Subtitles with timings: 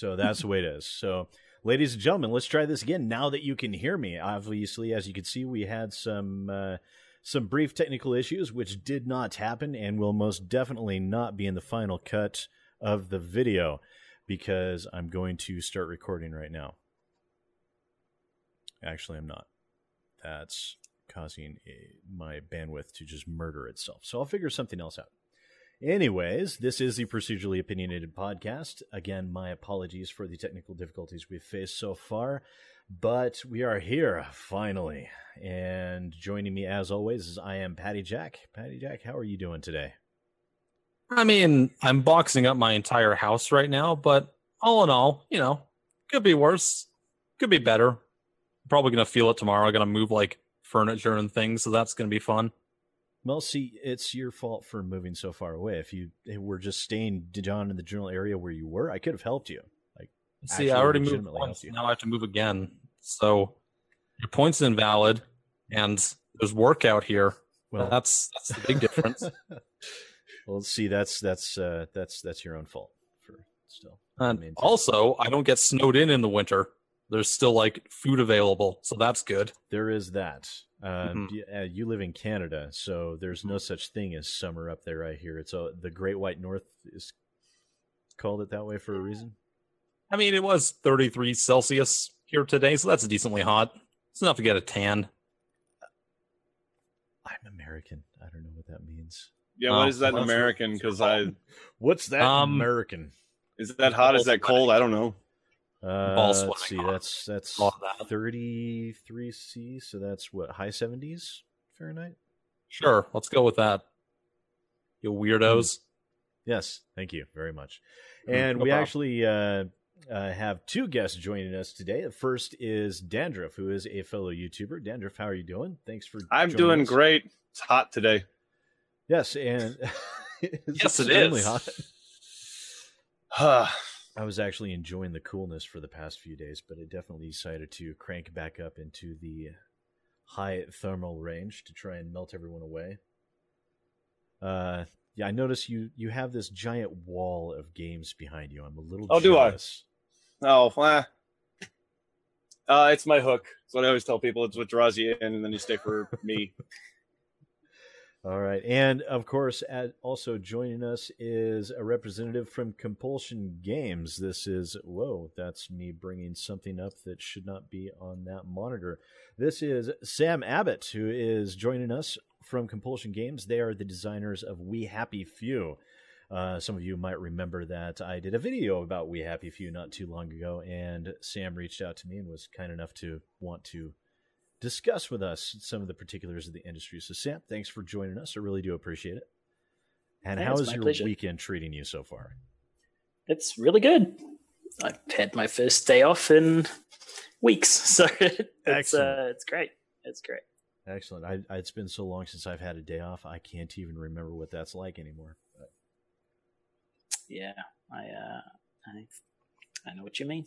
[0.00, 0.86] So that's the way it is.
[0.86, 1.28] So,
[1.62, 3.06] ladies and gentlemen, let's try this again.
[3.06, 6.78] Now that you can hear me, obviously, as you can see, we had some uh,
[7.22, 11.54] some brief technical issues, which did not happen, and will most definitely not be in
[11.54, 12.48] the final cut
[12.80, 13.82] of the video
[14.26, 16.76] because I'm going to start recording right now.
[18.82, 19.48] Actually, I'm not.
[20.24, 20.78] That's
[21.10, 23.98] causing a, my bandwidth to just murder itself.
[24.04, 25.10] So I'll figure something else out.
[25.82, 28.82] Anyways, this is the Procedurally Opinionated podcast.
[28.92, 32.42] Again, my apologies for the technical difficulties we've faced so far,
[32.90, 35.08] but we are here finally.
[35.42, 38.40] And joining me, as always, is I am Patty Jack.
[38.54, 39.94] Patty Jack, how are you doing today?
[41.08, 45.38] I mean, I'm boxing up my entire house right now, but all in all, you
[45.38, 45.62] know,
[46.10, 46.88] could be worse,
[47.38, 47.96] could be better.
[48.68, 49.66] Probably gonna feel it tomorrow.
[49.66, 52.52] I'm gonna move like furniture and things, so that's gonna be fun.
[53.24, 55.78] Well, see, it's your fault for moving so far away.
[55.78, 59.12] If you were just staying down in the general area where you were, I could
[59.12, 59.60] have helped you.
[59.98, 60.08] Like,
[60.46, 61.64] see, I already moved once.
[61.64, 62.70] Now I have to move again.
[63.00, 63.56] So
[64.18, 65.20] your point's invalid,
[65.70, 66.02] and
[66.38, 67.34] there's work out here.
[67.70, 69.22] Well, that's that's the big difference.
[70.46, 72.90] well, see, that's that's uh, that's that's your own fault
[73.26, 73.98] for still.
[74.18, 76.70] And also, I don't get snowed in in the winter.
[77.10, 79.52] There's still like food available, so that's good.
[79.70, 80.48] There is that.
[80.82, 81.54] Uh, mm-hmm.
[81.54, 85.04] Uh, you live in Canada, so there's no such thing as summer up there.
[85.04, 87.12] I hear it's a, the Great White North is
[88.16, 89.32] called it that way for a reason.
[90.10, 93.74] I mean, it was 33 Celsius here today, so that's decently hot.
[94.12, 95.08] It's enough to get a tan.
[97.26, 98.02] I'm American.
[98.20, 99.30] I don't know what that means.
[99.58, 100.72] Yeah, what oh, is that American?
[100.74, 101.26] Because I.
[101.78, 103.12] What's that um, American?
[103.58, 104.16] Is that hot?
[104.16, 104.70] Is that cold?
[104.70, 105.14] I don't know.
[105.82, 106.76] Uh, let's see.
[106.76, 107.58] That's that's
[108.06, 109.80] thirty three C.
[109.80, 111.42] So that's what high seventies
[111.78, 112.16] Fahrenheit.
[112.68, 113.82] Sure, let's go with that.
[115.00, 115.78] You weirdos.
[116.44, 117.80] Yes, thank you very much.
[118.28, 118.82] Mm, and no we problem.
[118.82, 119.64] actually uh,
[120.10, 122.02] uh, have two guests joining us today.
[122.02, 124.84] The first is Dandruff, who is a fellow YouTuber.
[124.84, 125.78] Dandruff, how are you doing?
[125.86, 126.20] Thanks for.
[126.30, 126.88] I'm doing us.
[126.88, 127.30] great.
[127.52, 128.24] It's hot today.
[129.08, 129.78] Yes, and
[130.66, 131.46] yes, it is.
[133.36, 133.70] hot.
[134.20, 137.70] I was actually enjoying the coolness for the past few days, but I definitely decided
[137.72, 139.48] to crank back up into the
[140.24, 142.98] high thermal range to try and melt everyone away.
[144.42, 148.62] Uh, yeah, I notice you you have this giant wall of games behind you.
[148.62, 149.06] I'm a little.
[149.08, 149.84] Oh, jealous.
[150.42, 150.50] do I?
[150.52, 151.06] Oh, well,
[152.68, 153.46] uh, it's my hook.
[153.64, 154.44] That's what I always tell people.
[154.44, 156.52] It's what draws you in, and then you stay for me.
[158.22, 158.62] All right.
[158.66, 159.62] And of course,
[160.02, 164.18] also joining us is a representative from Compulsion Games.
[164.18, 168.98] This is, whoa, that's me bringing something up that should not be on that monitor.
[169.38, 173.46] This is Sam Abbott, who is joining us from Compulsion Games.
[173.46, 175.78] They are the designers of We Happy Few.
[176.30, 179.70] Uh, some of you might remember that I did a video about We Happy Few
[179.70, 183.22] not too long ago, and Sam reached out to me and was kind enough to
[183.40, 183.94] want to
[184.60, 187.00] discuss with us some of the particulars of the industry.
[187.00, 188.34] So, Sam, thanks for joining us.
[188.36, 189.24] I really do appreciate it.
[190.24, 191.04] And how is your pleasure.
[191.04, 192.36] weekend treating you so far?
[193.26, 194.16] It's really good.
[194.82, 196.66] I've had my first day off in
[197.40, 198.06] weeks, so
[198.66, 199.70] it's uh, it's great.
[200.04, 200.40] It's great.
[200.86, 201.24] Excellent.
[201.24, 203.24] I, it's been so long since I've had a day off.
[203.24, 205.36] I can't even remember what that's like anymore.
[205.56, 205.70] But.
[207.28, 207.52] Yeah,
[207.92, 208.40] I, uh,
[208.86, 209.06] I
[209.86, 210.46] I know what you mean.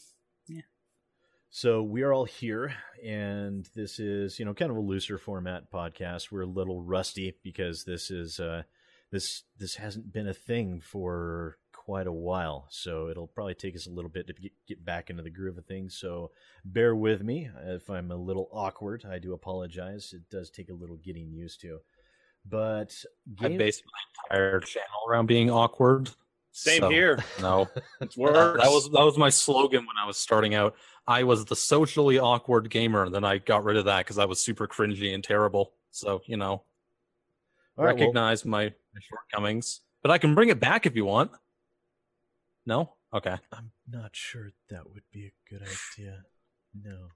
[1.56, 2.74] So we are all here,
[3.06, 6.32] and this is you know kind of a looser format podcast.
[6.32, 8.64] We're a little rusty because this is uh,
[9.12, 13.86] this this hasn't been a thing for quite a while, so it'll probably take us
[13.86, 15.96] a little bit to get, get back into the groove of things.
[15.96, 16.32] So
[16.66, 19.06] bear with me if I'm a little awkward.
[19.06, 20.12] I do apologize.
[20.12, 21.82] It does take a little getting used to.
[22.50, 22.96] But
[23.36, 23.54] game...
[23.54, 26.10] I based my entire channel around being awkward.
[26.54, 27.24] Same so, here.
[27.42, 27.68] No,
[28.02, 28.62] it's worse.
[28.62, 30.76] That was that was my slogan when I was starting out.
[31.08, 33.04] I was the socially awkward gamer.
[33.06, 35.74] And then I got rid of that because I was super cringy and terrible.
[35.90, 36.64] So you know,
[37.78, 41.06] All recognize right, well, my, my shortcomings, but I can bring it back if you
[41.06, 41.32] want.
[42.68, 43.38] No, okay.
[43.52, 46.24] I'm not sure that would be a good idea.
[46.80, 47.10] No.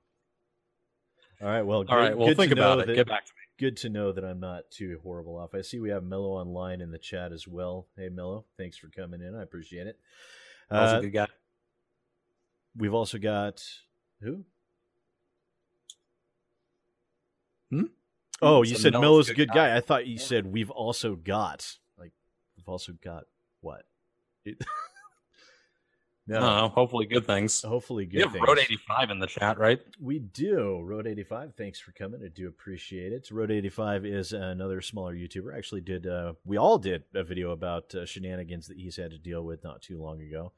[1.41, 1.61] All right.
[1.61, 2.17] Well, all good, right.
[2.17, 2.87] Well, think about it.
[2.87, 3.41] That, Get back to me.
[3.59, 5.53] Good to know that I'm not too horrible off.
[5.53, 7.87] I see we have Mello online in the chat as well.
[7.95, 9.35] Hey, Mello, thanks for coming in.
[9.35, 9.99] I appreciate it.
[10.69, 11.27] That uh, a good guy.
[12.75, 13.63] We've also got
[14.21, 14.43] who?
[17.69, 17.83] Hmm?
[18.41, 19.69] Oh, you so said Mello's a good guy.
[19.69, 19.77] guy.
[19.77, 20.21] I thought you yeah.
[20.21, 22.11] said we've also got like
[22.55, 23.25] we've also got
[23.61, 23.83] what?
[26.27, 26.39] no.
[26.39, 27.61] no, hopefully good things.
[27.61, 28.45] Hopefully good we have things.
[28.47, 29.79] Road 85 in the chat, right?
[29.99, 30.81] We do.
[30.83, 32.21] Road 85, thanks for coming.
[32.23, 33.29] I do appreciate it.
[33.31, 35.55] Road 85 is another smaller YouTuber.
[35.57, 39.17] Actually did uh we all did a video about uh, shenanigans that he's had to
[39.17, 40.51] deal with not too long ago.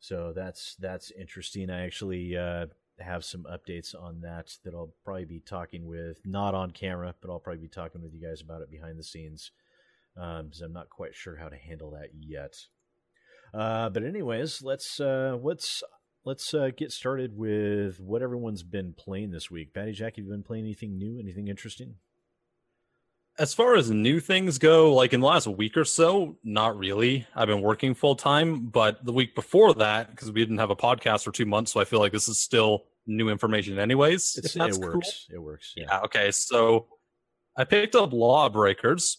[0.00, 1.70] So that's that's interesting.
[1.70, 2.66] I actually uh,
[2.98, 7.30] have some updates on that that I'll probably be talking with not on camera, but
[7.30, 9.52] I'll probably be talking with you guys about it behind the scenes
[10.16, 12.56] um, because I'm not quite sure how to handle that yet.
[13.54, 15.82] Uh, but anyways, let's uh, let's
[16.24, 19.74] let's uh, get started with what everyone's been playing this week.
[19.74, 21.18] Patty Jack, have you been playing anything new?
[21.18, 21.96] Anything interesting?
[23.38, 27.26] As far as new things go, like in the last week or so, not really.
[27.34, 30.76] I've been working full time, but the week before that, because we didn't have a
[30.76, 34.36] podcast for two months, so I feel like this is still new information, anyways.
[34.36, 35.26] It's, it works.
[35.30, 35.36] Cool.
[35.36, 35.72] It works.
[35.76, 35.86] Yeah.
[35.88, 36.00] yeah.
[36.00, 36.30] Okay.
[36.30, 36.88] So
[37.56, 39.18] I picked up Lawbreakers.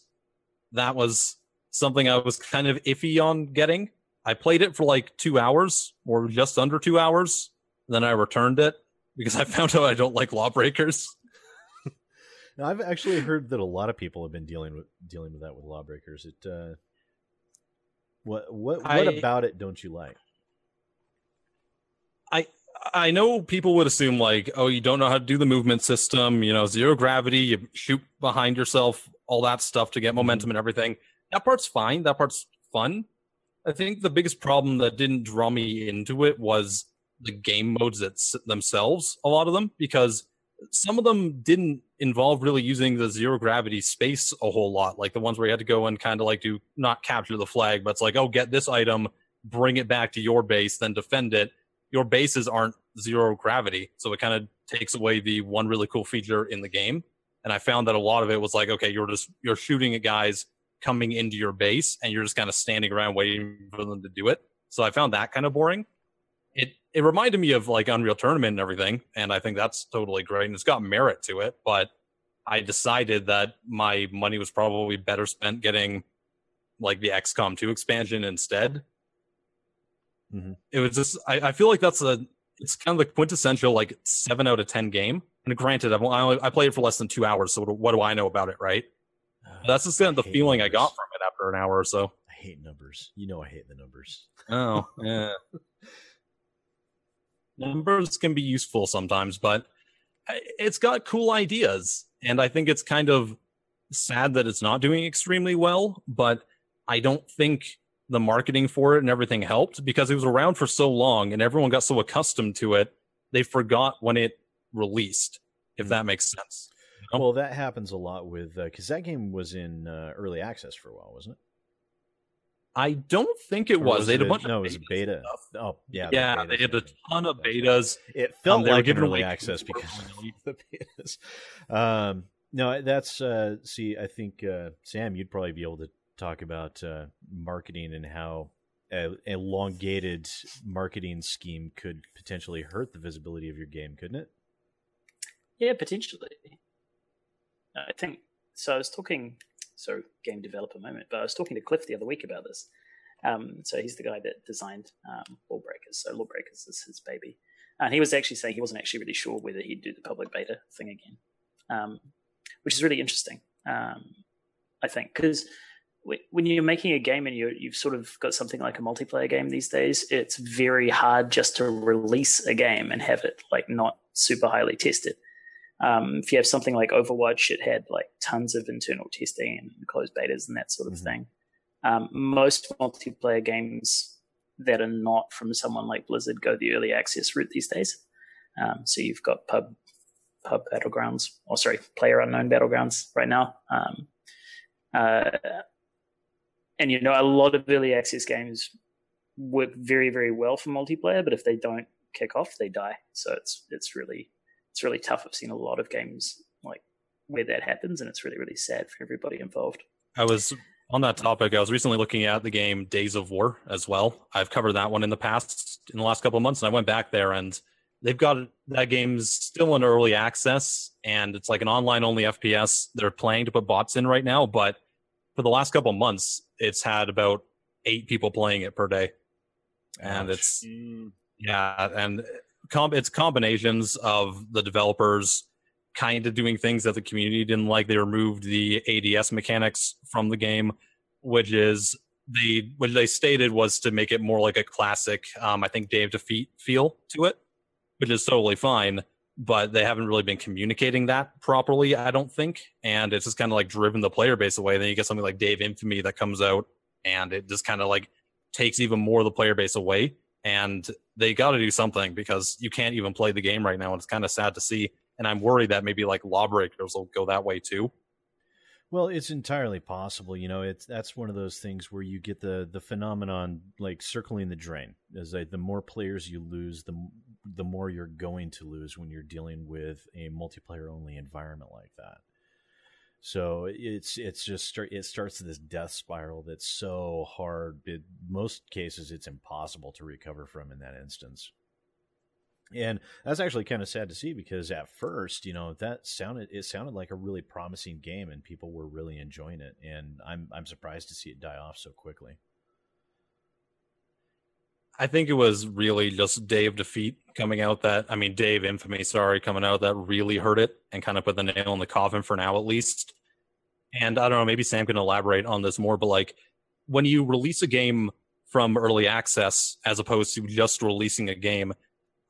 [0.74, 1.38] That was
[1.71, 3.89] something I was kind of iffy on getting.
[4.25, 7.52] I played it for like two hours or just under two hours.
[7.90, 8.75] Then I returned it
[9.18, 11.16] because I found out I don't like Lawbreakers.
[12.58, 15.42] now, I've actually heard that a lot of people have been dealing with dealing with
[15.42, 16.25] that with Lawbreakers.
[16.25, 16.75] It uh,
[18.24, 20.18] what what what I, about it don't you like?
[22.31, 22.48] I
[22.94, 25.84] I know people would assume like, oh, you don't know how to do the movement
[25.84, 30.18] system, you know, zero gravity, you shoot behind yourself, all that stuff to get mm-hmm.
[30.18, 30.96] momentum and everything.
[31.31, 32.04] That part's fine.
[32.04, 33.06] That part's fun.
[33.65, 36.86] I think the biggest problem that didn't draw me into it was
[37.21, 40.25] the game modes that themselves, a lot of them, because
[40.71, 45.00] some of them didn't involve really using the zero gravity space a whole lot.
[45.00, 47.38] Like the ones where you had to go and kind of like do not capture
[47.38, 49.07] the flag, but it's like, oh, get this item,
[49.45, 51.51] bring it back to your base, then defend it.
[51.92, 56.06] Your bases aren't zero gravity, so it kind of takes away the one really cool
[56.06, 57.04] feature in the game.
[57.44, 59.95] And I found that a lot of it was like, okay, you're just you're shooting
[59.95, 60.45] at guys
[60.83, 64.09] coming into your base and you're just kind of standing around waiting for them to
[64.09, 64.41] do it.
[64.69, 65.85] So I found that kind of boring.
[66.53, 70.21] It it reminded me of like Unreal Tournament and everything, and I think that's totally
[70.24, 71.56] great and it's got merit to it.
[71.65, 71.89] But
[72.45, 76.03] I decided that my money was probably better spent getting
[76.80, 78.83] like the XCOM 2 expansion instead.
[80.33, 80.53] Mm-hmm.
[80.71, 82.25] It was just I, I feel like that's a
[82.59, 85.24] it's kind of the quintessential like seven out of ten game.
[85.45, 88.01] And granted, I've, I, I played it for less than two hours, so what do
[88.01, 88.86] I know about it, right?
[89.68, 90.75] That's just kind of the feeling numbers.
[90.75, 92.13] I got from it after an hour or so.
[92.30, 93.12] I hate numbers.
[93.15, 94.27] You know, I hate the numbers.
[94.50, 95.33] Oh, yeah.
[97.57, 99.65] numbers can be useful sometimes, but
[100.60, 102.06] it's got cool ideas.
[102.24, 103.36] And I think it's kind of
[103.92, 106.44] sad that it's not doing extremely well, but
[106.88, 107.77] I don't think
[108.10, 111.42] the marketing for it and everything helped because it was around for so long and
[111.42, 112.94] everyone got so accustomed to it,
[113.31, 114.39] they forgot when it
[114.74, 115.39] released,
[115.77, 115.89] if mm.
[115.89, 116.69] that makes sense.
[117.13, 120.75] Well, that happens a lot with because uh, that game was in uh, early access
[120.75, 121.39] for a while, wasn't it?
[122.75, 124.00] I don't think it was.
[124.00, 124.07] was.
[124.07, 125.21] They had a bunch no, of it was beta.
[125.24, 125.62] Stuff.
[125.62, 126.44] Oh, yeah, yeah.
[126.45, 127.98] They had a ton of betas.
[128.15, 129.89] It felt um, like an early access because
[130.45, 131.18] the betas.
[131.69, 133.95] Um, no, that's uh, see.
[133.98, 138.50] I think uh, Sam, you'd probably be able to talk about uh, marketing and how
[138.92, 140.27] an elongated
[140.65, 144.31] marketing scheme could potentially hurt the visibility of your game, couldn't it?
[145.60, 146.30] Yeah, potentially.
[147.75, 148.20] I think
[148.54, 148.75] so.
[148.75, 149.36] I was talking,
[149.75, 152.70] so game developer moment, but I was talking to Cliff the other week about this.
[153.25, 156.04] Um, so he's the guy that designed um, Lawbreakers.
[156.04, 157.38] So Lawbreakers is his baby,
[157.80, 160.31] and he was actually saying he wasn't actually really sure whether he'd do the public
[160.31, 161.18] beta thing again,
[161.70, 162.00] um,
[162.64, 163.42] which is really interesting.
[163.68, 164.04] Um,
[164.84, 165.46] I think because
[166.31, 169.30] when you're making a game and you have sort of got something like a multiplayer
[169.30, 173.70] game these days, it's very hard just to release a game and have it like
[173.70, 175.15] not super highly tested.
[175.82, 179.88] Um, if you have something like Overwatch, it had like tons of internal testing and
[179.88, 181.06] closed betas and that sort of mm-hmm.
[181.06, 181.27] thing.
[181.84, 184.18] Um, most multiplayer games
[184.60, 187.98] that are not from someone like Blizzard go the early access route these days.
[188.62, 189.75] Um, so you've got pub
[190.46, 193.56] pub battlegrounds, or sorry, player unknown battlegrounds right now.
[193.72, 194.08] Um,
[194.94, 195.32] uh,
[196.80, 198.70] and you know, a lot of early access games
[199.38, 202.98] work very, very well for multiplayer, but if they don't kick off, they die.
[203.13, 204.30] So it's it's really
[204.74, 205.24] it's really tough.
[205.25, 206.82] I've seen a lot of games like
[207.27, 209.84] where that happens, and it's really really sad for everybody involved.
[210.18, 210.53] I was
[210.89, 211.53] on that topic.
[211.53, 214.27] I was recently looking at the game Days of War as well.
[214.34, 216.74] I've covered that one in the past in the last couple of months, and I
[216.74, 217.60] went back there and
[218.01, 218.38] they've got
[218.68, 222.89] that game's still in early access and it's like an online only FPS.
[222.96, 224.75] They're planning to put bots in right now, but
[225.36, 227.44] for the last couple of months, it's had about
[227.86, 229.12] eight people playing it per day,
[230.00, 230.36] and Ouch.
[230.36, 230.65] it's
[231.39, 232.24] yeah, and
[232.70, 235.46] com- it's combinations of the developers
[235.96, 237.88] kind of doing things that the community didn't like.
[237.88, 240.72] They removed the ADS mechanics from the game,
[241.22, 241.96] which is
[242.27, 245.93] the what they stated was to make it more like a classic, um, I think
[245.93, 247.38] of Defeat feel to it,
[247.98, 249.01] which is totally fine.
[249.36, 252.62] But they haven't really been communicating that properly, I don't think.
[252.84, 254.77] And it's just kind of like driven the player base away.
[254.77, 256.67] Then you get something like Day of Infamy that comes out
[257.03, 258.10] and it just kind of like
[258.53, 262.57] takes even more of the player base away and they got to do something because
[262.59, 264.91] you can't even play the game right now, and it's kind of sad to see.
[265.19, 267.91] And I'm worried that maybe like Lawbreakers will go that way too.
[268.93, 270.38] Well, it's entirely possible.
[270.38, 274.03] You know, it's that's one of those things where you get the the phenomenon like
[274.03, 274.93] circling the drain.
[275.15, 276.93] Is like the more players you lose, the
[277.43, 281.91] the more you're going to lose when you're dealing with a multiplayer only environment like
[281.97, 282.17] that.
[283.25, 287.80] So it's it's just it starts this death spiral that's so hard.
[287.88, 291.51] In most cases, it's impossible to recover from in that instance
[292.75, 296.48] and that's actually kind of sad to see because at first you know that sounded
[296.51, 300.48] it sounded like a really promising game and people were really enjoying it and i'm
[300.51, 302.34] i'm surprised to see it die off so quickly
[305.00, 308.55] i think it was really just day of defeat coming out that i mean day
[308.55, 311.73] of infamy sorry coming out that really hurt it and kind of put the nail
[311.73, 313.13] in the coffin for now at least
[314.00, 316.35] and i don't know maybe sam can elaborate on this more but like
[316.88, 318.12] when you release a game
[318.47, 321.73] from early access as opposed to just releasing a game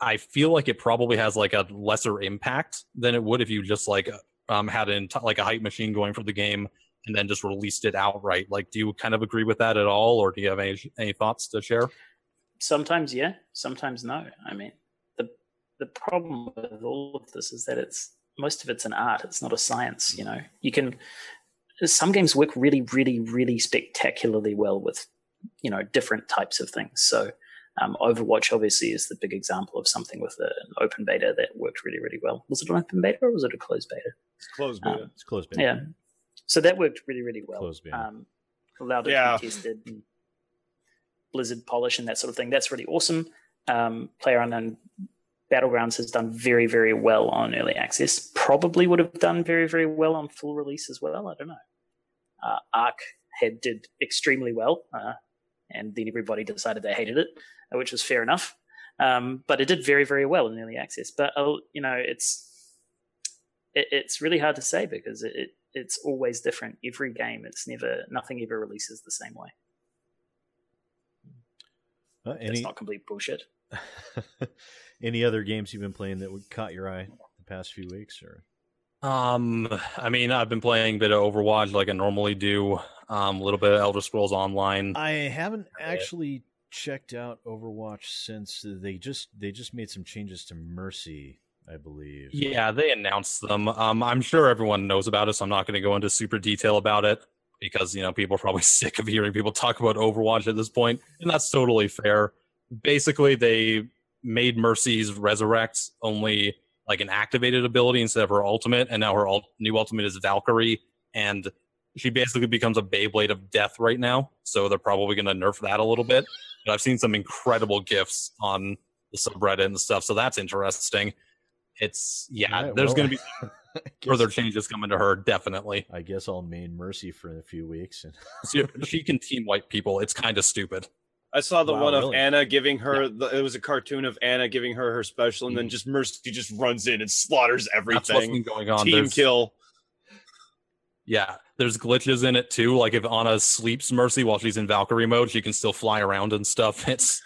[0.04, 3.64] I feel like it probably has like a lesser impact than it would if you
[3.64, 4.10] just like
[4.50, 6.68] um, had an like a hype machine going for the game
[7.06, 8.48] and then just released it outright.
[8.50, 10.92] Like, do you kind of agree with that at all, or do you have any
[10.98, 11.90] any thoughts to share?
[12.60, 13.34] Sometimes, yeah.
[13.54, 14.26] Sometimes, no.
[14.50, 14.72] I mean,
[15.18, 15.30] the
[15.80, 19.24] the problem with all of this is that it's most of it's an art.
[19.24, 20.18] It's not a science.
[20.18, 20.96] You know, you can
[21.84, 25.08] some games work really, really, really spectacularly well with
[25.62, 27.02] you know different types of things.
[27.02, 27.32] So
[27.82, 31.84] um, Overwatch obviously is the big example of something with an open beta that worked
[31.84, 32.46] really, really well.
[32.50, 34.12] Was it an open beta or was it a closed beta?
[34.38, 35.04] It's closed beta.
[35.04, 35.62] Um, it's closed beta.
[35.62, 35.80] Yeah.
[36.46, 37.60] So that worked really, really well.
[37.60, 37.98] Closed beta.
[37.98, 38.26] Um,
[38.80, 39.38] allowed it yeah.
[39.38, 40.02] to be tested, and
[41.34, 42.50] Blizzard polish and that sort of thing.
[42.50, 43.28] That's really awesome.
[43.68, 44.78] Um, Player Unknown
[45.52, 48.32] Battlegrounds has done very, very well on early access.
[48.36, 51.28] Probably would have done very, very well on full release as well.
[51.28, 51.56] I don't know.
[52.44, 52.92] Uh,
[53.40, 55.14] had did extremely well, uh,
[55.72, 57.28] and then everybody decided they hated it
[57.78, 58.56] which was fair enough.
[59.00, 61.12] Um, but it did very, very well in early access.
[61.12, 62.50] But uh, you know, it's
[63.74, 66.78] it, it's really hard to say because it, it, it's always different.
[66.86, 69.50] Every game, it's never nothing ever releases the same way.
[72.26, 73.44] Uh, any, It's not complete bullshit.
[75.02, 78.22] any other games you've been playing that would caught your eye the past few weeks,
[78.24, 78.44] or?
[79.08, 82.80] Um, I mean, I've been playing a bit of Overwatch like I normally do.
[83.10, 84.96] Um, a little bit of Elder Scrolls Online.
[84.96, 90.56] I haven't actually checked out Overwatch since they just they just made some changes to
[90.56, 92.34] Mercy, I believe.
[92.34, 93.68] Yeah, they announced them.
[93.68, 96.40] Um, I'm sure everyone knows about it, so I'm not going to go into super
[96.40, 97.24] detail about it
[97.64, 100.70] because you know people are probably sick of hearing people talk about Overwatch at this
[100.70, 102.34] point, and that's totally fair.
[102.84, 103.88] Basically, they
[104.24, 106.56] made Mercy's Resurrect only
[106.88, 110.18] like an activated ability instead of her ultimate, and now her ult- new ultimate is
[110.18, 110.82] Valkyrie,
[111.14, 111.50] and
[111.96, 114.32] she basically becomes a Beyblade of death right now.
[114.44, 116.26] So they're probably going to nerf that a little bit.
[116.66, 118.78] But I've seen some incredible gifs on
[119.12, 121.14] the subreddit and stuff, so that's interesting.
[121.80, 123.50] It's yeah, Yeah, there's well, going to be
[124.08, 125.86] further changes coming to her, definitely.
[125.92, 128.04] I guess I'll main Mercy for a few weeks.
[128.04, 128.14] And
[128.52, 130.00] She, she can team white people.
[130.00, 130.88] It's kind of stupid.
[131.36, 132.18] I saw the Wow, one of really?
[132.18, 133.10] Ana giving her.
[133.10, 136.30] The, it was a cartoon of Ana giving her her special, and then just Mercy
[136.30, 138.44] just runs in and slaughters That's what's been everything.
[138.44, 138.86] going on.
[138.86, 139.54] Team There's- kill.
[141.06, 142.78] Yeah, there's glitches in it too.
[142.78, 146.32] Like if Ana sleeps Mercy while she's in Valkyrie mode, she can still fly around
[146.34, 146.88] and stuff.
[146.88, 147.22] It's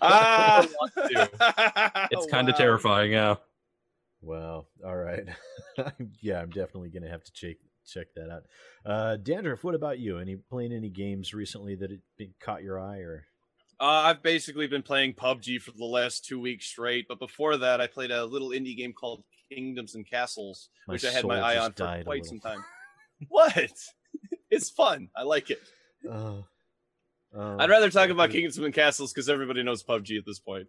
[0.00, 0.66] Ah,
[2.10, 2.58] it's kind of Wow.
[2.58, 3.12] terrifying.
[3.12, 3.36] Yeah.
[4.20, 5.24] Wow, all right,
[6.22, 7.56] yeah, I'm definitely gonna have to check
[7.86, 8.42] check that out.
[8.84, 10.18] Uh, Dandruff, what about you?
[10.18, 13.24] Any playing any games recently that it, it caught your eye or?
[13.80, 17.80] Uh, I've basically been playing PUBG for the last two weeks straight, but before that,
[17.80, 21.38] I played a little indie game called Kingdoms and Castles, My which I had my
[21.38, 22.64] eye on for quite some time.
[23.28, 23.56] what?
[24.50, 25.10] it's fun.
[25.16, 25.60] I like it.
[26.08, 26.40] Uh,
[27.36, 30.66] uh, I'd rather talk about Kingdoms and Castles because everybody knows PUBG at this point.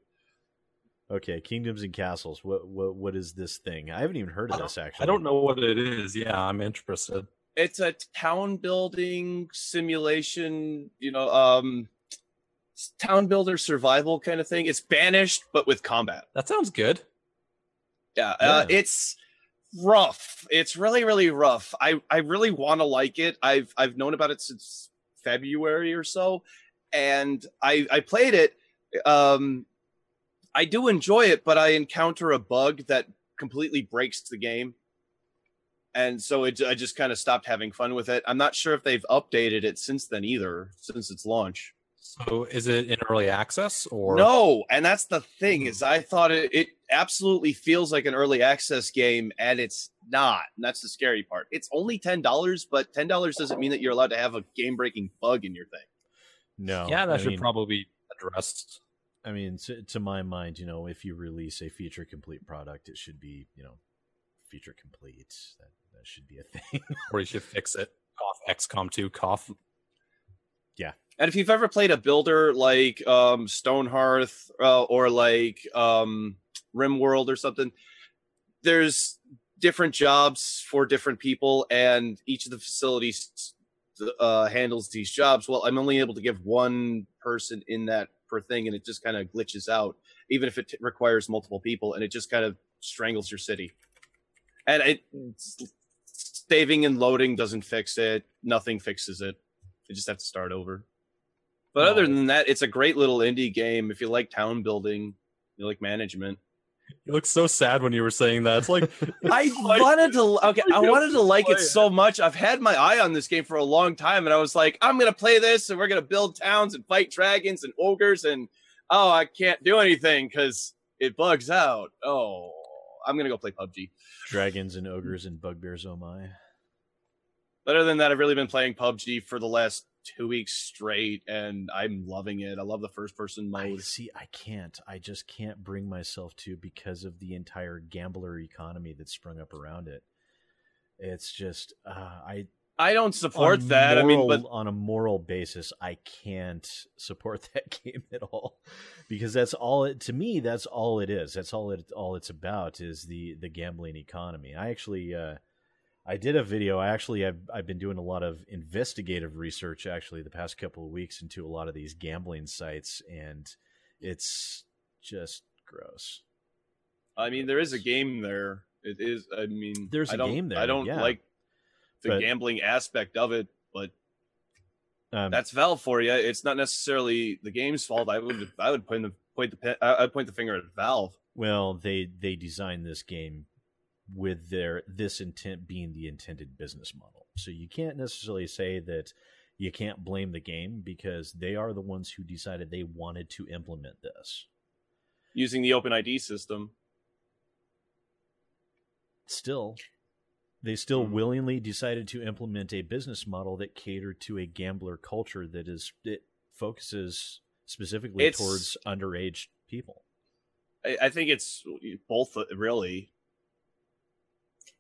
[1.12, 2.44] Okay, Kingdoms and Castles.
[2.44, 3.89] What what what is this thing?
[3.89, 5.04] I haven't even heard of this actually.
[5.04, 6.16] I don't know what it is.
[6.16, 7.28] Yeah, I'm interested.
[7.56, 11.89] It's a town building simulation, you know, um,
[13.00, 14.68] town builder survival kind of thing.
[14.68, 16.25] It's banished, but with combat.
[16.36, 17.01] That sounds good.
[18.16, 18.78] Yeah, Uh, Yeah.
[18.78, 19.18] it's
[19.82, 20.46] rough.
[20.51, 21.74] It's really, really rough.
[21.82, 23.38] I, I really want to like it.
[23.42, 24.89] I've I've known about it since
[25.24, 26.44] February or so,
[26.94, 28.56] and I I played it.
[29.06, 29.66] Um,
[30.56, 34.74] I do enjoy it, but I encounter a bug that completely breaks the game,
[35.94, 38.24] and so it, I just kind of stopped having fun with it.
[38.27, 41.74] I'm not sure if they've updated it since then either, since its launch.
[42.01, 46.32] So is it in early access or No, and that's the thing is I thought
[46.32, 50.44] it, it absolutely feels like an early access game, and it's not.
[50.56, 51.48] And that's the scary part.
[51.51, 54.44] It's only ten dollars, but ten dollars doesn't mean that you're allowed to have a
[54.56, 55.79] game breaking bug in your thing.
[56.58, 56.88] No.
[56.89, 58.82] Yeah, that I should mean, probably be addressed.
[59.25, 62.88] I mean, to, to my mind, you know, if you release a feature complete product,
[62.88, 63.77] it should be, you know,
[64.49, 65.33] feature complete.
[65.59, 66.81] That that should be a thing.
[67.13, 67.91] or you should fix it.
[68.17, 69.51] Cough XCOM 2 cough.
[70.77, 70.91] Yeah.
[71.17, 76.38] And if you've ever played a builder like um, Stonehearth uh, or like um,
[76.73, 77.71] RimWorld or something,
[78.63, 79.19] there's
[79.59, 83.53] different jobs for different people, and each of the facilities
[84.19, 85.49] uh, handles these jobs.
[85.49, 89.03] Well, I'm only able to give one person in that per thing, and it just
[89.03, 89.98] kind of glitches out,
[90.29, 93.71] even if it t- requires multiple people, and it just kind of strangles your city.
[94.67, 95.03] And it
[96.50, 98.24] saving and loading doesn't fix it.
[98.43, 99.36] Nothing fixes it.
[99.88, 100.83] You just have to start over.
[101.74, 101.91] But oh.
[101.91, 103.91] other than that, it's a great little indie game.
[103.91, 105.13] If you like town building,
[105.57, 106.39] you like management.
[107.05, 108.60] You look so sad when you were saying that.
[108.60, 108.89] It's like
[109.31, 110.48] I wanted to.
[110.50, 112.19] Okay, I wanted to like it so much.
[112.19, 114.77] I've had my eye on this game for a long time, and I was like,
[114.81, 118.48] I'm gonna play this, and we're gonna build towns and fight dragons and ogres, and
[118.89, 121.91] oh, I can't do anything because it bugs out.
[122.03, 122.51] Oh,
[123.05, 123.89] I'm gonna go play PUBG.
[124.27, 125.86] Dragons and ogres and bugbears.
[125.86, 126.27] Oh my!
[127.65, 129.86] But other than that, I've really been playing PUBG for the last
[130.16, 132.60] two weeks straight, and I'm loving it.
[132.60, 133.80] I love the first person mode.
[133.80, 134.80] I, see, I can't.
[134.88, 139.54] I just can't bring myself to because of the entire gambler economy that's sprung up
[139.54, 140.04] around it.
[140.98, 142.48] It's just uh, I.
[142.78, 143.98] I don't support that.
[143.98, 148.58] Moral, I mean, but on a moral basis, I can't support that game at all
[149.10, 150.39] because that's all it to me.
[150.39, 151.34] That's all it is.
[151.34, 154.56] That's all it all it's about is the the gambling economy.
[154.56, 155.13] I actually.
[155.13, 155.36] Uh,
[156.10, 156.80] I did a video.
[156.80, 160.84] I actually have I've been doing a lot of investigative research actually the past couple
[160.86, 163.48] of weeks into a lot of these gambling sites and
[164.01, 164.63] it's
[165.04, 166.24] just gross.
[167.16, 168.63] I mean, there is a game there.
[168.82, 169.28] It is.
[169.38, 170.58] I mean, there's a game there.
[170.58, 171.00] I don't yeah.
[171.00, 171.22] like
[172.01, 173.92] the But- gambling aspect of it, but
[175.13, 176.12] Um, that's Valve for you.
[176.13, 178.10] It's not necessarily the game's fault.
[178.10, 178.51] I would.
[178.58, 181.16] I would point the point the I'd point the finger at Valve.
[181.36, 183.46] well, they they designed this game
[184.13, 187.28] with their this intent being the intended business model.
[187.38, 189.13] So you can't necessarily say that
[189.58, 193.48] you can't blame the game because they are the ones who decided they wanted to
[193.48, 194.48] implement this.
[195.36, 196.72] using the open ID system.
[199.28, 199.76] still
[200.62, 201.13] they still Hmm.
[201.13, 205.93] willingly decided to implement a business model that catered to a gambler culture that is
[206.04, 210.04] it focuses specifically It's- towards underage people
[210.84, 211.63] I, I think it's
[212.08, 213.12] both really.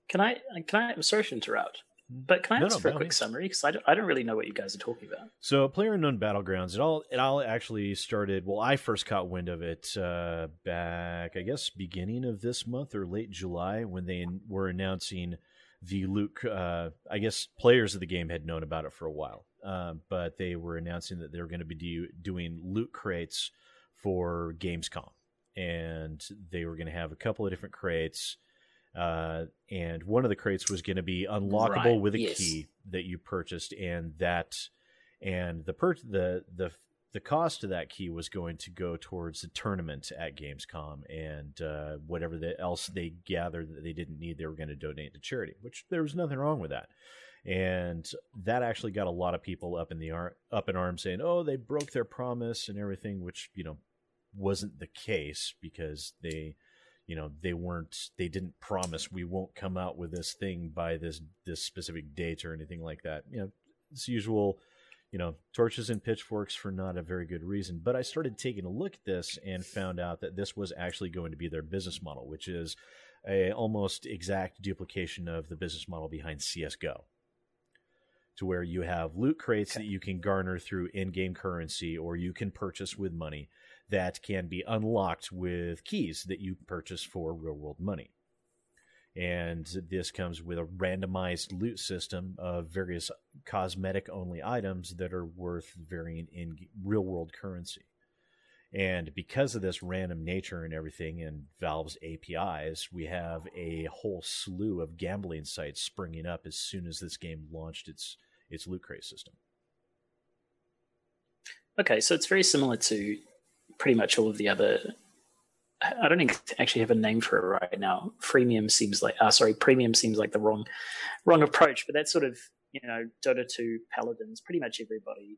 [0.09, 0.37] Can I?
[0.67, 0.91] Can I?
[0.93, 3.15] I'm sorry to interrupt, but can I No, ask no, for a quick means.
[3.15, 3.43] summary?
[3.45, 5.27] Because I don't, I don't really know what you guys are talking about.
[5.39, 9.47] so player unknown battlegrounds it all it all actually started well i first caught wind
[9.49, 14.25] of it uh, back i guess beginning of this month or late july when they
[14.47, 15.35] were announcing
[15.83, 19.11] the loot uh, i guess players of the game had known about it for a
[19.11, 22.91] while uh, but they were announcing that they were going to be do, doing loot
[22.91, 23.51] crates
[23.95, 25.09] for gamescom
[25.55, 28.37] and they were going to have a couple of different crates
[28.95, 32.37] uh, and one of the crates was going to be unlockable Right, with a yes.
[32.37, 34.55] key that you purchased and that
[35.21, 36.71] and the per- the the
[37.11, 41.59] the cost of that key was going to go towards the tournament at Gamescom and
[41.59, 45.13] uh, whatever the, else they gathered that they didn't need, they were going to donate
[45.15, 45.55] to charity.
[45.61, 46.89] Which there was nothing wrong with that,
[47.45, 48.07] and
[48.43, 51.19] that actually got a lot of people up in the ar- up in arms saying,
[51.21, 53.77] "Oh, they broke their promise and everything," which you know
[54.35, 56.55] wasn't the case because they
[57.09, 60.95] you know they weren't they didn't promise we won't come out with this thing by
[60.95, 63.23] this this specific date or anything like that.
[63.31, 63.51] You know
[63.91, 64.59] it's usual
[65.11, 67.81] you know torches and pitchforks for not a very good reason.
[67.83, 71.09] But i started taking a look at this and found out that this was actually
[71.09, 72.75] going to be their business model which is
[73.27, 77.01] a almost exact duplication of the business model behind csgo
[78.37, 82.31] to where you have loot crates that you can garner through in-game currency or you
[82.33, 83.49] can purchase with money
[83.89, 88.11] that can be unlocked with keys that you purchase for real world money.
[89.15, 93.09] And this comes with a randomized loot system of various
[93.45, 97.85] cosmetic only items that are worth varying in real world currency.
[98.71, 104.21] And because of this random nature and everything and Valve's APIs, we have a whole
[104.23, 108.17] slew of gambling sites springing up as soon as this game launched its
[108.49, 109.33] its loot crate system.
[111.79, 113.17] Okay, so it's very similar to
[113.79, 114.93] pretty much all of the other.
[115.81, 116.21] I don't
[116.59, 118.11] actually have a name for it right now.
[118.21, 120.65] Freemium seems like, uh, sorry, premium seems like the wrong,
[121.25, 121.85] wrong approach.
[121.87, 122.37] But that's sort of
[122.73, 124.41] you know Dota two Paladins.
[124.41, 125.37] Pretty much everybody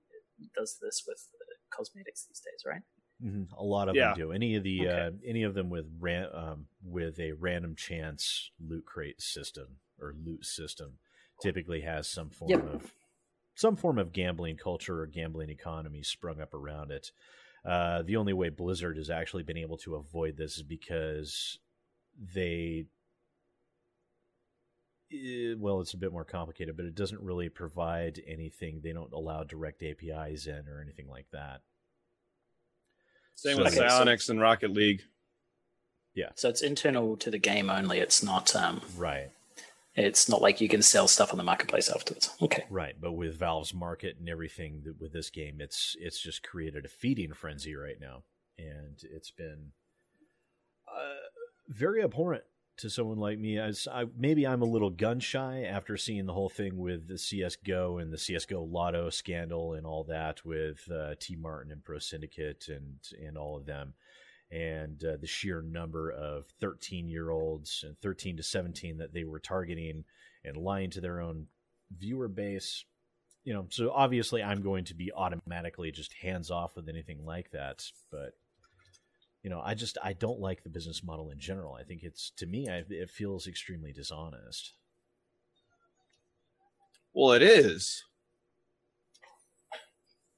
[0.57, 2.81] does this with uh, cosmetics these days, right?
[3.23, 3.53] Mm-hmm.
[3.53, 4.09] A lot of Yeah.
[4.09, 4.31] them do.
[4.31, 4.99] Any of the Okay.
[4.99, 10.15] uh, any of them with ran, um, with a random chance loot crate system or
[10.25, 10.97] loot system
[11.39, 12.63] typically has some form Yep.
[12.65, 12.93] of
[13.53, 17.11] some form of gambling culture or gambling economy sprung up around it.
[17.63, 21.59] Uh, the only way Blizzard has actually been able to avoid this is because
[22.33, 22.85] they
[25.13, 28.81] eh, well, it's a bit more complicated, but it doesn't really provide anything.
[28.83, 31.61] They don't allow direct APIs in or anything like that.
[33.35, 35.03] Same so, with okay, Psyonix so, and Rocket League.
[36.13, 36.29] Yeah.
[36.35, 37.99] So it's internal to the game only.
[37.99, 39.29] It's not um, right.
[39.95, 42.29] It's not like you can sell stuff on the marketplace afterwards.
[42.41, 42.65] Okay.
[42.69, 46.89] Right, but with Valve's market and everything with this game, it's it's just created a
[46.89, 48.23] feeding frenzy right now,
[48.57, 49.71] and it's been
[50.87, 51.27] uh,
[51.67, 52.43] very abhorrent
[52.77, 53.57] to someone like me.
[53.59, 57.17] As I, maybe I'm a little gun shy after seeing the whole thing with the
[57.17, 62.69] CS:GO and the CS:GO Lotto scandal and all that with uh, TmarTn and Pro Syndicate
[62.69, 63.93] and and all of them
[64.51, 69.23] and uh, the sheer number of 13 year olds and 13 to 17 that they
[69.23, 70.03] were targeting
[70.43, 71.47] and lying to their own
[71.97, 72.85] viewer base.
[73.43, 77.49] You know so obviously i'm going to be automatically just hands off with anything like
[77.51, 78.33] that but
[79.41, 81.73] you know i just i don't like the business model in general.
[81.73, 84.73] I think it's to me I, it feels extremely dishonest.
[87.13, 88.03] Well it is.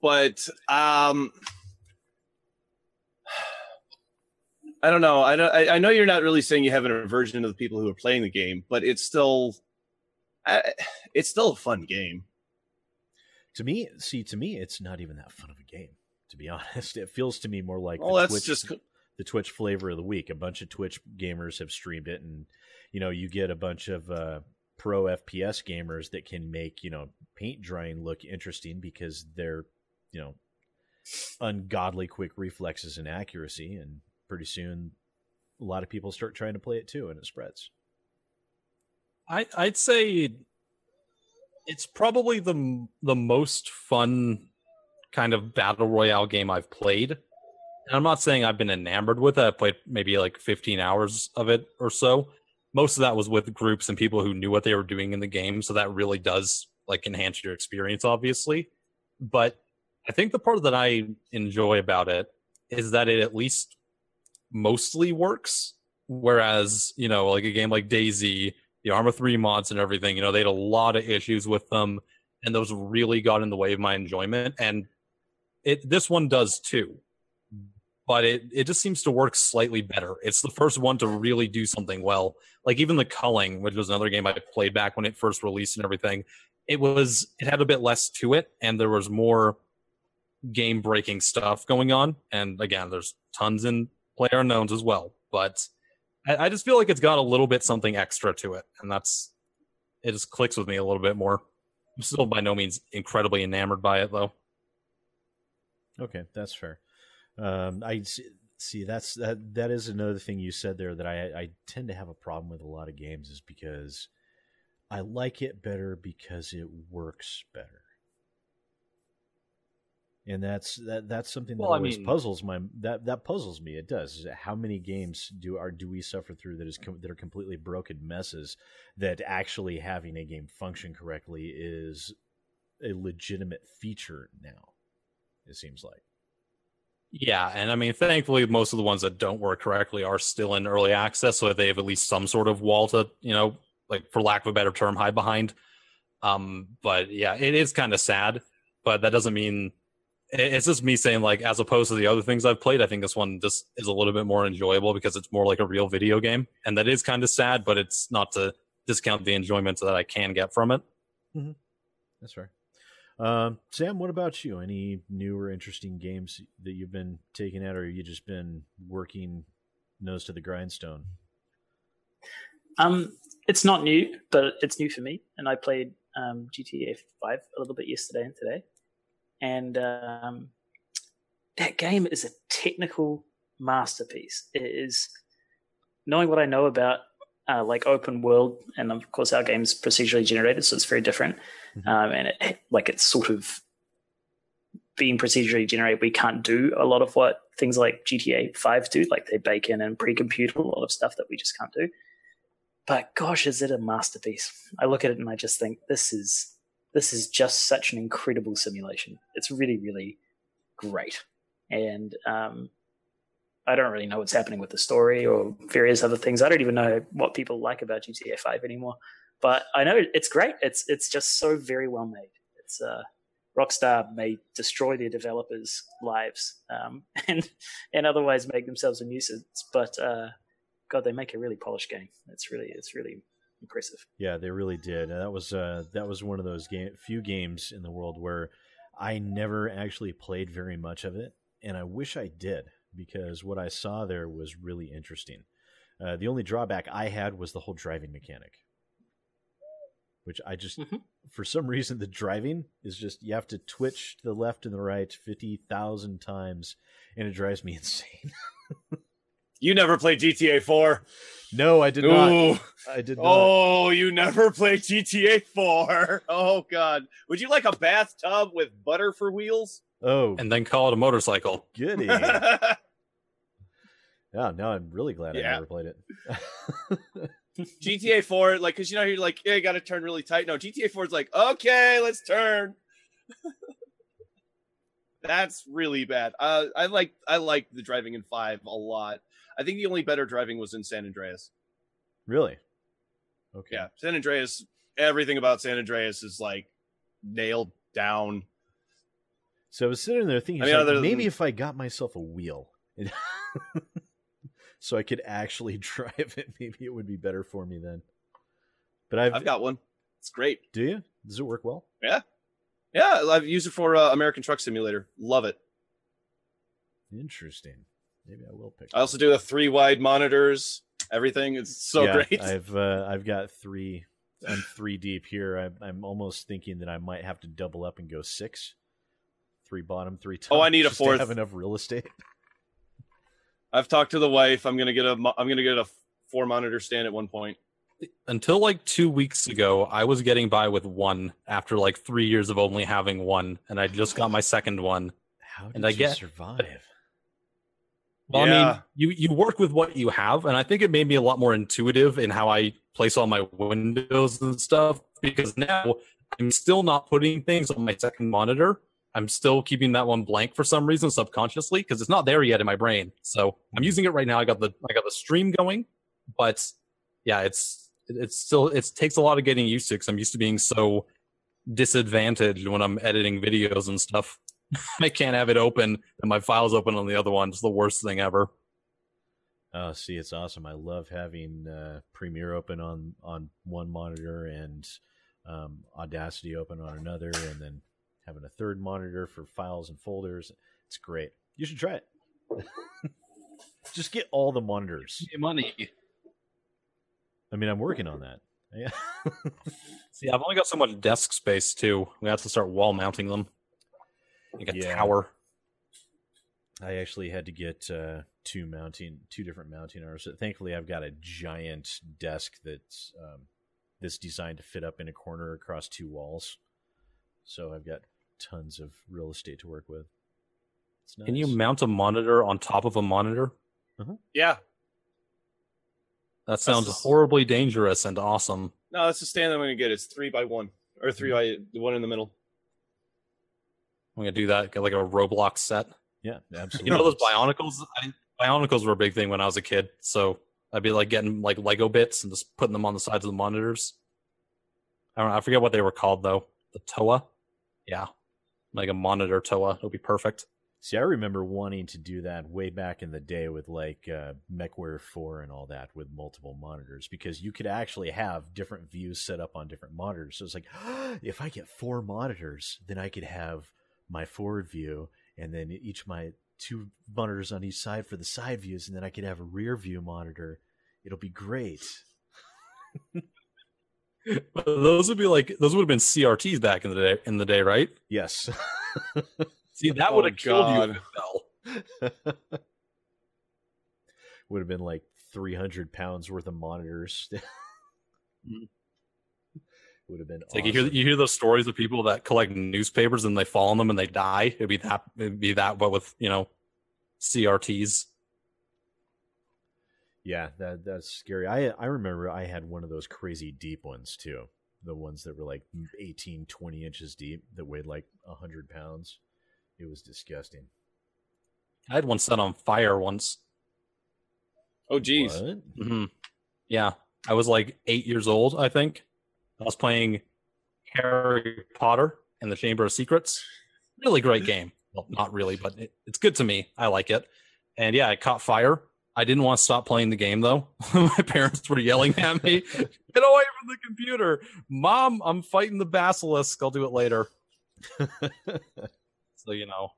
[0.01, 1.31] But um
[4.83, 5.21] I don't know.
[5.21, 7.53] I, don't, I, I know you're not really saying you have an aversion to the
[7.53, 9.55] people who are playing the game, but it's still
[11.13, 12.25] it's still a fun game.
[13.55, 15.95] To me, see, to me, it's not even that fun of a game.
[16.31, 18.71] To be honest, it feels to me more like well, that's Twitch, just
[19.17, 20.29] the Twitch flavor of the week.
[20.29, 22.45] A bunch of Twitch gamers have streamed it, and
[22.91, 24.41] you know, you get a bunch of uh,
[24.77, 29.63] pro FPS gamers that can make you know paint drying look interesting because they're
[30.11, 30.33] you know
[31.39, 34.01] ungodly quick reflexes and accuracy, and
[34.33, 34.89] pretty soon
[35.61, 37.69] a lot of people start trying to play it too and it spreads.
[39.29, 40.37] I i'd say
[41.67, 44.47] it's probably the the most fun
[45.11, 47.11] kind of battle royale game i've played.
[47.11, 49.43] And i'm not saying i've been enamored with it.
[49.43, 52.29] I played maybe like 15 hours of it or so.
[52.73, 55.19] Most of that was with groups and people who knew what they were doing in
[55.19, 58.69] the game so that really does like enhance your experience obviously.
[59.21, 59.59] But
[60.09, 62.25] i think the part that i enjoy about it
[62.71, 63.77] is that it at least
[64.53, 65.73] mostly works.
[66.07, 70.21] Whereas, you know, like a game like DayZ, the Arma 3 mods and everything, you
[70.21, 71.99] know, they had a lot of issues with them,
[72.43, 74.55] and those really got in the way of my enjoyment.
[74.59, 74.85] And
[75.63, 76.97] it this one does too.
[78.05, 80.15] But it, it just seems to work slightly better.
[80.23, 82.35] It's the first one to really do something well.
[82.65, 85.77] Like even the culling, which was another game I played back when it first released
[85.77, 86.25] and everything,
[86.67, 89.57] it was it had a bit less to it, and there was more
[90.51, 92.17] game breaking stuff going on.
[92.31, 95.13] And again, there's tons in player unknowns as well.
[95.31, 95.67] But
[96.27, 98.91] I, I, just feel like it's got a little bit something extra to it, and
[98.91, 99.31] that's
[100.03, 100.11] it.
[100.11, 101.41] Just clicks with me a little bit more.
[101.97, 104.33] I'm still by no means incredibly enamored by it, though.
[105.99, 106.79] Okay, that's fair.
[107.37, 108.03] Um, I
[108.57, 111.93] see that's that that is another thing you said there that I I tend to
[111.93, 114.07] have a problem with a lot of games is because
[114.89, 117.82] I like it better because it works better
[120.25, 123.59] and that's that that's something that well, always I mean, puzzles my that that puzzles
[123.59, 123.75] me.
[123.75, 124.25] It does.
[124.33, 127.57] How many games do are do we suffer through that is com- that are completely
[127.57, 128.55] broken messes
[128.97, 132.13] that actually having a game function correctly is
[132.83, 134.73] a legitimate feature now.
[135.45, 136.03] It seems like.
[137.11, 140.55] Yeah, and I mean, thankfully, most of the ones that don't work correctly are still
[140.55, 143.55] in early access, so they have at least some sort of wall to, you know,
[143.87, 145.53] like for lack of a better term, hide behind.
[146.23, 148.41] Um, but yeah, it is kind of sad,
[148.83, 149.73] but that doesn't mean
[150.39, 153.01] it's just me saying like as opposed to the other things i've played i think
[153.01, 155.87] this one just is a little bit more enjoyable because it's more like a real
[155.87, 156.47] video game.
[156.65, 158.53] And that is kind of sad but it's not to
[158.87, 160.81] discount the enjoyment that i can get from it.
[161.35, 161.51] Mm-hmm.
[162.21, 162.51] that's fair.
[163.19, 164.59] Um, sam what about you?
[164.59, 169.45] Any new or interesting games that you've been taking out or you just been working
[170.01, 171.03] nose to the grindstone?
[172.79, 173.17] Um
[173.47, 175.21] it's not new but it's new for me.
[175.37, 178.63] And i played um, gta 5 a little bit yesterday and today
[179.43, 180.47] and um,
[181.57, 183.25] that game is a technical
[183.59, 184.47] masterpiece.
[184.53, 185.09] It is
[186.07, 186.99] knowing what I know about
[187.49, 191.35] uh, like open world, and of course our game's procedurally generated, so it's very different.
[191.77, 191.89] Mm-hmm.
[191.89, 193.59] Um, and it, like it's sort of
[194.95, 199.03] being procedurally generated, we can't do a lot of what things like GTA Five do.
[199.11, 201.89] Like they bake in and pre-compute a lot of stuff that we just can't do.
[202.87, 204.53] But gosh, is it a masterpiece?
[204.79, 206.53] I look at it and I just think this is
[206.93, 209.19] this is just such an incredible simulation.
[209.35, 210.17] It's really, really
[210.77, 211.23] great.
[211.71, 212.69] And um,
[213.65, 216.41] I don't really know what's happening with the story or various other things.
[216.41, 218.95] I don't even know what people like about GTA 5 anymore.
[219.41, 220.55] But I know it's great.
[220.61, 222.31] It's it's just so very well made.
[222.63, 223.03] It's uh
[223.57, 227.47] Rockstar may destroy their developers' lives um, and
[227.93, 229.65] and otherwise make themselves a nuisance.
[229.71, 230.29] But uh,
[230.89, 232.09] God, they make a really polished game.
[232.29, 233.21] It's really it's really
[233.63, 234.05] impressive.
[234.19, 235.09] Yeah, they really did.
[235.09, 238.51] That was uh, that was one of those game, few games in the world where
[238.99, 243.57] I never actually played very much of it, and I wish I did because what
[243.57, 245.43] I saw there was really interesting.
[246.03, 248.53] Uh, the only drawback I had was the whole driving mechanic,
[250.25, 250.97] which I just, mm-hmm.
[251.31, 254.73] for some reason, the driving is just you have to twitch to the left and
[254.73, 256.75] the right fifty thousand times,
[257.17, 258.31] and it drives me insane.
[259.59, 261.03] You never played GTA 4.
[261.53, 262.09] No, I did Ooh.
[262.09, 262.61] not.
[262.89, 263.25] I did not.
[263.25, 266.23] Oh, you never played GTA 4.
[266.29, 267.03] Oh god.
[267.29, 269.81] Would you like a bathtub with butter for wheels?
[270.01, 270.35] Oh.
[270.37, 271.67] And then call it a motorcycle.
[271.77, 272.05] Goody.
[272.05, 272.75] yeah,
[274.33, 275.49] now I'm really glad yeah.
[275.49, 275.97] I never played it.
[277.83, 280.47] GTA 4, like, cause you know you're like, yeah, you got to turn really tight.
[280.47, 282.73] No, GTA 4 is like, okay, let's turn.
[285.21, 286.33] That's really bad.
[286.39, 289.19] Uh, I like I like the driving in five a lot.
[289.57, 291.51] I think the only better driving was in San Andreas.
[292.27, 292.57] Really?
[293.55, 293.69] Okay.
[293.71, 294.65] Yeah, San Andreas.
[294.97, 296.67] Everything about San Andreas is like
[297.23, 298.43] nailed down.
[299.69, 301.27] So I was sitting there thinking, I mean, like, maybe than...
[301.27, 302.69] if I got myself a wheel,
[304.79, 308.01] so I could actually drive it, maybe it would be better for me then.
[309.09, 309.77] But I've I've got one.
[310.19, 310.71] It's great.
[310.71, 311.03] Do you?
[311.25, 311.85] Does it work well?
[312.01, 312.21] Yeah,
[312.93, 313.23] yeah.
[313.29, 315.07] I've used it for uh, American Truck Simulator.
[315.19, 315.57] Love it.
[317.11, 317.85] Interesting.
[318.27, 318.89] Maybe I will pick.
[318.93, 320.81] I also do the three wide monitors.
[321.11, 322.41] Everything is so yeah, great.
[322.41, 324.05] I've uh, I've got three.
[324.47, 325.57] I'm three deep here.
[325.57, 328.75] I'm, I'm almost thinking that I might have to double up and go six.
[329.67, 330.57] Three bottom, three top.
[330.57, 331.19] Oh, I need a fourth.
[331.19, 332.07] have enough real estate.
[333.73, 334.65] I've talked to the wife.
[334.65, 335.11] I'm gonna get a.
[335.11, 335.85] I'm gonna get a
[336.29, 337.57] four monitor stand at one point.
[338.27, 342.49] Until like two weeks ago, I was getting by with one after like three years
[342.49, 345.11] of only having one, and I just got my second one.
[345.39, 346.85] How did and I you get, survive?
[348.33, 348.61] Well, yeah.
[348.61, 351.15] I mean, you you work with what you have, and I think it made me
[351.15, 355.01] a lot more intuitive in how I place all my windows and stuff.
[355.21, 355.95] Because now
[356.39, 358.81] I'm still not putting things on my second monitor.
[359.15, 362.59] I'm still keeping that one blank for some reason subconsciously because it's not there yet
[362.59, 363.11] in my brain.
[363.21, 364.39] So I'm using it right now.
[364.39, 365.85] I got the I got the stream going,
[366.37, 366.65] but
[367.25, 370.31] yeah, it's it's still it takes a lot of getting used to because I'm used
[370.31, 371.05] to being so
[371.71, 374.39] disadvantaged when I'm editing videos and stuff.
[375.01, 377.49] I can't have it open and my file's open on the other one.
[377.49, 378.49] It's the worst thing ever.
[379.75, 380.67] Oh, see, it's awesome.
[380.67, 384.87] I love having uh, Premiere open on on one monitor and
[385.47, 387.81] um, Audacity open on another, and then
[388.25, 390.51] having a third monitor for files and folders.
[390.87, 391.31] It's great.
[391.55, 392.07] You should try it.
[393.93, 395.25] Just get all the monitors.
[395.29, 395.73] Get money.
[397.51, 398.39] I mean, I'm working on that.
[398.75, 398.89] Yeah.
[400.11, 402.07] See, I've only got so much desk space too.
[402.21, 403.47] We have to start wall mounting them
[404.53, 404.95] like a yeah.
[404.95, 405.29] tower.
[406.81, 410.27] I actually had to get uh, two mounting, two different mounting arms.
[410.39, 413.43] Thankfully, I've got a giant desk that's um,
[414.01, 416.57] that's designed to fit up in a corner across two walls.
[417.43, 418.01] So I've got
[418.39, 420.05] tons of real estate to work with.
[421.17, 421.25] Nice.
[421.25, 423.51] Can you mount a monitor on top of a monitor?
[423.99, 424.15] Uh-huh.
[424.33, 424.57] Yeah.
[426.47, 428.73] That sounds that's horribly dangerous and awesome.
[428.91, 429.91] No, that's the stand I'm going to get.
[429.91, 430.69] It's three by one
[431.01, 431.33] or three mm.
[431.33, 432.31] by the one in the middle.
[434.15, 435.87] I'm gonna do that, get like a Roblox set.
[436.23, 436.91] Yeah, absolutely.
[436.91, 437.75] You know those Bionicles?
[437.97, 439.89] I, Bionicles were a big thing when I was a kid.
[439.99, 440.39] So
[440.71, 443.31] I'd be like getting like Lego bits and just putting them on the sides of
[443.31, 443.93] the monitors.
[445.15, 446.47] I don't know, I forget what they were called though.
[446.73, 447.23] The Toa?
[447.87, 448.07] Yeah.
[448.73, 449.75] Like a monitor Toa.
[449.75, 450.45] It'll be perfect.
[450.81, 454.33] See, I remember wanting to do that way back in the day with like uh,
[454.53, 459.21] MechWarrior 4 and all that with multiple monitors because you could actually have different views
[459.21, 460.37] set up on different monitors.
[460.37, 460.65] So it's like,
[461.21, 463.69] if I get four monitors, then I could have
[464.13, 468.61] my forward view and then each my two monitors on each side for the side
[468.61, 470.59] views and then I could have a rear view monitor.
[471.03, 471.83] It'll be great.
[474.65, 477.45] those would be like those would have been CRTs back in the day in the
[477.45, 477.89] day, right?
[478.07, 478.49] Yes.
[479.73, 482.13] See, that oh, would have killed you.
[484.47, 487.29] would have been like 300 pounds worth of monitors.
[488.47, 488.67] Mm.
[490.09, 490.57] Would have been awesome.
[490.57, 493.69] like you hear you hear those stories of people that collect newspapers and they fall
[493.69, 494.53] on them and they die.
[494.55, 496.49] It'd be that it'd be that, but with you know
[497.21, 498.05] CRTs.
[500.25, 501.47] Yeah, that that's scary.
[501.47, 504.45] I I remember I had one of those crazy deep ones too.
[504.85, 505.61] The ones that were like
[506.01, 509.19] 18, 20 inches deep that weighed like hundred pounds.
[509.79, 510.65] It was disgusting.
[511.89, 513.37] I had one set on fire once.
[514.89, 515.33] Oh, geez.
[515.33, 516.05] Mm-hmm.
[516.67, 516.91] Yeah,
[517.27, 519.03] I was like eight years old, I think.
[519.61, 520.21] I was playing
[520.93, 523.43] Harry Potter, and the Chamber of Secrets.
[524.03, 524.71] Really great game.
[524.93, 526.69] Well, not really, but it, it's good to me.
[526.77, 527.25] I like it.
[527.77, 528.81] And yeah, it caught fire.
[529.15, 530.67] I didn't want to stop playing the game though.
[530.93, 535.21] My parents were yelling at me, "Get away from the computer, mom!
[535.23, 536.61] I'm fighting the basilisk.
[536.61, 537.27] I'll do it later."
[539.35, 539.89] so you know.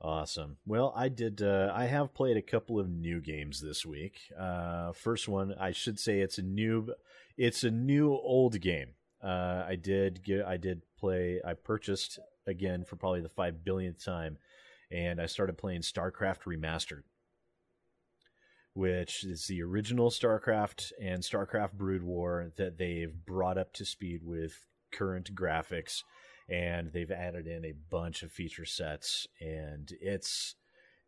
[0.00, 0.58] Awesome.
[0.66, 1.40] Well, I did.
[1.40, 4.20] Uh, I have played a couple of new games this week.
[4.38, 6.94] Uh, first one, I should say, it's a new.
[7.36, 8.90] It's a new old game.
[9.22, 10.44] Uh, I did get.
[10.44, 11.40] I did play.
[11.44, 14.36] I purchased again for probably the five billionth time,
[14.90, 17.04] and I started playing StarCraft Remastered,
[18.74, 24.20] which is the original StarCraft and StarCraft Brood War that they've brought up to speed
[24.22, 26.02] with current graphics
[26.48, 30.56] and they've added in a bunch of feature sets and it's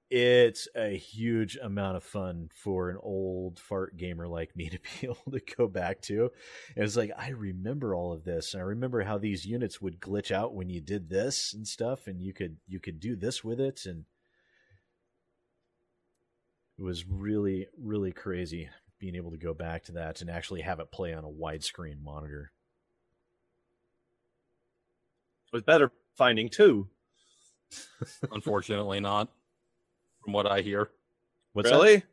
[0.09, 5.07] it's a huge amount of fun for an old fart gamer like me to be
[5.07, 6.31] able to go back to.
[6.77, 10.31] It's like I remember all of this, and I remember how these units would glitch
[10.31, 13.61] out when you did this and stuff, and you could you could do this with
[13.61, 14.05] it, and
[16.79, 18.69] it was really really crazy
[18.99, 22.03] being able to go back to that and actually have it play on a widescreen
[22.03, 22.53] monitor
[25.57, 26.89] with better finding too.
[28.33, 29.29] Unfortunately, not
[30.23, 30.91] from what I hear.
[31.53, 31.97] What's really?
[31.97, 32.05] That?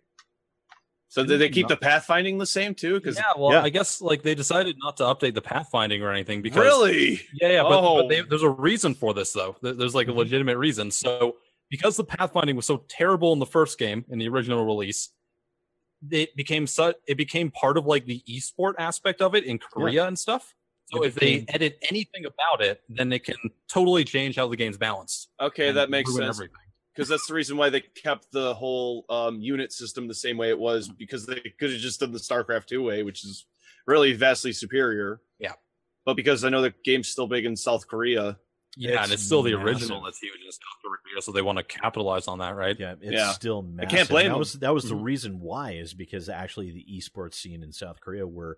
[1.09, 2.95] So did they keep the pathfinding the same too?
[2.95, 3.61] Because yeah, well, yeah.
[3.61, 7.49] I guess like they decided not to update the pathfinding or anything because really, yeah,
[7.49, 7.61] yeah.
[7.61, 8.01] But, oh.
[8.01, 9.55] but they, there's a reason for this though.
[9.61, 10.19] There's like a mm-hmm.
[10.19, 10.89] legitimate reason.
[10.89, 11.35] So
[11.69, 15.09] because the pathfinding was so terrible in the first game in the original release,
[16.09, 20.01] it became such it became part of like the esport aspect of it in Korea
[20.01, 20.07] yeah.
[20.07, 20.55] and stuff.
[20.85, 23.35] So if they edit anything about it, then it can
[23.69, 25.29] totally change how the game's balanced.
[25.39, 26.41] Okay, that makes sense.
[26.93, 30.49] Because that's the reason why they kept the whole um, unit system the same way
[30.49, 33.47] it was, because they could have just done the StarCraft 2 way, which is
[33.87, 35.19] really vastly superior.
[35.39, 35.53] Yeah.
[36.05, 38.37] But because I know the game's still big in South Korea.
[38.75, 41.59] Yeah, it's and it's still the original that's huge in South Korea, so they want
[41.59, 42.75] to capitalize on that, right?
[42.77, 43.31] Yeah, it's yeah.
[43.31, 43.87] still massive.
[43.87, 44.39] I can't blame that them.
[44.39, 45.03] was that was the mm-hmm.
[45.03, 48.57] reason why is because actually the esports scene in South Korea were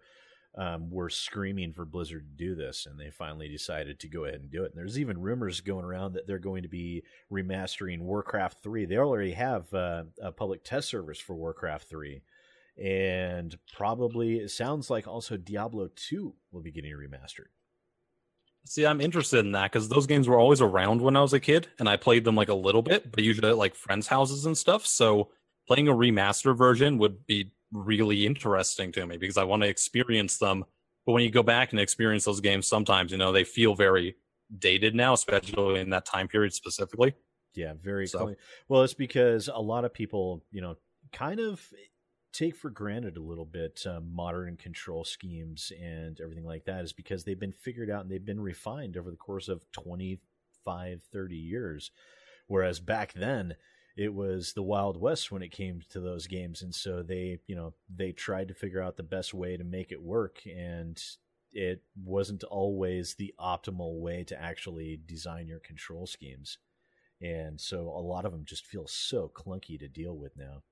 [0.58, 4.40] um, were screaming for Blizzard to do this, and they finally decided to go ahead
[4.40, 4.72] and do it.
[4.72, 8.86] And there's even rumors going around that they're going to be remastering Warcraft 3.
[8.86, 12.22] They already have uh, a public test service for Warcraft 3.
[12.82, 17.48] And probably it sounds like also Diablo 2 will be getting remastered.
[18.66, 21.40] See, I'm interested in that because those games were always around when I was a
[21.40, 24.46] kid, and I played them like a little bit, but usually at like friends' houses
[24.46, 24.88] and stuff.
[24.88, 25.30] So
[25.68, 30.38] playing a remaster version would be really interesting to me because I want to experience
[30.38, 30.66] them.
[31.06, 34.16] But when you go back and experience those games, sometimes you know they feel very
[34.58, 37.14] dated now, especially in that time period specifically.
[37.54, 38.36] Yeah, very so.
[38.68, 40.76] Well, it's because a lot of people, you know,
[41.14, 41.62] kind of
[42.36, 46.92] take for granted a little bit uh, modern control schemes and everything like that is
[46.92, 51.36] because they've been figured out and they've been refined over the course of 25 30
[51.36, 51.92] years
[52.48, 53.56] whereas back then
[53.98, 57.56] it was the wild west when it came to those games and so they you
[57.56, 61.02] know they tried to figure out the best way to make it work and
[61.56, 66.58] it wasn't always the optimal way to actually design your control schemes.
[67.22, 70.64] And so a lot of them just feel so clunky to deal with now.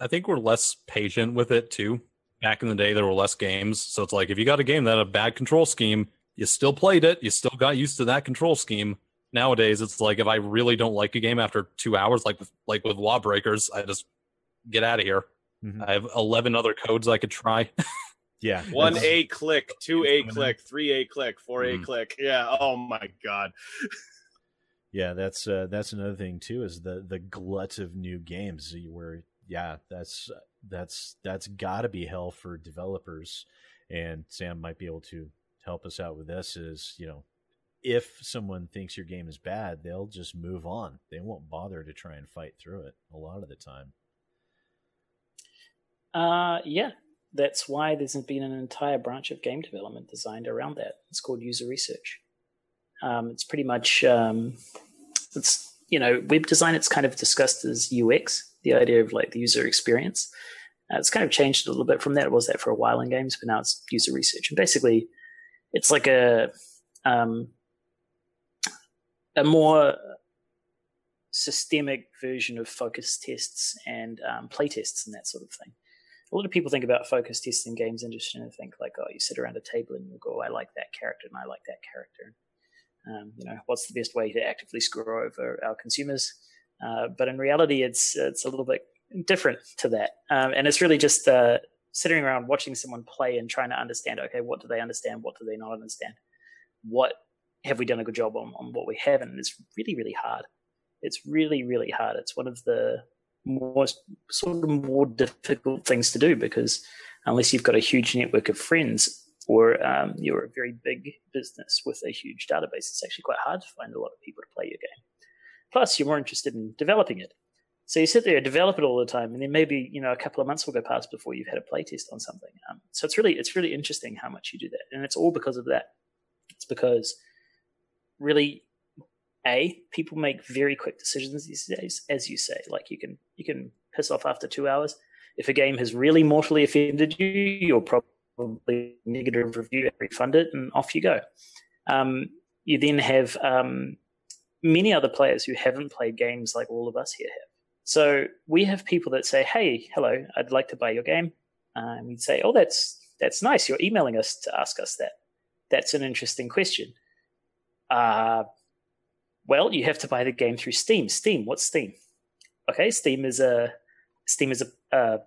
[0.00, 2.00] I think we're less patient with it too.
[2.42, 4.64] Back in the day there were less games so it's like if you got a
[4.64, 7.96] game that had a bad control scheme you still played it you still got used
[7.96, 8.96] to that control scheme
[9.32, 12.50] nowadays it's like if I really don't like a game after two hours, like with
[12.66, 14.06] like with Lawbreakers, I just
[14.70, 15.24] get out of here.
[15.64, 15.82] Mm-hmm.
[15.86, 17.70] I have eleven other codes I could try.
[18.40, 21.82] yeah, one A click, two A click, three A click, 4 A mm-hmm.
[21.84, 22.16] click.
[22.18, 22.46] Yeah.
[22.60, 23.52] Oh my god.
[24.92, 26.62] yeah, that's uh, that's another thing too.
[26.62, 30.30] Is the the glut of new games where yeah, that's
[30.68, 33.46] that's that's got to be hell for developers.
[33.90, 35.30] And Sam might be able to
[35.64, 36.56] help us out with this.
[36.56, 37.24] Is you know
[37.82, 40.98] if someone thinks your game is bad, they'll just move on.
[41.10, 43.92] They won't bother to try and fight through it a lot of the time.
[46.14, 46.90] Uh, yeah,
[47.32, 50.94] that's why there's been an entire branch of game development designed around that.
[51.10, 52.20] It's called user research.
[53.02, 54.54] Um, it's pretty much um,
[55.36, 56.74] it's you know web design.
[56.74, 60.30] It's kind of discussed as UX, the idea of like the user experience.
[60.92, 62.24] Uh, it's kind of changed a little bit from that.
[62.24, 64.50] It was that for a while in games, but now it's user research.
[64.50, 65.06] And basically,
[65.72, 66.50] it's like a
[67.04, 67.48] um,
[69.38, 69.94] a more
[71.30, 75.72] systemic version of focus tests and um, play tests and that sort of thing.
[76.30, 79.06] A lot of people think about focus tests in games industry and think like, oh,
[79.10, 81.62] you sit around a table and you go, I like that character and I like
[81.66, 82.34] that character.
[83.08, 86.34] Um, you know, what's the best way to actively screw over our consumers?
[86.84, 88.82] Uh, but in reality, it's it's a little bit
[89.26, 91.58] different to that, um, and it's really just uh,
[91.92, 94.20] sitting around watching someone play and trying to understand.
[94.20, 95.22] Okay, what do they understand?
[95.22, 96.14] What do they not understand?
[96.84, 97.14] What
[97.64, 99.22] have we done a good job on, on what we have?
[99.22, 100.44] And it's really, really hard.
[101.02, 102.16] It's really, really hard.
[102.16, 102.98] It's one of the
[103.44, 104.00] most
[104.30, 106.84] sort of more difficult things to do because
[107.26, 111.82] unless you've got a huge network of friends or um, you're a very big business
[111.86, 114.54] with a huge database, it's actually quite hard to find a lot of people to
[114.54, 115.04] play your game.
[115.72, 117.32] Plus, you're more interested in developing it.
[117.86, 120.16] So you sit there, develop it all the time, and then maybe you know a
[120.16, 122.50] couple of months will go past before you've had a playtest on something.
[122.70, 125.32] Um, so it's really it's really interesting how much you do that, and it's all
[125.32, 125.86] because of that.
[126.50, 127.16] It's because
[128.18, 128.64] really,
[129.46, 132.60] a people make very quick decisions these days, as you say.
[132.68, 134.96] Like you can you can piss off after two hours.
[135.36, 140.70] If a game has really mortally offended you, you'll probably negative review, refund it, and
[140.74, 141.20] off you go.
[141.86, 142.28] Um,
[142.64, 143.96] you then have um,
[144.62, 147.48] many other players who haven't played games like all of us here have.
[147.84, 151.32] So we have people that say, "Hey, hello, I'd like to buy your game,"
[151.74, 153.68] and we'd say, "Oh, that's that's nice.
[153.68, 155.12] You're emailing us to ask us that.
[155.70, 156.92] That's an interesting question."
[157.90, 158.44] Uh,
[159.46, 161.08] well, you have to buy the game through Steam.
[161.08, 161.94] Steam, what's Steam?
[162.70, 163.72] Okay, Steam is a
[164.26, 165.18] Steam is a uh,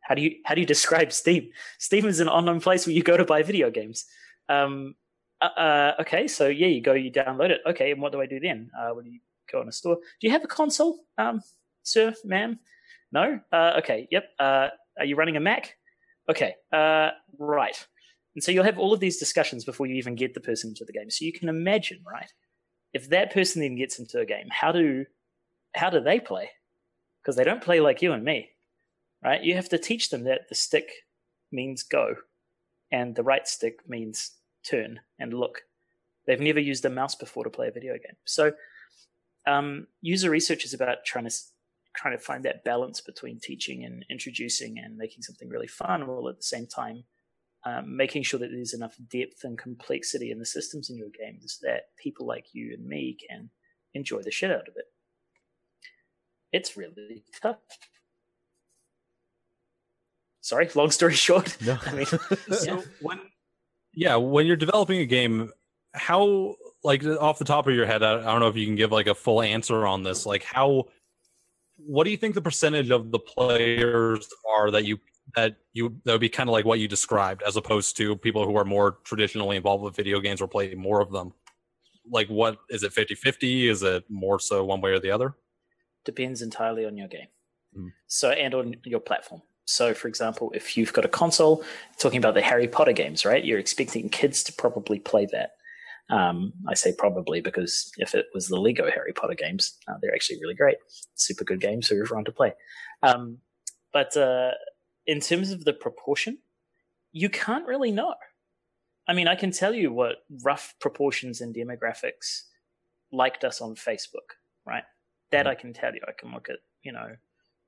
[0.00, 1.50] how do you how do you describe Steam?
[1.78, 4.06] Steam is an online place where you go to buy video games.
[4.48, 4.94] Um,
[5.40, 7.60] uh, uh, okay, so yeah, you go, you download it.
[7.66, 8.70] Okay, and what do I do then?
[8.78, 9.20] Uh, when you
[9.52, 11.42] go in a store, do you have a console, um,
[11.82, 12.58] sir, ma'am?
[13.12, 13.40] No.
[13.52, 14.08] Uh, okay.
[14.10, 14.24] Yep.
[14.38, 15.76] Uh, are you running a Mac?
[16.28, 16.54] Okay.
[16.72, 17.86] Uh, right.
[18.36, 20.84] And so you'll have all of these discussions before you even get the person into
[20.84, 21.08] the game.
[21.10, 22.30] So you can imagine, right?
[22.92, 25.06] If that person then gets into a game, how do
[25.74, 26.50] how do they play?
[27.22, 28.50] Because they don't play like you and me,
[29.24, 29.42] right?
[29.42, 30.90] You have to teach them that the stick
[31.50, 32.14] means go,
[32.92, 34.32] and the right stick means
[34.68, 35.62] turn and look.
[36.26, 38.16] They've never used a mouse before to play a video game.
[38.26, 38.52] So,
[39.46, 41.34] um, user research is about trying to
[41.96, 46.28] trying to find that balance between teaching and introducing and making something really fun, while
[46.28, 47.04] at the same time
[47.66, 51.58] um, making sure that there's enough depth and complexity in the systems in your games
[51.62, 53.50] that people like you and me can
[53.92, 54.84] enjoy the shit out of it.
[56.52, 57.56] It's really tough.
[60.42, 61.56] Sorry, long story short.
[61.60, 61.76] No.
[61.84, 62.06] I mean,
[62.52, 63.18] so when
[63.92, 65.50] yeah, when you're developing a game,
[65.92, 66.54] how
[66.84, 68.92] like off the top of your head, I, I don't know if you can give
[68.92, 70.24] like a full answer on this.
[70.24, 70.84] Like how,
[71.78, 74.98] what do you think the percentage of the players are that you
[75.34, 78.44] that you that would be kind of like what you described, as opposed to people
[78.44, 81.32] who are more traditionally involved with video games or play more of them?
[82.10, 83.68] Like, what is it 50 50?
[83.68, 85.34] Is it more so one way or the other?
[86.04, 87.26] Depends entirely on your game.
[87.76, 87.92] Mm.
[88.06, 89.42] So, and on your platform.
[89.66, 91.64] So, for example, if you've got a console,
[91.98, 93.44] talking about the Harry Potter games, right?
[93.44, 95.50] You're expecting kids to probably play that.
[96.08, 100.14] Um, I say probably because if it was the Lego Harry Potter games, uh, they're
[100.14, 100.76] actually really great,
[101.16, 102.52] super good games for everyone to play.
[103.02, 103.38] Um,
[103.92, 104.52] but uh,
[105.06, 106.38] in terms of the proportion,
[107.12, 108.14] you can't really know.
[109.08, 112.42] I mean, I can tell you what rough proportions and demographics
[113.12, 114.34] liked us on Facebook,
[114.66, 114.82] right?
[115.30, 115.50] That mm-hmm.
[115.50, 116.00] I can tell you.
[116.06, 117.16] I can look at, you know,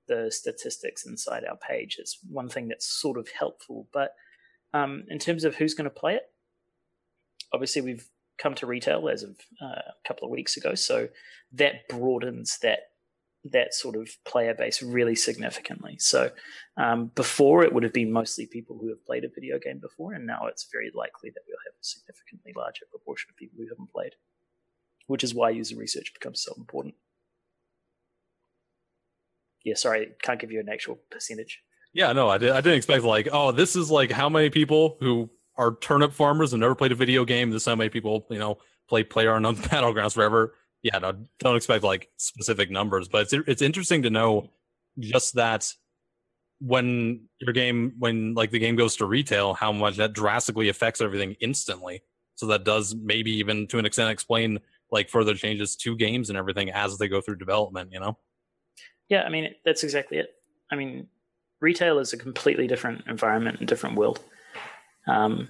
[0.08, 1.96] the statistics inside our page.
[1.98, 3.86] It's one thing that's sort of helpful.
[3.92, 4.14] But
[4.74, 6.24] um, in terms of who's going to play it,
[7.52, 8.08] obviously we've
[8.38, 11.08] come to retail as of uh, a couple of weeks ago, so
[11.52, 12.90] that broadens that
[13.44, 15.96] that sort of player base really significantly.
[15.98, 16.30] So
[16.76, 20.12] um, before it would have been mostly people who have played a video game before,
[20.12, 23.68] and now it's very likely that we'll have a significantly larger proportion of people who
[23.68, 24.14] haven't played,
[25.06, 26.94] which is why user research becomes so important
[29.68, 31.62] yeah, sorry, can't give you an actual percentage.
[31.92, 34.96] Yeah, no, I, did, I didn't expect like, oh, this is like how many people
[35.00, 37.50] who are turnip farmers and never played a video game.
[37.50, 38.58] This is how many people you know
[38.88, 40.54] play player on battlegrounds forever.
[40.82, 44.50] Yeah, no, don't expect like specific numbers, but it's it's interesting to know
[45.00, 45.72] just that
[46.60, 51.00] when your game when like the game goes to retail, how much that drastically affects
[51.00, 52.02] everything instantly.
[52.34, 54.60] So that does maybe even to an extent explain
[54.90, 57.92] like further changes to games and everything as they go through development.
[57.92, 58.18] You know.
[59.08, 60.30] Yeah, I mean that's exactly it.
[60.70, 61.08] I mean,
[61.60, 64.20] retail is a completely different environment and different world,
[65.06, 65.48] um,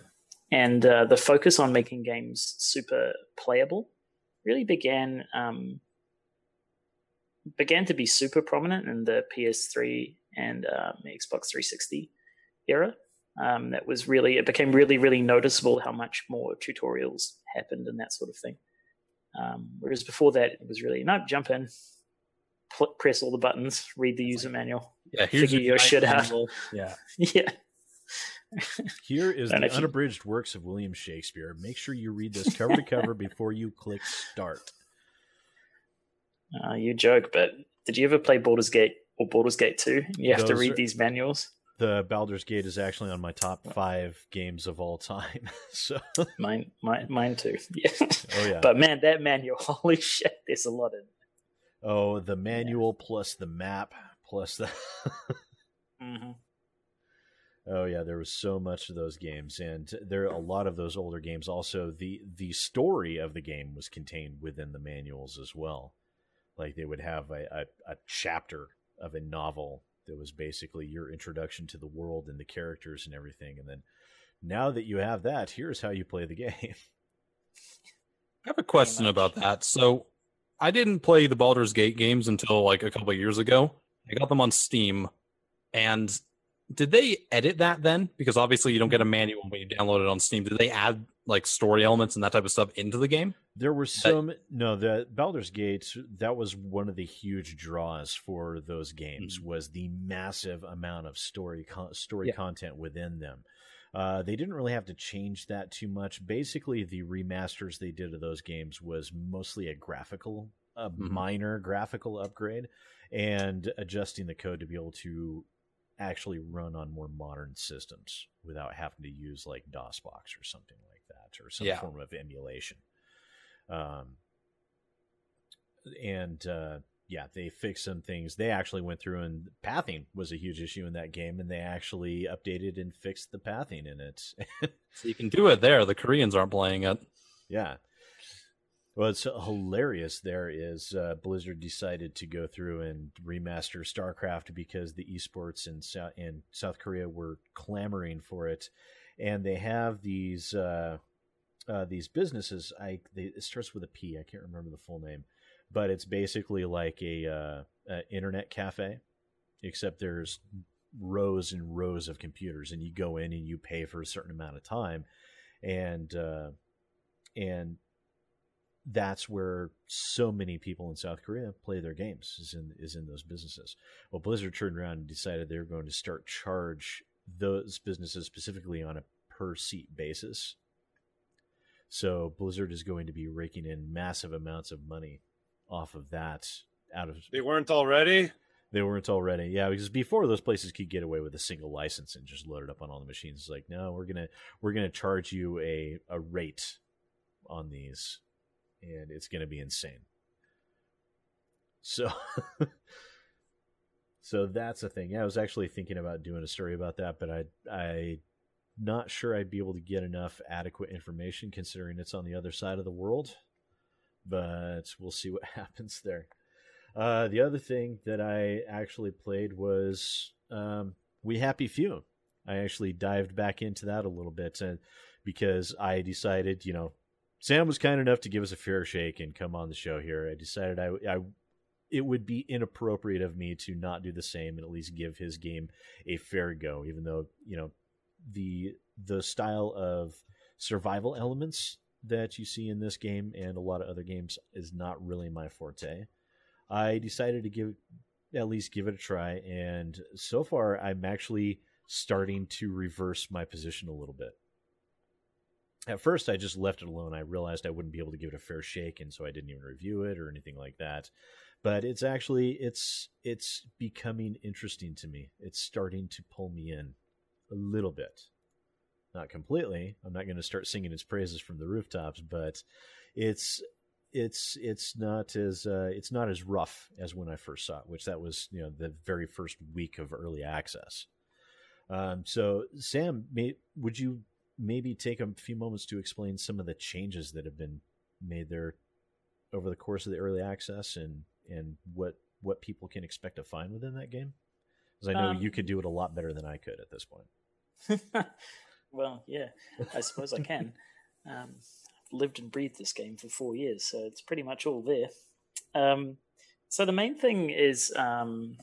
[0.53, 3.89] and uh, the focus on making games super playable
[4.45, 5.81] really began um,
[7.57, 12.11] began to be super prominent in the PS3 and um, Xbox 360
[12.69, 12.95] era.
[13.43, 18.01] Um, that was really it became really really noticeable how much more tutorials happened and
[18.01, 18.57] that sort of thing.
[19.41, 21.69] Um, whereas before that, it was really no jump in,
[22.77, 24.97] pl- press all the buttons, read the user manual.
[25.13, 26.33] Yeah, figure your shit out.
[26.73, 27.51] Yeah, yeah.
[29.03, 30.31] Here is the unabridged you...
[30.31, 31.55] works of William Shakespeare.
[31.61, 34.73] Make sure you read this cover to cover before you click start.
[36.65, 37.51] Uh, you joke, but
[37.87, 40.03] did you ever play Baldur's Gate or Baldur's Gate 2?
[40.17, 41.51] You have those to read are, these manuals.
[41.79, 45.49] the Baldur's Gate is actually on my top five games of all time.
[45.73, 45.99] so
[46.39, 47.57] mine, mine, mine too.
[47.75, 47.91] Yeah.
[48.37, 48.61] Oh yeah.
[48.63, 51.05] But man, that manual, holy shit, there's a lot in.
[51.83, 53.07] Oh, the manual yeah.
[53.07, 53.93] plus the map
[54.29, 54.71] plus the.
[56.03, 56.33] mm-hmm.
[57.71, 60.97] Oh yeah, there was so much of those games, and there a lot of those
[60.97, 61.49] older games.
[61.49, 65.93] Also, the the story of the game was contained within the manuals as well.
[66.57, 68.69] Like they would have a, a, a chapter
[69.01, 73.15] of a novel that was basically your introduction to the world and the characters and
[73.15, 73.59] everything.
[73.59, 73.83] And then
[74.43, 76.53] now that you have that, here's how you play the game.
[78.45, 79.63] I have a question about that.
[79.63, 80.07] So
[80.59, 83.73] I didn't play the Baldur's Gate games until like a couple years ago.
[84.11, 85.09] I got them on Steam.
[85.73, 86.19] And
[86.73, 88.11] did they edit that then?
[88.17, 90.45] Because obviously you don't get a manual when you download it on Steam.
[90.45, 93.35] Did they add like story elements and that type of stuff into the game?
[93.57, 98.15] There were some that, no, the Baldur's Gate that was one of the huge draws
[98.15, 99.49] for those games mm-hmm.
[99.49, 102.35] was the massive amount of story story yeah.
[102.35, 103.45] content within them.
[103.95, 106.25] Uh, they didn't really have to change that too much.
[106.27, 111.13] Basically, the remasters they did of those games was mostly a graphical, a mm-hmm.
[111.13, 112.69] minor graphical upgrade,
[113.11, 115.45] and adjusting the code to be able to
[115.99, 121.03] actually run on more modern systems without having to use like DOSBox or something like
[121.09, 121.81] that or some yeah.
[121.81, 122.77] form of emulation.
[123.69, 124.17] Um,
[126.03, 126.79] and uh,
[127.09, 128.37] yeah, they fixed some things.
[128.37, 131.59] They actually went through and pathing was a huge issue in that game, and they
[131.59, 134.21] actually updated and fixed the pathing in it.
[134.93, 135.85] so you can do it there.
[135.85, 136.99] The Koreans aren't playing it.
[137.49, 137.77] Yeah,
[138.99, 145.05] What's hilarious there is uh, Blizzard decided to go through and remaster StarCraft because the
[145.05, 148.71] esports in South in South Korea were clamoring for it,
[149.17, 150.99] and they have these uh,
[151.69, 152.73] uh, these businesses.
[152.81, 154.19] I they, it starts with a P.
[154.19, 155.23] I can't remember the full name,
[155.71, 158.99] but it's basically like a, uh, a internet cafe,
[159.63, 160.41] except there's
[161.01, 164.33] rows and rows of computers, and you go in and you pay for a certain
[164.33, 165.05] amount of time,
[165.63, 166.49] and uh,
[167.37, 167.77] and
[168.91, 173.07] that's where so many people in South Korea play their games is in is in
[173.07, 173.77] those businesses.
[174.11, 177.03] Well, Blizzard turned around and decided they were going to start charge
[177.39, 180.57] those businesses specifically on a per seat basis.
[181.91, 185.21] So Blizzard is going to be raking in massive amounts of money
[185.69, 186.49] off of that
[186.95, 188.33] out of They weren't already?
[188.73, 189.47] They weren't already.
[189.47, 192.65] Yeah, because before those places could get away with a single license and just load
[192.65, 193.41] it up on all the machines.
[193.41, 194.29] It's like, no, we're gonna
[194.61, 196.79] we're gonna charge you a, a rate
[197.47, 198.19] on these
[198.83, 200.01] and it's going to be insane.
[201.81, 202.11] So,
[204.21, 205.11] so that's a thing.
[205.11, 208.19] Yeah, I was actually thinking about doing a story about that, but I, I,
[208.81, 212.53] not sure I'd be able to get enough adequate information considering it's on the other
[212.53, 213.31] side of the world.
[214.27, 216.29] But we'll see what happens there.
[216.95, 222.05] Uh, the other thing that I actually played was um, We Happy Few.
[222.47, 224.79] I actually dived back into that a little bit, and
[225.23, 226.93] because I decided, you know,
[227.41, 230.01] Sam was kind enough to give us a fair shake and come on the show
[230.01, 230.29] here.
[230.31, 231.19] I decided I, I
[231.91, 235.17] it would be inappropriate of me to not do the same and at least give
[235.17, 235.69] his game
[236.07, 237.71] a fair go, even though you know
[238.33, 238.75] the
[239.05, 240.15] the style of
[240.59, 244.73] survival elements that you see in this game and a lot of other games is
[244.73, 246.07] not really my forte.
[246.69, 247.75] I decided to give
[248.35, 253.45] at least give it a try, and so far I'm actually starting to reverse my
[253.45, 254.37] position a little bit
[255.89, 257.15] at first I just left it alone.
[257.15, 259.31] I realized I wouldn't be able to give it a fair shake, and so I
[259.31, 261.11] didn't even review it or anything like that.
[261.63, 265.31] But it's actually it's it's becoming interesting to me.
[265.41, 266.95] It's starting to pull me in
[267.51, 268.21] a little bit,
[269.15, 269.97] not completely.
[270.05, 272.63] I'm not going to start singing its praises from the rooftops, but
[273.17, 273.63] it's
[274.13, 277.89] it's it's not as uh, it's not as rough as when I first saw it,
[277.89, 281.07] which that was you know the very first week of early access.
[281.91, 284.21] Um, so Sam, may, would you
[284.59, 287.81] maybe take a few moments to explain some of the changes that have been
[288.27, 288.75] made there
[289.53, 293.45] over the course of the early access and and what what people can expect to
[293.45, 294.33] find within that game?
[295.01, 296.91] Because I know um, you could do it a lot better than I could at
[296.91, 298.01] this point.
[298.93, 299.49] well, yeah,
[299.95, 300.73] I suppose I can.
[301.29, 304.81] Um, I've lived and breathed this game for four years, so it's pretty much all
[304.81, 305.09] there.
[305.75, 306.17] Um,
[306.71, 308.57] so the main thing is um,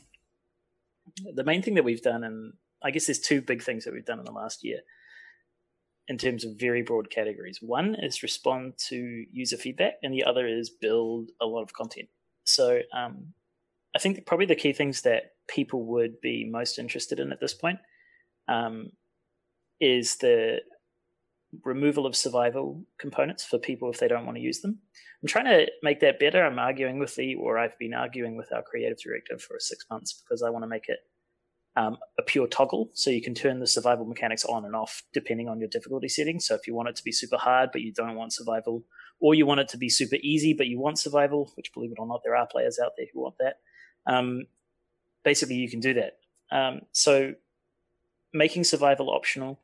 [1.31, 4.05] the main thing that we've done, and I guess there's two big things that we've
[4.05, 4.79] done in the last year
[6.07, 7.59] in terms of very broad categories.
[7.61, 12.09] One is respond to user feedback, and the other is build a lot of content.
[12.43, 13.33] So um,
[13.95, 17.53] I think probably the key things that people would be most interested in at this
[17.53, 17.79] point
[18.47, 18.91] um,
[19.79, 20.59] is the
[21.63, 24.79] removal of survival components for people if they don't want to use them.
[25.21, 26.43] I'm trying to make that better.
[26.43, 30.21] I'm arguing with the, or I've been arguing with our creative director for six months
[30.21, 30.99] because I want to make it
[31.77, 35.49] um, a pure toggle, so you can turn the survival mechanics on and off depending
[35.49, 36.45] on your difficulty settings.
[36.45, 38.83] So if you want it to be super hard but you don't want survival,
[39.19, 41.99] or you want it to be super easy but you want survival, which believe it
[41.99, 43.59] or not, there are players out there who want that.
[44.07, 44.43] Um,
[45.23, 46.17] basically, you can do that.
[46.51, 47.33] Um, so
[48.33, 49.59] making survival optional,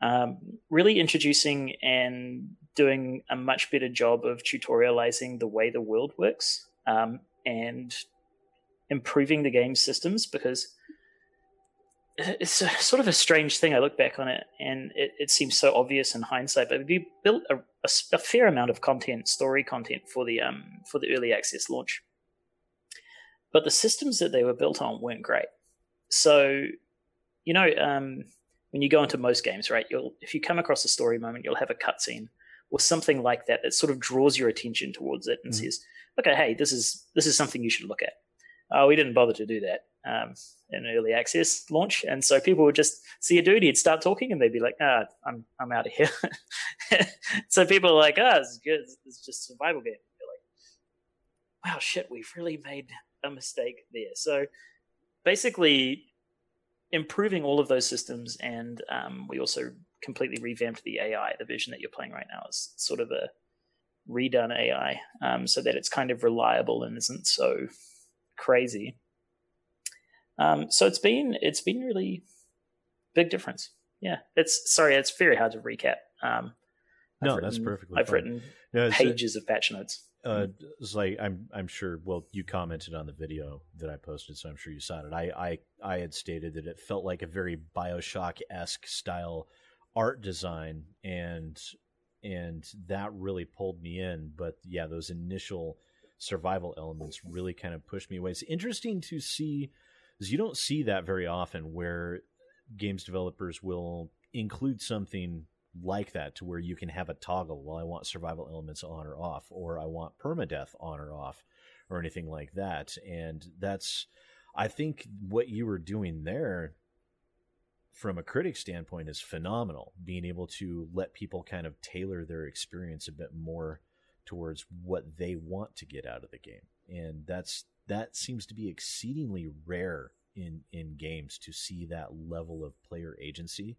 [0.00, 0.38] um,
[0.70, 6.66] really introducing and doing a much better job of tutorializing the way the world works
[6.86, 7.94] um, and
[8.88, 10.68] improving the game systems because
[12.18, 13.74] it's a, sort of a strange thing.
[13.74, 17.06] I look back on it and it, it seems so obvious in hindsight, but we
[17.24, 21.14] built a, a, a, fair amount of content, story content for the um, for the
[21.14, 22.02] early access launch.
[23.52, 25.46] But the systems that they were built on weren't great.
[26.10, 26.64] So,
[27.44, 28.24] you know, um,
[28.70, 29.86] when you go into most games, right?
[29.90, 32.28] You'll if you come across a story moment, you'll have a cutscene
[32.70, 35.64] or something like that that sort of draws your attention towards it and mm-hmm.
[35.64, 35.84] says,
[36.18, 38.14] "Okay, hey, this is this is something you should look at."
[38.70, 40.34] Oh, we didn't bother to do that um,
[40.70, 44.32] in early access launch, and so people would just see a dude, he'd start talking,
[44.32, 46.10] and they'd be like, "Ah, I'm I'm out of here."
[47.48, 48.80] so people are like, "Ah, oh, is good.
[49.06, 52.90] It's just survival game." You're like, "Wow, shit, we've really made
[53.24, 54.46] a mistake there." So
[55.24, 56.04] basically,
[56.92, 59.72] improving all of those systems, and um, we also
[60.02, 61.34] completely revamped the AI.
[61.38, 63.28] The version that you're playing right now is sort of a
[64.08, 67.66] redone AI, um, so that it's kind of reliable and isn't so
[68.38, 68.96] crazy.
[70.38, 72.22] Um, so it's been it's been really
[73.14, 73.70] big difference.
[74.00, 75.96] Yeah, it's sorry, it's very hard to recap.
[76.22, 76.52] Um,
[77.20, 77.98] no, written, that's perfectly.
[77.98, 78.14] I've fine.
[78.14, 80.04] written no, pages of patch notes.
[80.24, 80.46] Uh,
[80.80, 82.00] it's like I'm I'm sure.
[82.04, 85.12] Well, you commented on the video that I posted, so I'm sure you saw it.
[85.12, 89.48] I I I had stated that it felt like a very Bioshock esque style
[89.96, 91.60] art design, and
[92.22, 94.32] and that really pulled me in.
[94.36, 95.78] But yeah, those initial
[96.18, 98.32] survival elements really kind of pushed me away.
[98.32, 99.70] It's interesting to see
[100.18, 102.20] because you don't see that very often where
[102.76, 105.44] games developers will include something
[105.82, 107.62] like that to where you can have a toggle.
[107.62, 111.44] Well, I want survival elements on or off, or I want permadeath on or off,
[111.88, 112.96] or anything like that.
[113.08, 114.06] And that's,
[114.56, 116.74] I think, what you were doing there
[117.92, 119.92] from a critic standpoint is phenomenal.
[120.02, 123.80] Being able to let people kind of tailor their experience a bit more
[124.26, 126.66] towards what they want to get out of the game.
[126.88, 132.64] And that's that seems to be exceedingly rare in in games to see that level
[132.64, 133.76] of player agency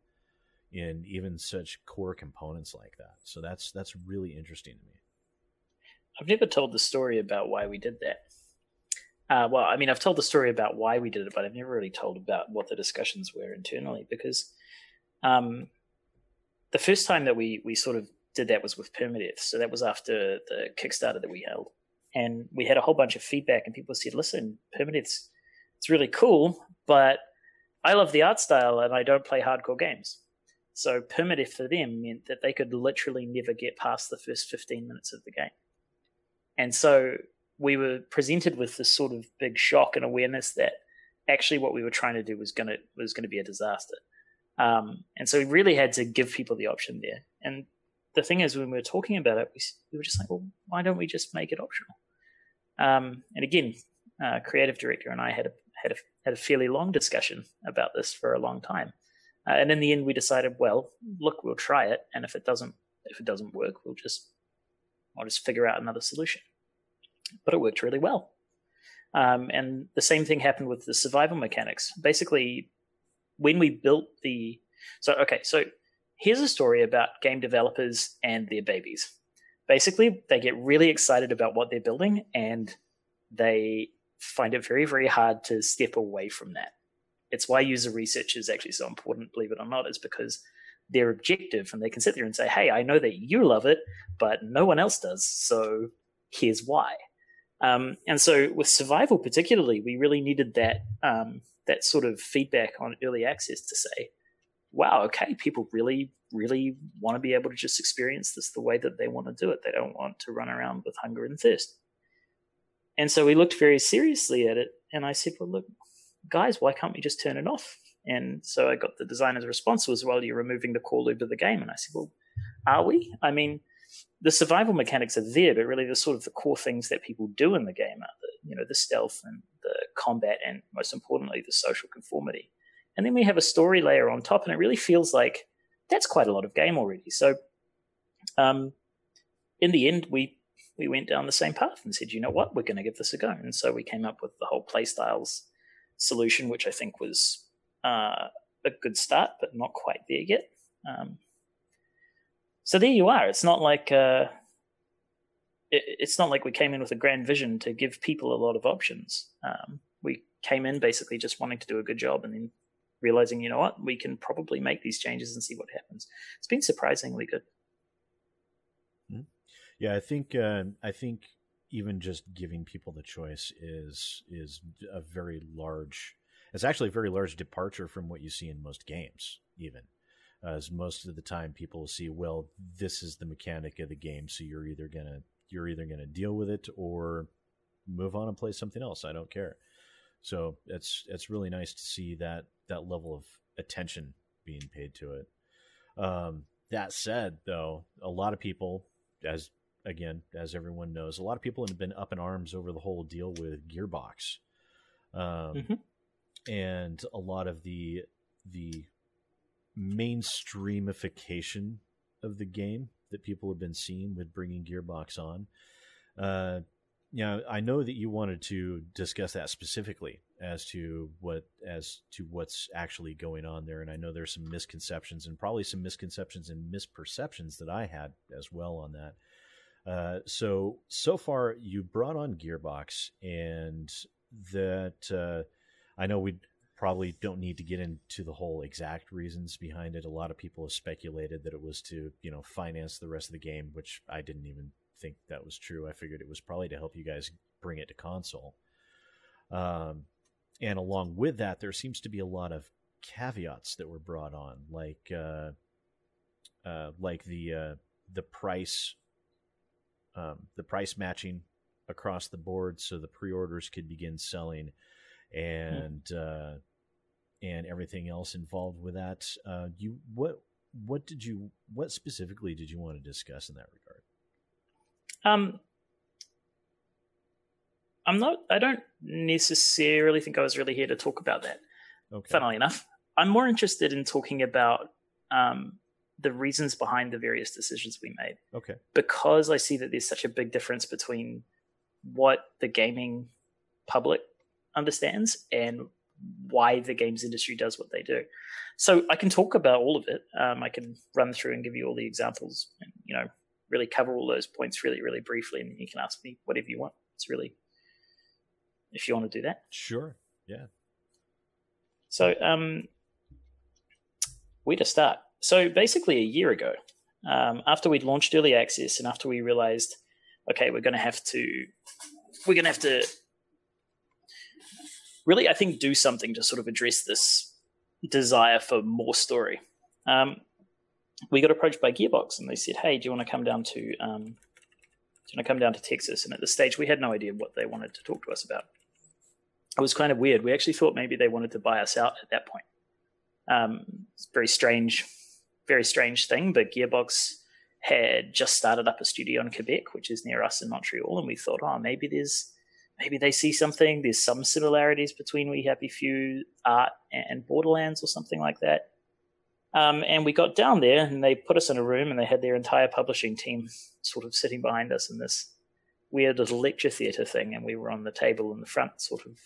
[0.71, 3.15] in even such core components like that.
[3.23, 5.01] So that's that's really interesting to me.
[6.19, 8.23] I've never told the story about why we did that.
[9.29, 11.53] Uh, well, I mean, I've told the story about why we did it, but I've
[11.53, 14.51] never really told about what the discussions were internally because
[15.21, 15.67] um,
[16.71, 19.39] the first time that we we sort of did that was with permadeath.
[19.39, 21.67] So that was after the Kickstarter that we held.
[22.15, 25.29] And we had a whole bunch of feedback, and people said, listen, permadeath's
[25.79, 27.19] it's really cool, but
[27.83, 30.19] I love the art style and I don't play hardcore games.
[30.73, 34.87] So permadeath for them meant that they could literally never get past the first 15
[34.87, 35.49] minutes of the game.
[36.57, 37.15] And so
[37.57, 40.73] we were presented with this sort of big shock and awareness that
[41.29, 43.43] actually what we were trying to do was going to was going to be a
[43.43, 43.95] disaster.
[44.57, 47.23] Um, and so we really had to give people the option there.
[47.41, 47.65] And
[48.19, 49.61] the thing is, when we were talking about it, we,
[49.91, 51.95] we were just like, well, why don't we just make it optional?
[52.77, 53.73] Um, and again,
[54.23, 55.51] uh, creative director and I had a
[55.81, 55.95] had a
[56.25, 58.91] had a fairly long discussion about this for a long time,
[59.47, 62.45] uh, and in the end, we decided, well, look, we'll try it, and if it
[62.45, 62.73] doesn't
[63.05, 64.29] if it doesn't work, we'll just
[65.17, 66.41] I'll just figure out another solution.
[67.45, 68.31] But it worked really well.
[69.13, 71.91] Um, and the same thing happened with the survival mechanics.
[72.01, 72.71] Basically,
[73.37, 74.59] when we built the
[75.01, 75.63] so okay, so
[76.19, 79.11] here's a story about game developers and their babies.
[79.67, 82.75] Basically, they get really excited about what they're building and
[83.31, 83.89] they
[84.19, 86.73] find it very, very hard to step away from that.
[87.31, 90.41] It's why user research is actually so important, believe it or not, is because
[90.89, 93.65] they're objective and they can sit there and say, hey, I know that you love
[93.65, 93.79] it,
[94.17, 95.25] but no one else does.
[95.25, 95.89] So
[96.31, 96.95] here's why.
[97.61, 102.71] Um, and so with survival particularly, we really needed that um, that sort of feedback
[102.79, 104.09] on early access to say,
[104.71, 108.77] wow, okay, people really, really want to be able to just experience this the way
[108.77, 109.59] that they want to do it.
[109.63, 111.75] They don't want to run around with hunger and thirst.
[112.97, 115.65] And so we looked very seriously at it, and I said, well, look,
[116.29, 117.77] guys, why can't we just turn it off?
[118.05, 121.29] And so I got the designer's response was, well, you're removing the core loop of
[121.29, 121.61] the game.
[121.61, 122.11] And I said, well,
[122.67, 123.13] are we?
[123.21, 123.61] I mean,
[124.21, 127.29] the survival mechanics are there, but really the sort of the core things that people
[127.35, 130.93] do in the game are the, you know, the stealth and the combat, and most
[130.93, 132.49] importantly, the social conformity.
[132.99, 135.47] And then we have a story layer on top, and it really feels like
[135.89, 137.09] that's quite a lot of game already.
[137.09, 137.35] So,
[138.37, 138.73] um,
[139.61, 140.35] in the end, we
[140.77, 142.97] we went down the same path and said, you know what, we're going to give
[142.97, 143.29] this a go.
[143.29, 145.43] And so we came up with the whole playstyles
[145.95, 147.45] solution, which I think was
[147.85, 148.27] uh,
[148.65, 150.49] a good start, but not quite there yet.
[150.85, 151.19] Um,
[152.65, 153.29] so there you are.
[153.29, 154.25] It's not like uh,
[155.71, 158.43] it, it's not like we came in with a grand vision to give people a
[158.43, 159.29] lot of options.
[159.41, 162.51] Um, we came in basically just wanting to do a good job, and then
[163.01, 166.07] realizing, you know what, we can probably make these changes and see what happens.
[166.37, 167.41] It's been surprisingly good.
[169.11, 169.21] Hmm.
[169.79, 171.21] Yeah, I think uh, I think
[171.71, 176.15] even just giving people the choice is is a very large.
[176.53, 179.81] It's actually a very large departure from what you see in most games, even.
[180.43, 182.47] As most of the time, people will see, well,
[182.77, 186.35] this is the mechanic of the game, so you're either gonna you're either gonna deal
[186.35, 187.27] with it or
[187.87, 189.03] move on and play something else.
[189.03, 189.57] I don't care.
[190.21, 193.23] So it's it's really nice to see that that level of
[193.57, 194.13] attention
[194.45, 195.27] being paid to it.
[195.97, 198.85] Um, that said, though, a lot of people,
[199.23, 199.49] as
[199.85, 202.79] again, as everyone knows, a lot of people have been up in arms over the
[202.79, 204.37] whole deal with Gearbox,
[205.13, 205.73] um, mm-hmm.
[206.51, 208.03] and a lot of the
[208.49, 208.85] the
[209.77, 211.75] mainstreamification
[212.23, 215.47] of the game that people have been seeing with bringing Gearbox on.
[216.17, 216.59] Uh,
[217.11, 222.23] yeah, I know that you wanted to discuss that specifically as to what as to
[222.29, 226.49] what's actually going on there, and I know there's some misconceptions and probably some misconceptions
[226.49, 229.91] and misperceptions that I had as well on that.
[229.91, 233.89] Uh, so so far, you brought on Gearbox, and
[234.53, 235.43] that uh,
[236.01, 236.35] I know we
[236.75, 240.05] probably don't need to get into the whole exact reasons behind it.
[240.05, 243.29] A lot of people have speculated that it was to you know finance the rest
[243.29, 245.87] of the game, which I didn't even think that was true.
[245.87, 247.31] I figured it was probably to help you guys
[247.61, 248.55] bring it to console.
[249.51, 250.03] Um,
[250.61, 252.69] and along with that, there seems to be a lot of
[253.01, 255.51] caveats that were brought on, like uh,
[256.65, 257.75] uh, like the uh,
[258.13, 258.95] the price
[260.15, 261.41] um, the price matching
[261.87, 264.71] across the board, so the pre-orders could begin selling,
[265.33, 266.59] and mm.
[267.41, 269.25] and everything else involved with that.
[269.45, 270.41] Uh, you what
[270.85, 274.03] what did you what specifically did you want to discuss in that regard?
[275.25, 275.59] Um,
[278.05, 278.39] I'm not.
[278.49, 281.59] I don't necessarily think I was really here to talk about that.
[282.11, 282.27] Okay.
[282.29, 282.85] Funnily enough,
[283.17, 284.89] I'm more interested in talking about
[285.31, 285.73] um,
[286.19, 288.35] the reasons behind the various decisions we made.
[288.53, 288.75] Okay.
[288.95, 291.43] Because I see that there's such a big difference between
[292.13, 293.27] what the gaming
[293.87, 294.21] public
[294.75, 295.81] understands and
[296.49, 298.23] why the games industry does what they do.
[298.77, 300.21] So I can talk about all of it.
[300.39, 302.67] Um, I can run through and give you all the examples.
[302.81, 303.27] And, you know,
[303.69, 306.79] really cover all those points really, really briefly, and you can ask me whatever you
[306.79, 306.93] want.
[307.15, 307.53] It's really,
[308.91, 309.63] if you want to do that.
[309.69, 310.15] Sure.
[310.47, 310.65] Yeah.
[312.09, 312.83] So, um,
[314.63, 315.19] where to start?
[315.41, 316.73] So, basically, a year ago,
[317.29, 319.95] um, after we'd launched early access, and after we realized,
[320.49, 321.65] okay, we're going to have to,
[322.47, 323.05] we're going to have to
[325.25, 327.53] really, I think, do something to sort of address this
[328.09, 329.59] desire for more story.
[330.07, 330.37] Um,
[331.31, 333.63] we got approached by Gearbox and they said, "Hey, do you want to come down
[333.63, 336.87] to um, do you want to come down to Texas?" And at this stage, we
[336.87, 338.65] had no idea what they wanted to talk to us about.
[339.77, 340.43] It was kind of weird.
[340.43, 342.65] We actually thought maybe they wanted to buy us out at that point.
[343.49, 345.05] Um, it's very strange,
[345.67, 346.53] very strange thing.
[346.53, 347.33] But Gearbox
[347.81, 351.27] had just started up a studio in Quebec, which is near us in Montreal, and
[351.27, 352.51] we thought, oh, maybe there's
[352.99, 354.01] maybe they see something.
[354.01, 358.89] There's some similarities between We Happy Few art and Borderlands or something like that.
[359.73, 362.25] Um, and we got down there and they put us in a room and they
[362.25, 363.69] had their entire publishing team
[364.01, 365.51] sort of sitting behind us in this
[366.11, 367.53] weird little lecture theatre thing.
[367.53, 369.37] And we were on the table in the front, sort of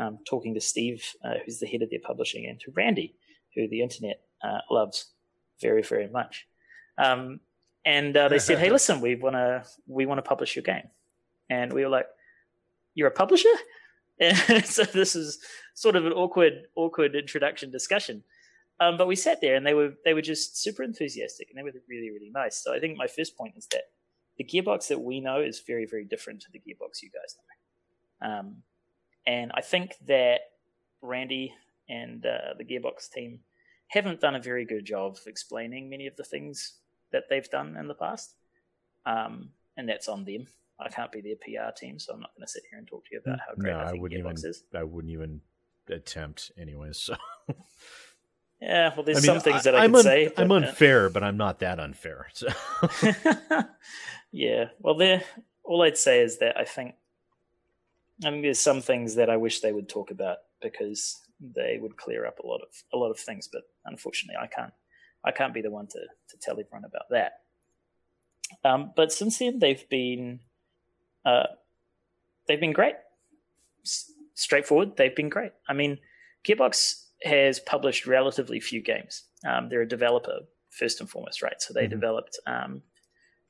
[0.00, 3.14] um, talking to Steve, uh, who's the head of their publishing, and to Randy,
[3.54, 5.06] who the internet uh, loves
[5.60, 6.46] very, very much.
[6.96, 7.40] Um,
[7.84, 10.88] and uh, they said, "Hey, listen, we want to we want to publish your game,"
[11.48, 12.06] and we were like,
[12.94, 13.48] "You're a publisher?"
[14.22, 15.38] And so this is
[15.72, 18.22] sort of an awkward, awkward introduction discussion.
[18.80, 21.62] Um, but we sat there and they were they were just super enthusiastic and they
[21.62, 22.56] were really really nice.
[22.62, 23.84] So I think my first point is that
[24.38, 28.28] the gearbox that we know is very very different to the gearbox you guys know.
[28.28, 28.56] Um,
[29.26, 30.40] and I think that
[31.02, 31.54] Randy
[31.88, 33.40] and uh, the gearbox team
[33.88, 36.74] haven't done a very good job of explaining many of the things
[37.12, 38.34] that they've done in the past.
[39.04, 40.46] Um, and that's on them.
[40.78, 43.04] I can't be their PR team, so I'm not going to sit here and talk
[43.06, 44.64] to you about how great no, I, I wouldn't even, is.
[44.74, 45.40] I wouldn't even
[45.88, 46.98] attempt, anyways.
[46.98, 47.16] So
[48.60, 50.28] Yeah, well, there's I mean, some things that I, I can un- say.
[50.34, 52.28] But, I'm uh, unfair, but I'm not that unfair.
[52.34, 52.48] So.
[54.32, 55.22] yeah, well, there.
[55.64, 56.94] All I'd say is that I think,
[58.24, 61.96] I mean, there's some things that I wish they would talk about because they would
[61.96, 63.48] clear up a lot of a lot of things.
[63.50, 64.72] But unfortunately, I can't.
[65.24, 67.32] I can't be the one to to tell everyone about that.
[68.64, 70.40] Um, but since then, they've been
[71.24, 71.46] uh,
[72.46, 72.96] they've been great
[74.40, 74.96] straightforward.
[74.96, 75.52] They've been great.
[75.68, 75.98] I mean,
[76.44, 79.24] Gearbox has published relatively few games.
[79.46, 80.40] Um, they're a developer
[80.70, 81.60] first and foremost, right?
[81.60, 81.90] So they mm-hmm.
[81.90, 82.82] developed um,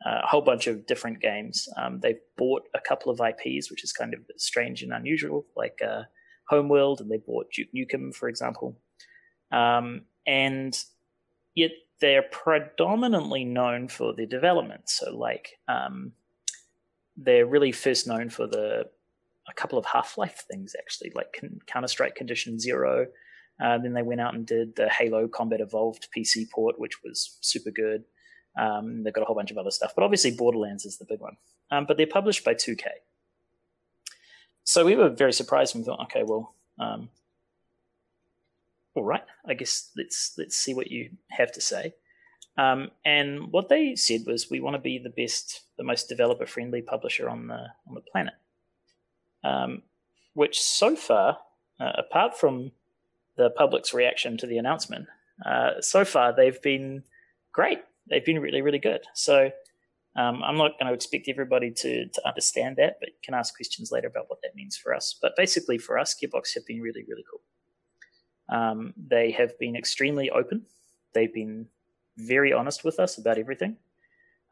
[0.04, 1.68] a whole bunch of different games.
[1.76, 5.80] Um, they've bought a couple of IPs, which is kind of strange and unusual, like
[5.86, 6.04] uh,
[6.48, 8.76] Homeworld, and they bought Duke Nukem, for example.
[9.52, 10.78] Um, and
[11.54, 14.88] yet they're predominantly known for their development.
[14.88, 16.12] So, like, um,
[17.16, 18.88] they're really first known for the
[19.48, 23.06] a couple of Half Life things, actually, like Counter Strike Condition Zero.
[23.62, 27.38] Uh, then they went out and did the Halo Combat Evolved PC port, which was
[27.40, 28.04] super good.
[28.58, 31.20] Um, they've got a whole bunch of other stuff, but obviously Borderlands is the big
[31.20, 31.36] one.
[31.70, 32.86] Um, but they're published by 2K.
[34.64, 37.08] So we were very surprised and we thought, okay, well, um,
[38.94, 41.94] all right, I guess let's let's see what you have to say.
[42.56, 46.44] Um, and what they said was, we want to be the best, the most developer
[46.46, 48.34] friendly publisher on the on the planet.
[49.44, 49.82] Um,
[50.34, 51.38] which so far,
[51.78, 52.72] uh, apart from
[53.41, 55.07] the public's reaction to the announcement,
[55.47, 57.03] uh, so far they've been
[57.53, 57.78] great.
[58.09, 59.03] They've been really, really good.
[59.14, 59.51] So
[60.16, 63.91] um, I'm not going to expect everybody to to understand that, but can ask questions
[63.91, 65.16] later about what that means for us.
[65.20, 67.41] But basically, for us, Gearbox have been really, really cool.
[68.57, 70.66] Um, they have been extremely open.
[71.14, 71.66] They've been
[72.16, 73.76] very honest with us about everything,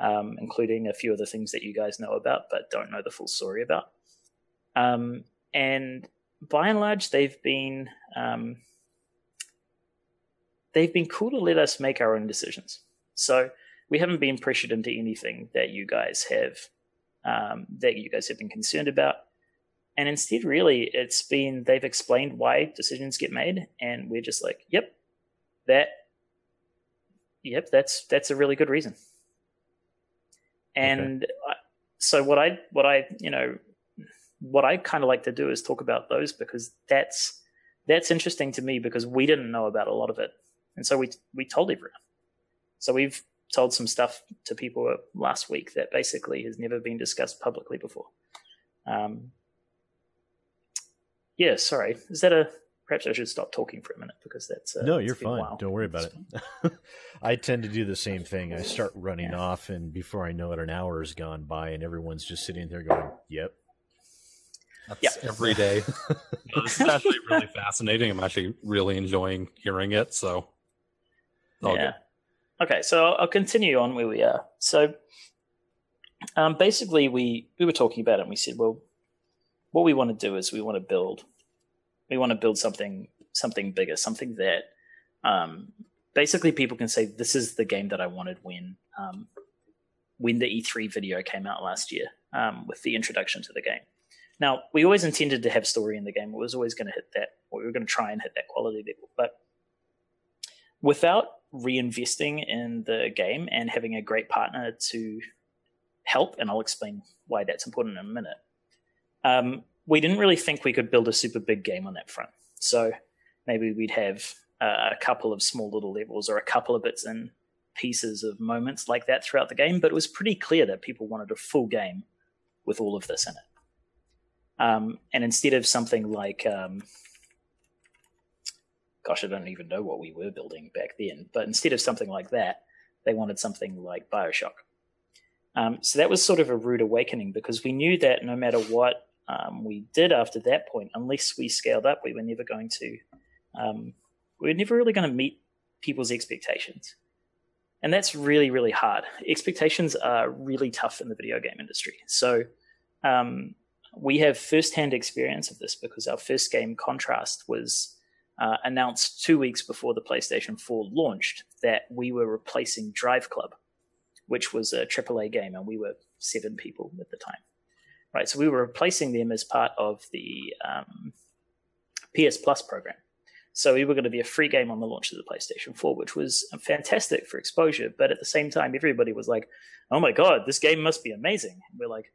[0.00, 3.02] um, including a few of the things that you guys know about but don't know
[3.04, 3.90] the full story about.
[4.76, 6.06] Um, and
[6.40, 8.56] by and large, they've been um,
[10.74, 12.80] they've been cool to let us make our own decisions.
[13.14, 13.50] So
[13.90, 16.58] we haven't been pressured into anything that you guys have
[17.24, 19.16] um, that you guys have been concerned about
[19.98, 24.60] and instead really it's been they've explained why decisions get made and we're just like
[24.70, 24.94] yep
[25.66, 25.88] that
[27.42, 28.94] yep that's that's a really good reason
[30.74, 31.32] and okay.
[31.50, 31.54] I,
[31.98, 33.58] so what i what i you know
[34.40, 37.40] what i kind of like to do is talk about those because that's
[37.86, 40.30] that's interesting to me because we didn't know about a lot of it
[40.78, 41.90] and so we we told everyone
[42.78, 43.22] so we've
[43.52, 48.06] told some stuff to people last week that basically has never been discussed publicly before
[48.86, 49.32] um,
[51.38, 51.96] yeah, sorry.
[52.10, 52.50] Is that a
[52.86, 55.44] perhaps I should stop talking for a minute because that's uh, no, you're fine.
[55.58, 56.10] Don't worry about
[56.64, 56.72] it.
[57.22, 58.52] I tend to do the same thing.
[58.52, 59.40] I start running yeah.
[59.40, 62.68] off, and before I know it, an hour has gone by, and everyone's just sitting
[62.68, 63.54] there going, "Yep."
[64.88, 65.18] That's yep.
[65.22, 65.82] every day.
[66.56, 68.10] no, this is actually really fascinating.
[68.10, 70.14] I'm actually really enjoying hearing it.
[70.14, 70.48] So,
[71.62, 71.92] yeah.
[72.58, 72.64] Good.
[72.64, 74.44] Okay, so I'll continue on where we are.
[74.58, 74.94] So,
[76.36, 78.80] um, basically, we we were talking about it, and we said, well,
[79.70, 81.24] what we want to do is we want to build
[82.10, 84.64] we want to build something something bigger, something that
[85.24, 85.72] um,
[86.14, 89.28] basically people can say this is the game that I wanted when um,
[90.18, 93.80] when the E3 video came out last year um, with the introduction to the game.
[94.40, 96.30] Now we always intended to have story in the game.
[96.30, 98.48] It was always going to hit that, we were going to try and hit that
[98.48, 99.30] quality level, but
[100.80, 105.20] without reinvesting in the game and having a great partner to
[106.04, 108.38] help, and I'll explain why that's important in a minute
[109.24, 112.30] um, we didn't really think we could build a super big game on that front.
[112.58, 112.92] So
[113.46, 117.04] maybe we'd have uh, a couple of small little levels or a couple of bits
[117.04, 117.30] and
[117.74, 121.06] pieces of moments like that throughout the game, but it was pretty clear that people
[121.06, 122.04] wanted a full game
[122.66, 124.60] with all of this in it.
[124.60, 126.82] Um, and instead of something like, um,
[129.08, 132.10] gosh, I don't even know what we were building back then, but instead of something
[132.10, 132.64] like that,
[133.06, 134.52] they wanted something like Bioshock.
[135.56, 138.58] Um, so that was sort of a rude awakening because we knew that no matter
[138.58, 142.68] what um, we did after that point, unless we scaled up, we were never going
[142.68, 142.98] to,
[143.58, 143.94] um,
[144.40, 145.40] we were never really going to meet
[145.80, 146.94] people's expectations.
[147.82, 149.04] And that's really, really hard.
[149.26, 151.94] Expectations are really tough in the video game industry.
[152.06, 152.44] So
[153.04, 153.54] um,
[153.96, 157.94] we have firsthand experience of this because our first game, Contrast, was
[158.40, 163.54] uh, announced two weeks before the PlayStation 4 launched that we were replacing Drive Club,
[164.26, 167.40] which was a AAA game, and we were seven people at the time
[168.14, 168.28] right?
[168.28, 171.12] So we were replacing them as part of the um,
[172.16, 172.96] PS Plus program.
[173.52, 175.76] So we were going to be a free game on the launch of the PlayStation
[175.76, 177.92] 4, which was fantastic for exposure.
[177.96, 179.48] But at the same time, everybody was like,
[179.90, 182.12] "Oh my god, this game must be amazing!" And we're like,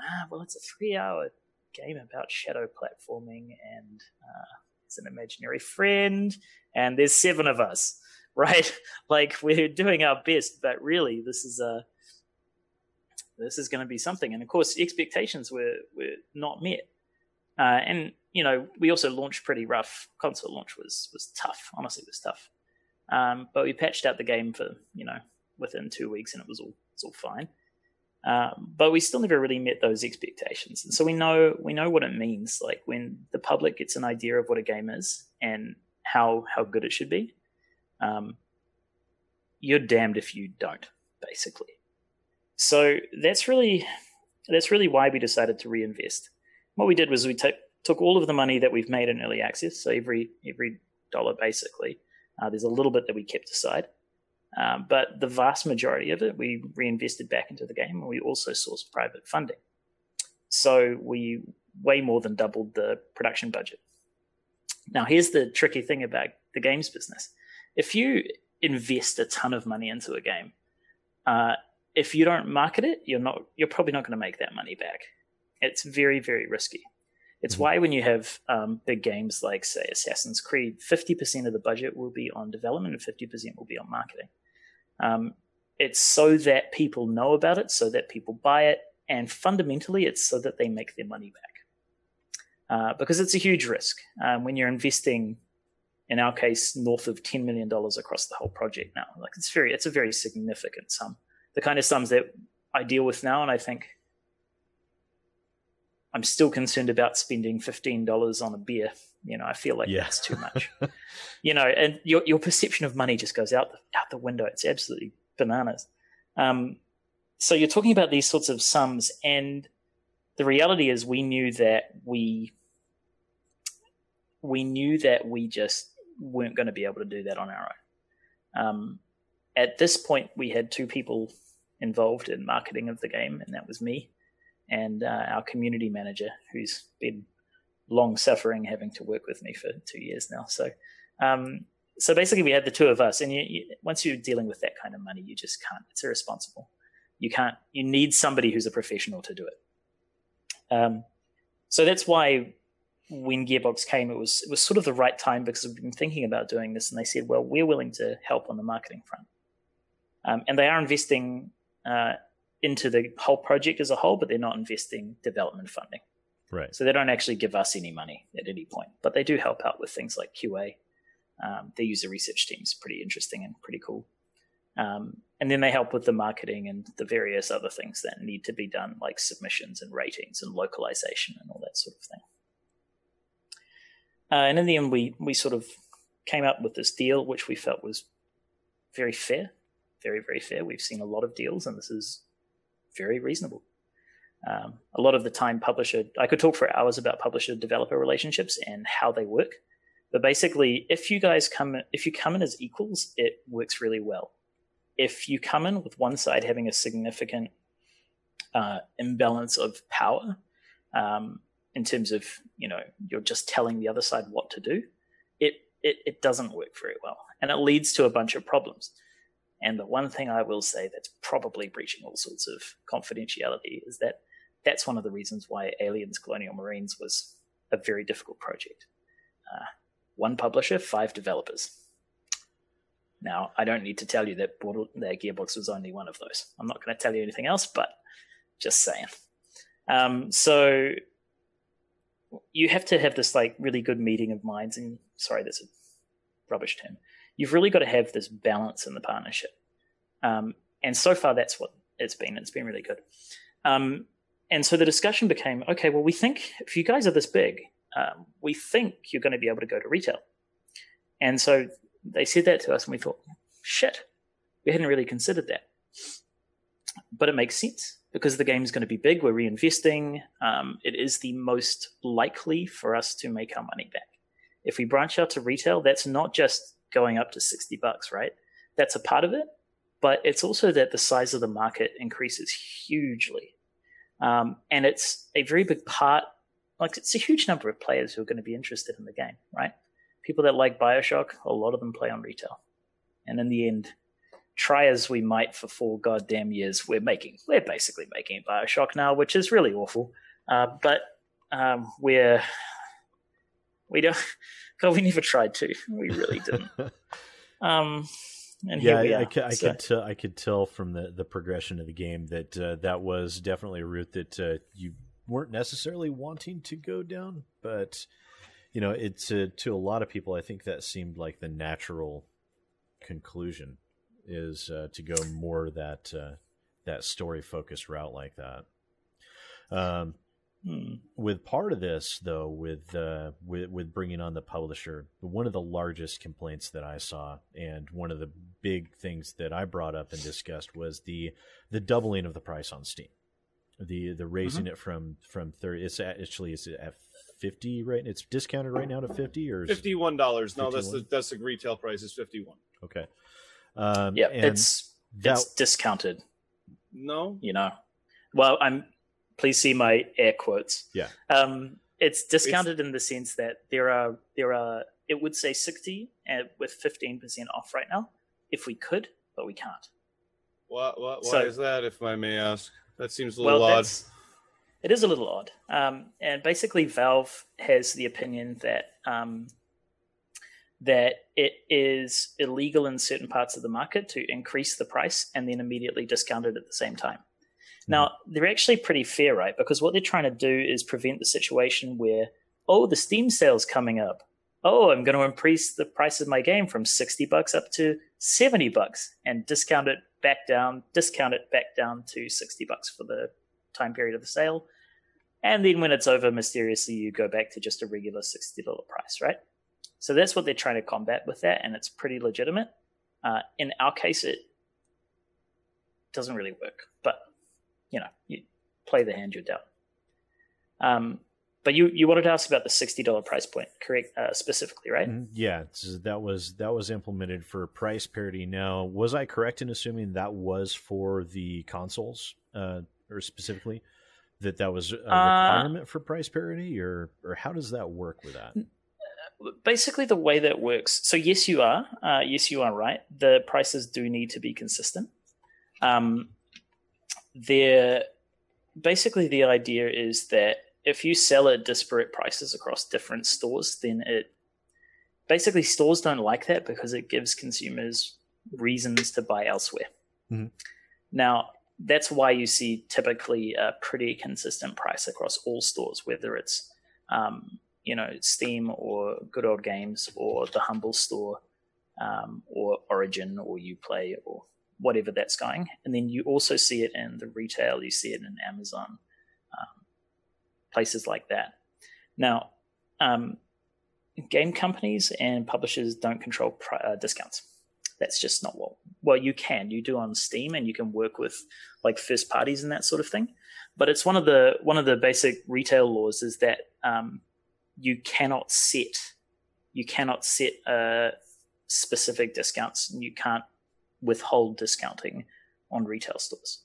[0.00, 1.30] "Ah, well, it's a three-hour
[1.74, 4.54] game about shadow platforming, and uh,
[4.94, 6.36] it's an imaginary friend,
[6.74, 7.98] and there's seven of us,
[8.36, 8.72] right?
[9.08, 11.84] like we're doing our best, but really, this is a
[13.36, 14.32] this is going to be something.
[14.32, 16.88] And of course, expectations were were not met.
[17.58, 20.08] Uh, and you know, we also launched pretty rough.
[20.20, 21.70] Console launch was was tough.
[21.76, 22.50] Honestly, it was tough.
[23.12, 25.18] Um, but we patched out the game for you know
[25.58, 27.48] within two weeks, and it was all it's all fine.
[28.26, 31.90] Um, but we still never really met those expectations, and so we know we know
[31.90, 32.60] what it means.
[32.62, 36.64] Like when the public gets an idea of what a game is and how how
[36.64, 37.34] good it should be,
[38.00, 38.38] um,
[39.60, 40.88] you're damned if you don't,
[41.26, 41.74] basically.
[42.56, 43.86] So that's really
[44.48, 46.30] that's really why we decided to reinvest.
[46.76, 49.20] What we did was we took took all of the money that we've made in
[49.20, 50.80] early access, so every every
[51.12, 51.98] dollar basically.
[52.40, 53.86] Uh, there's a little bit that we kept aside,
[54.56, 58.20] um, but the vast majority of it we reinvested back into the game, and we
[58.20, 59.56] also sourced private funding.
[60.48, 61.42] So we
[61.82, 63.80] way more than doubled the production budget.
[64.92, 67.30] Now, here's the tricky thing about the games business:
[67.74, 68.22] if you
[68.62, 70.52] invest a ton of money into a game,
[71.26, 71.54] uh,
[71.94, 74.74] if you don't market it, you're not you're probably not going to make that money
[74.74, 75.00] back.
[75.60, 76.82] It's very very risky.
[77.42, 77.62] It's mm-hmm.
[77.62, 81.58] why when you have um, big games like say Assassin's Creed, fifty percent of the
[81.58, 84.28] budget will be on development and fifty percent will be on marketing.
[85.00, 85.34] Um,
[85.78, 90.26] it's so that people know about it, so that people buy it, and fundamentally, it's
[90.26, 91.42] so that they make their money back.
[92.70, 95.36] Uh, because it's a huge risk um, when you're investing
[96.08, 99.06] in our case, north of $10 million across the whole project now.
[99.18, 101.16] Like it's very, it's a very significant sum.
[101.54, 102.34] The kind of sums that
[102.74, 103.42] I deal with now.
[103.42, 103.88] And I think
[106.12, 108.92] I'm still concerned about spending $15 on a beer.
[109.24, 110.02] You know, I feel like yeah.
[110.02, 110.70] that's too much,
[111.42, 114.44] you know, and your, your perception of money just goes out the, out the window.
[114.44, 115.86] It's absolutely bananas.
[116.36, 116.76] Um,
[117.38, 119.66] so you're talking about these sorts of sums and
[120.36, 122.52] the reality is we knew that we
[124.42, 125.88] we knew that we just
[126.20, 127.70] weren't going to be able to do that on our
[128.56, 128.66] own.
[128.66, 128.98] Um,
[129.56, 131.32] at this point, we had two people
[131.80, 134.10] involved in marketing of the game, and that was me
[134.70, 137.24] and uh, our community manager, who's been
[137.88, 140.44] long suffering having to work with me for two years now.
[140.48, 140.70] So,
[141.20, 141.66] um,
[141.98, 144.60] so basically, we had the two of us, and you, you, once you're dealing with
[144.60, 145.84] that kind of money, you just can't.
[145.90, 146.70] It's irresponsible.
[147.18, 147.54] You can't.
[147.72, 150.74] You need somebody who's a professional to do it.
[150.74, 151.04] Um,
[151.68, 152.54] so that's why
[153.10, 155.92] when Gearbox came, it was it was sort of the right time because we've been
[155.92, 159.02] thinking about doing this, and they said, "Well, we're willing to help on the marketing
[159.06, 159.26] front,"
[160.24, 161.50] um, and they are investing
[161.86, 162.14] uh,
[162.62, 166.00] into the whole project as a whole, but they're not investing development funding.
[166.54, 166.74] Right.
[166.74, 169.62] So they don't actually give us any money at any point, but they do help
[169.64, 170.76] out with things like QA.
[171.44, 174.06] Um, their user research team is pretty interesting and pretty cool.
[174.76, 178.44] Um, and then they help with the marketing and the various other things that need
[178.44, 182.20] to be done, like submissions and ratings and localization and all that sort of thing.
[184.30, 185.66] Uh, and in the end, we we sort of
[186.24, 188.04] came up with this deal, which we felt was
[188.94, 189.50] very fair,
[190.02, 190.64] very very fair.
[190.64, 192.20] We've seen a lot of deals, and this is
[192.96, 193.62] very reasonable.
[194.46, 197.98] Um, a lot of the time, publisher I could talk for hours about publisher developer
[197.98, 199.52] relationships and how they work.
[200.12, 204.00] But basically, if you guys come if you come in as equals, it works really
[204.00, 204.32] well.
[204.96, 207.50] If you come in with one side having a significant
[208.54, 210.36] uh, imbalance of power,
[210.94, 211.40] um,
[211.74, 212.24] in terms of
[212.56, 214.82] you know you're just telling the other side what to do
[215.40, 218.92] it, it it doesn't work very well and it leads to a bunch of problems
[219.62, 223.98] and the one thing i will say that's probably breaching all sorts of confidentiality is
[223.98, 224.20] that
[224.64, 227.34] that's one of the reasons why aliens colonial marines was
[227.72, 228.86] a very difficult project.
[229.52, 229.64] Uh,
[230.16, 231.78] one publisher five developers.
[233.22, 236.18] Now i don't need to tell you that Border, that gearbox was only one of
[236.18, 236.46] those.
[236.58, 237.88] I'm not going to tell you anything else but
[238.58, 239.06] just saying.
[239.88, 240.92] Um, so
[242.52, 245.66] you have to have this like really good meeting of minds and sorry that's a
[246.48, 246.96] rubbish term.
[247.36, 249.50] You've really got to have this balance in the partnership.
[250.22, 252.36] Um, and so far that's what it's been.
[252.36, 252.98] It's been really good.
[253.64, 254.06] Um,
[254.50, 257.60] and so the discussion became okay well we think if you guys are this big
[257.96, 260.18] um, we think you're going to be able to go to retail
[261.20, 261.66] and so
[262.04, 263.18] they said that to us and we thought
[263.62, 264.00] shit
[264.66, 265.62] we hadn't really considered that
[267.12, 269.22] but it makes sense because the game is going to be big.
[269.22, 270.20] We're reinvesting.
[270.40, 274.08] Um, it is the most likely for us to make our money back.
[274.64, 278.30] If we branch out to retail, that's not just going up to 60 bucks, right?
[278.78, 279.46] That's a part of it,
[280.00, 282.50] but it's also that the size of the market increases
[282.86, 283.50] hugely.
[284.20, 286.24] Um, and it's a very big part,
[286.80, 289.12] like it's a huge number of players who are going to be interested in the
[289.12, 289.72] game, right?
[290.24, 292.60] People that like Bioshock, a lot of them play on retail.
[293.26, 293.88] And in the end,
[294.56, 299.14] try as we might for four goddamn years, we're making we're basically making Bioshock now,
[299.14, 300.12] which is really awful.
[300.48, 301.00] Uh, but
[301.52, 302.42] um, we're
[303.88, 304.16] we don't.
[304.80, 305.72] God, we never tried to.
[305.88, 306.70] We really didn't.
[307.62, 308.08] um,
[308.68, 310.14] and yeah, I, I, could, I could tell.
[310.14, 313.86] Could tell from the the progression of the game that uh, that was definitely a
[313.86, 314.92] route that uh, you
[315.26, 318.06] weren't necessarily wanting to go down, but
[318.72, 320.34] you know, it's uh, to a lot of people.
[320.34, 322.26] I think that seemed like the natural
[323.00, 323.78] conclusion
[324.26, 326.36] is uh, to go more that uh,
[326.84, 328.64] that story focused route like that.
[329.70, 330.14] Um,
[330.64, 330.94] hmm.
[331.16, 335.52] With part of this though, with uh, with with bringing on the publisher, one of
[335.52, 338.30] the largest complaints that I saw, and one of the
[338.62, 341.32] big things that I brought up and discussed was the
[341.70, 343.08] the doubling of the price on Steam,
[343.78, 344.72] the the raising mm-hmm.
[344.72, 345.84] it from from thirty.
[345.84, 346.94] It's actually it's at
[347.38, 348.06] fifty right.
[348.06, 350.56] It's discounted right now to fifty or fifty one dollars.
[350.56, 352.56] No, that's the that's the retail price is fifty one.
[352.82, 353.06] Okay.
[353.76, 356.22] Um, yeah, it's that, it's discounted.
[356.92, 357.70] No, you know.
[358.34, 358.84] Well, I'm.
[359.36, 360.84] Please see my air quotes.
[360.94, 361.08] Yeah.
[361.30, 365.52] Um, it's discounted it's, in the sense that there are there are it would say
[365.52, 368.10] sixty and with fifteen percent off right now
[368.50, 369.88] if we could, but we can't.
[370.68, 372.70] What what why so, is that, if I may ask?
[372.96, 373.86] That seems a little well, odd.
[374.82, 375.50] It is a little odd.
[375.68, 379.48] Um, and basically, Valve has the opinion that um,
[380.80, 385.48] that it is illegal in certain parts of the market to increase the price and
[385.48, 387.18] then immediately discount it at the same time.
[387.86, 389.56] Now, they're actually pretty fair, right?
[389.56, 392.28] Because what they're trying to do is prevent the situation where,
[392.68, 394.22] oh, the Steam sale's coming up.
[394.62, 397.98] Oh, I'm going to increase the price of my game from 60 bucks up to
[398.18, 403.04] 70 bucks and discount it back down, discount it back down to 60 bucks for
[403.04, 403.30] the
[403.74, 404.64] time period of the sale.
[405.42, 409.18] And then when it's over, mysteriously, you go back to just a regular $60 price,
[409.20, 409.36] right?
[409.98, 412.68] So that's what they're trying to combat with that, and it's pretty legitimate.
[413.22, 414.38] Uh, in our case, it
[416.14, 417.16] doesn't really work, but
[417.94, 418.42] you know, you
[418.86, 419.62] play the hand you're dealt.
[420.80, 421.20] Um,
[421.62, 424.18] but you you wanted to ask about the sixty dollar price point, correct?
[424.18, 425.08] Uh, specifically, right?
[425.08, 425.32] Mm-hmm.
[425.32, 425.62] Yeah,
[426.02, 428.44] that was that was implemented for price parity.
[428.44, 433.80] Now, was I correct in assuming that was for the consoles, uh, or specifically
[434.40, 437.88] that that was a uh, requirement uh, for price parity, or or how does that
[437.88, 438.54] work with that?
[439.64, 441.00] basically the way that works.
[441.02, 441.86] So yes, you are.
[442.02, 443.00] Uh, yes, you are right.
[443.16, 445.10] The prices do need to be consistent.
[445.82, 446.30] Um,
[447.34, 448.04] they're
[448.80, 454.02] basically the idea is that if you sell at disparate prices across different stores, then
[454.06, 454.32] it
[455.28, 458.16] basically stores don't like that because it gives consumers
[458.52, 459.86] reasons to buy elsewhere.
[460.30, 460.46] Mm-hmm.
[461.12, 466.70] Now, that's why you see typically a pretty consistent price across all stores, whether it's
[467.08, 471.40] um, you know Steam or Good Old Games or the Humble Store
[472.00, 474.44] um, or Origin or UPlay or
[474.84, 475.68] whatever that's going.
[475.84, 477.82] And then you also see it in the retail.
[477.82, 478.98] You see it in Amazon,
[479.58, 479.84] um,
[480.72, 481.54] places like that.
[482.16, 482.50] Now,
[483.00, 483.38] um,
[484.30, 487.42] game companies and publishers don't control uh, discounts.
[487.98, 488.72] That's just not what.
[489.02, 489.70] Well, you can.
[489.70, 491.36] You do on Steam, and you can work with
[491.82, 493.28] like first parties and that sort of thing.
[493.76, 497.20] But it's one of the one of the basic retail laws is that um,
[497.76, 498.96] you cannot set
[499.74, 501.10] you cannot set uh,
[501.66, 503.44] specific discounts and you can't
[504.04, 505.24] withhold discounting
[505.70, 506.62] on retail stores.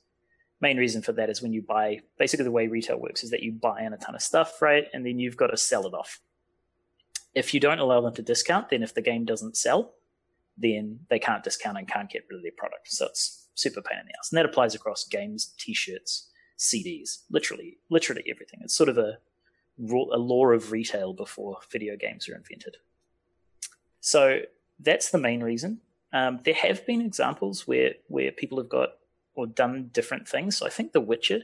[0.62, 3.42] Main reason for that is when you buy basically the way retail works is that
[3.42, 4.88] you buy in a ton of stuff, right?
[4.94, 6.20] And then you've got to sell it off.
[7.34, 9.94] If you don't allow them to discount, then if the game doesn't sell,
[10.58, 12.92] then they can't discount and can't get rid of their product.
[12.92, 14.32] So it's super pain in the ass.
[14.32, 18.60] And that applies across games, t-shirts, CDs, literally, literally everything.
[18.62, 19.20] It's sort of a
[19.82, 22.78] a law of retail before video games were invented.
[24.02, 24.42] So
[24.80, 25.82] that's the main reason.
[26.12, 28.90] Um, there have been examples where where people have got
[29.36, 30.58] or done different things.
[30.58, 31.42] So I think The Witcher.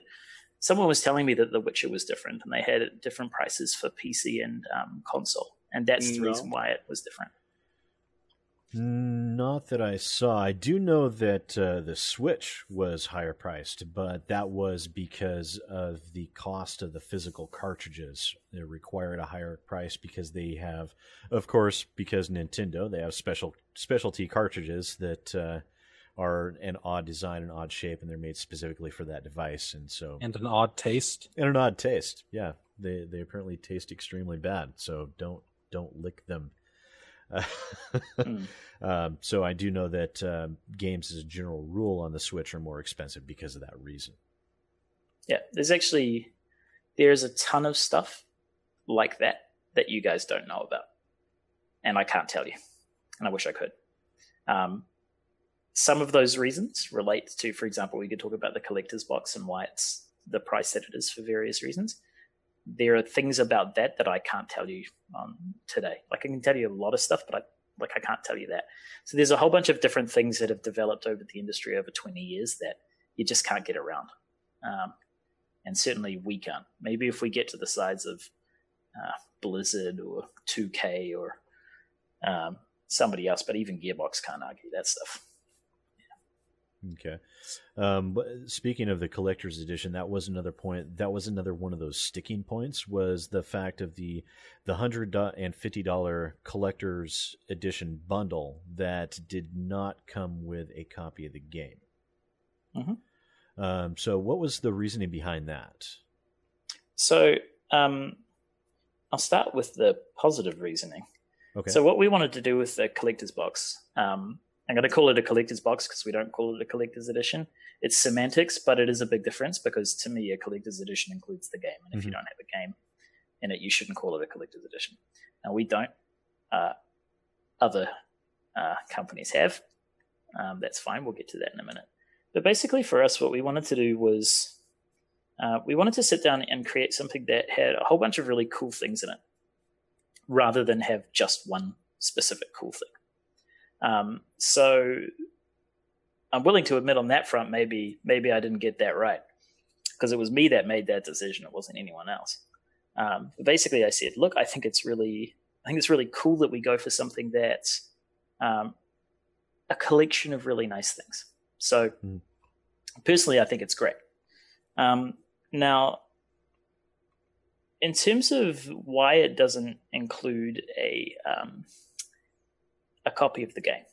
[0.59, 3.89] Someone was telling me that The Witcher was different, and they had different prices for
[3.89, 7.31] PC and um, console, and that's the reason why it was different.
[8.77, 10.37] Not that I saw.
[10.37, 16.01] I do know that uh, the Switch was higher priced, but that was because of
[16.11, 18.35] the cost of the physical cartridges.
[18.51, 20.93] They required a higher price because they have,
[21.31, 25.59] of course, because Nintendo, they have special specialty cartridges that uh,
[26.17, 29.73] are an odd design and odd shape, and they're made specifically for that device.
[29.73, 32.25] And so, and an odd taste, and an odd taste.
[32.29, 34.73] Yeah, they they apparently taste extremely bad.
[34.75, 36.51] So don't don't lick them
[37.31, 38.47] mm.
[38.81, 40.47] um, so I do know that uh,
[40.77, 44.13] games, as a general rule, on the Switch are more expensive because of that reason.
[45.27, 46.33] Yeah, there's actually
[46.97, 48.23] there's a ton of stuff
[48.87, 49.41] like that
[49.73, 50.83] that you guys don't know about,
[51.83, 52.53] and I can't tell you,
[53.19, 53.71] and I wish I could.
[54.47, 54.83] Um,
[55.73, 59.35] some of those reasons relate to, for example, we could talk about the collector's box
[59.35, 61.99] and why it's the price that it is for various reasons
[62.65, 64.85] there are things about that that I can't tell you
[65.17, 65.37] um,
[65.67, 65.97] today.
[66.09, 67.41] Like I can tell you a lot of stuff, but I
[67.79, 68.65] like I can't tell you that.
[69.03, 71.89] So there's a whole bunch of different things that have developed over the industry over
[71.91, 72.75] 20 years that
[73.15, 74.09] you just can't get around.
[74.63, 74.93] Um,
[75.65, 76.65] and certainly we can't.
[76.81, 78.29] Maybe if we get to the sides of
[78.95, 79.11] uh,
[79.41, 81.35] Blizzard or 2K or
[82.25, 85.24] um, somebody else, but even Gearbox can't argue that stuff.
[86.93, 87.17] Okay.
[87.77, 90.97] Um, but speaking of the collector's edition, that was another point.
[90.97, 92.87] That was another one of those sticking points.
[92.87, 94.23] Was the fact of the
[94.65, 101.25] the hundred and fifty dollar collector's edition bundle that did not come with a copy
[101.25, 101.77] of the game.
[102.75, 103.63] Mm-hmm.
[103.63, 105.87] Um, so, what was the reasoning behind that?
[106.95, 107.35] So,
[107.71, 108.17] um,
[109.11, 111.05] I'll start with the positive reasoning.
[111.55, 111.71] Okay.
[111.71, 115.09] So, what we wanted to do with the collector's box, um, I'm going to call
[115.09, 117.47] it a collector's box because we don't call it a collector's edition.
[117.81, 121.49] It's semantics, but it is a big difference because to me, a collector's edition includes
[121.49, 121.71] the game.
[121.85, 122.09] And if mm-hmm.
[122.09, 122.73] you don't have a game
[123.41, 124.97] in it, you shouldn't call it a collector's edition.
[125.43, 125.91] Now, we don't.
[126.51, 126.73] Uh,
[127.61, 127.89] other
[128.55, 129.61] uh, companies have.
[130.37, 131.03] Um, that's fine.
[131.03, 131.85] We'll get to that in a minute.
[132.33, 134.57] But basically, for us, what we wanted to do was
[135.41, 138.27] uh, we wanted to sit down and create something that had a whole bunch of
[138.27, 139.19] really cool things in it
[140.27, 142.89] rather than have just one specific cool thing.
[143.85, 144.97] Um, so
[146.33, 149.21] I'm willing to admit on that front, maybe maybe I didn't get that right
[149.93, 151.45] because it was me that made that decision.
[151.45, 152.39] It wasn't anyone else.
[152.97, 156.51] Um, basically, I said, look, I think it's really I think it's really cool that
[156.51, 157.89] we go for something that's
[158.41, 158.73] um,
[159.69, 161.25] a collection of really nice things.
[161.59, 162.21] So mm.
[163.03, 163.95] personally, I think it's great.
[164.77, 165.13] Um,
[165.51, 165.99] now,
[167.81, 171.65] in terms of why it doesn't include a um,
[173.05, 173.83] a copy of the game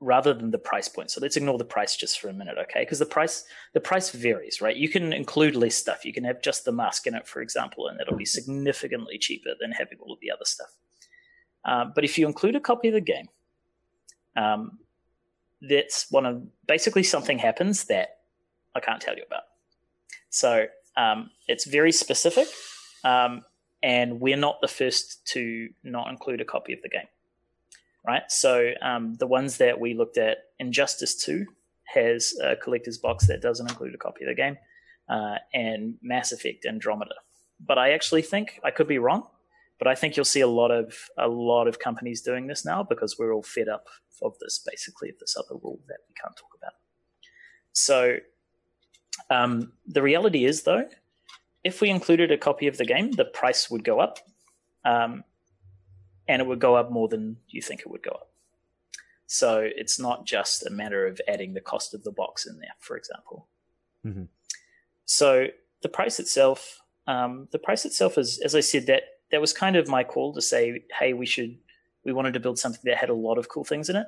[0.00, 1.10] rather than the price point.
[1.10, 2.80] So let's ignore the price just for a minute, okay?
[2.80, 4.76] Because the price the price varies, right?
[4.76, 6.04] You can include less stuff.
[6.04, 9.50] You can have just the mask in it, for example, and it'll be significantly cheaper
[9.58, 10.68] than having all of the other stuff.
[11.64, 13.28] Uh, but if you include a copy of the game,
[14.36, 14.78] um,
[15.62, 18.18] that's one of basically something happens that
[18.74, 19.44] I can't tell you about.
[20.28, 20.66] So
[20.96, 22.46] um, it's very specific,
[23.02, 23.42] um,
[23.86, 27.06] and we're not the first to not include a copy of the game.
[28.04, 28.24] Right.
[28.28, 31.46] So um, the ones that we looked at, Injustice Two
[31.94, 34.58] has a collector's box that doesn't include a copy of the game,
[35.08, 37.14] uh, and Mass Effect Andromeda.
[37.60, 39.22] But I actually think I could be wrong,
[39.78, 42.82] but I think you'll see a lot of a lot of companies doing this now
[42.82, 43.86] because we're all fed up
[44.20, 46.74] of this, basically, of this other rule that we can't talk about.
[47.72, 48.16] So
[49.30, 50.88] um, the reality is, though,
[51.66, 54.20] if we included a copy of the game, the price would go up,
[54.84, 55.24] um,
[56.28, 58.30] and it would go up more than you think it would go up.
[59.26, 62.76] So it's not just a matter of adding the cost of the box in there,
[62.78, 63.48] for example.
[64.04, 64.24] Mm-hmm.
[65.06, 65.48] So
[65.82, 69.02] the price itself, um, the price itself is, as I said, that
[69.32, 71.58] that was kind of my call to say, hey, we should,
[72.04, 74.06] we wanted to build something that had a lot of cool things in it.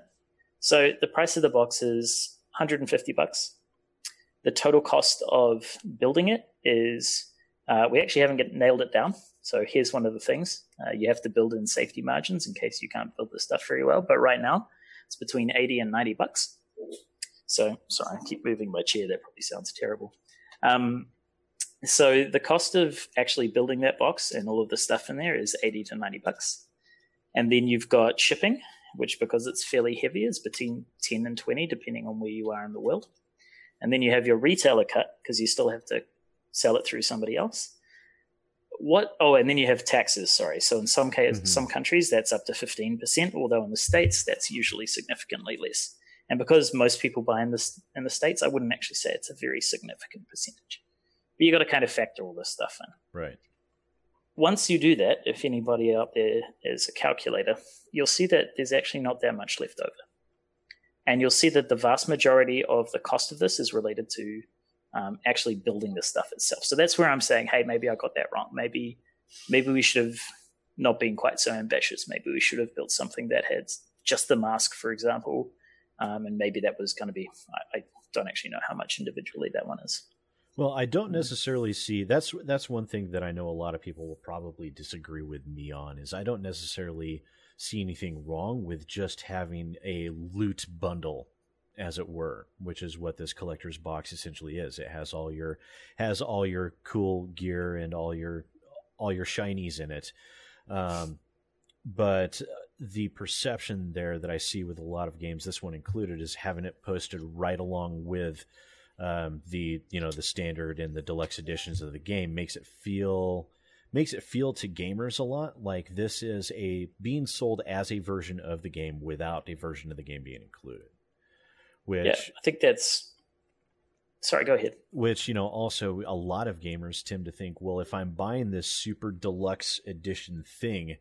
[0.61, 3.57] So the price of the box is 150 bucks.
[4.45, 7.33] The total cost of building it is
[7.69, 9.15] uh, we actually haven't get, nailed it down.
[9.43, 12.55] So here's one of the things uh, you have to build in safety margins in
[12.55, 14.05] case you can't build the stuff very well.
[14.07, 14.69] But right now,
[15.07, 16.57] it's between 80 and 90 bucks.
[17.47, 19.07] So sorry, I keep moving my chair.
[19.09, 20.13] That probably sounds terrible.
[20.63, 21.07] Um,
[21.85, 25.39] so the cost of actually building that box and all of the stuff in there
[25.39, 26.67] is 80 to 90 bucks.
[27.35, 28.61] And then you've got shipping,
[28.97, 32.65] which because it's fairly heavy is between 10 and 20, depending on where you are
[32.65, 33.07] in the world.
[33.81, 36.03] And then you have your retailer cut because you still have to
[36.53, 37.75] sell it through somebody else.
[38.81, 39.17] What?
[39.21, 40.31] Oh, and then you have taxes.
[40.31, 40.61] Sorry.
[40.61, 41.47] So in some cases, mm-hmm.
[41.47, 45.97] some countries that's up to fifteen percent, although in the states that's usually significantly less.
[46.31, 49.31] And because most people buy in the in the states, I wouldn't actually say it's
[49.31, 50.85] a very significant percentage.
[51.39, 53.21] But you got to kind of factor all this stuff in.
[53.21, 53.39] Right.
[54.37, 57.57] Once you do that, if anybody out there is a calculator,
[57.91, 59.91] you'll see that there's actually not that much left over.
[61.07, 64.43] And you'll see that the vast majority of the cost of this is related to
[64.95, 66.65] um, actually building the stuff itself.
[66.65, 68.49] So that's where I'm saying, hey, maybe I got that wrong.
[68.53, 68.99] Maybe
[69.49, 70.21] maybe we should have
[70.77, 72.09] not been quite so ambitious.
[72.09, 73.69] Maybe we should have built something that had
[74.05, 75.51] just the mask, for example,
[75.99, 77.29] um, and maybe that was going to be.
[77.75, 80.03] I, I don't actually know how much individually that one is.
[80.57, 83.83] Well, I don't necessarily see that's that's one thing that I know a lot of
[83.83, 87.23] people will probably disagree with me on is I don't necessarily
[87.57, 91.29] see anything wrong with just having a loot bundle
[91.79, 94.79] as it were, which is what this collector's box essentially is.
[94.79, 95.59] It has all your
[95.97, 98.45] has all your cool gear and all your
[98.99, 100.13] all your shinies in it.
[100.69, 101.19] Um,
[101.85, 102.43] but
[102.81, 106.35] the perception there that I see with a lot of games, this one included, is
[106.35, 108.45] having it posted right along with
[108.99, 112.67] um, the you know the standard and the deluxe editions of the game makes it
[112.67, 113.49] feel
[113.93, 118.01] makes it feel to gamers a lot like this is a being sold as a
[118.01, 120.89] version of the game without a version of the game being included
[121.89, 123.13] which yeah, I think that's
[124.21, 127.79] sorry go ahead which you know also a lot of gamers tend to think well
[127.79, 130.97] if i'm buying this super deluxe edition thing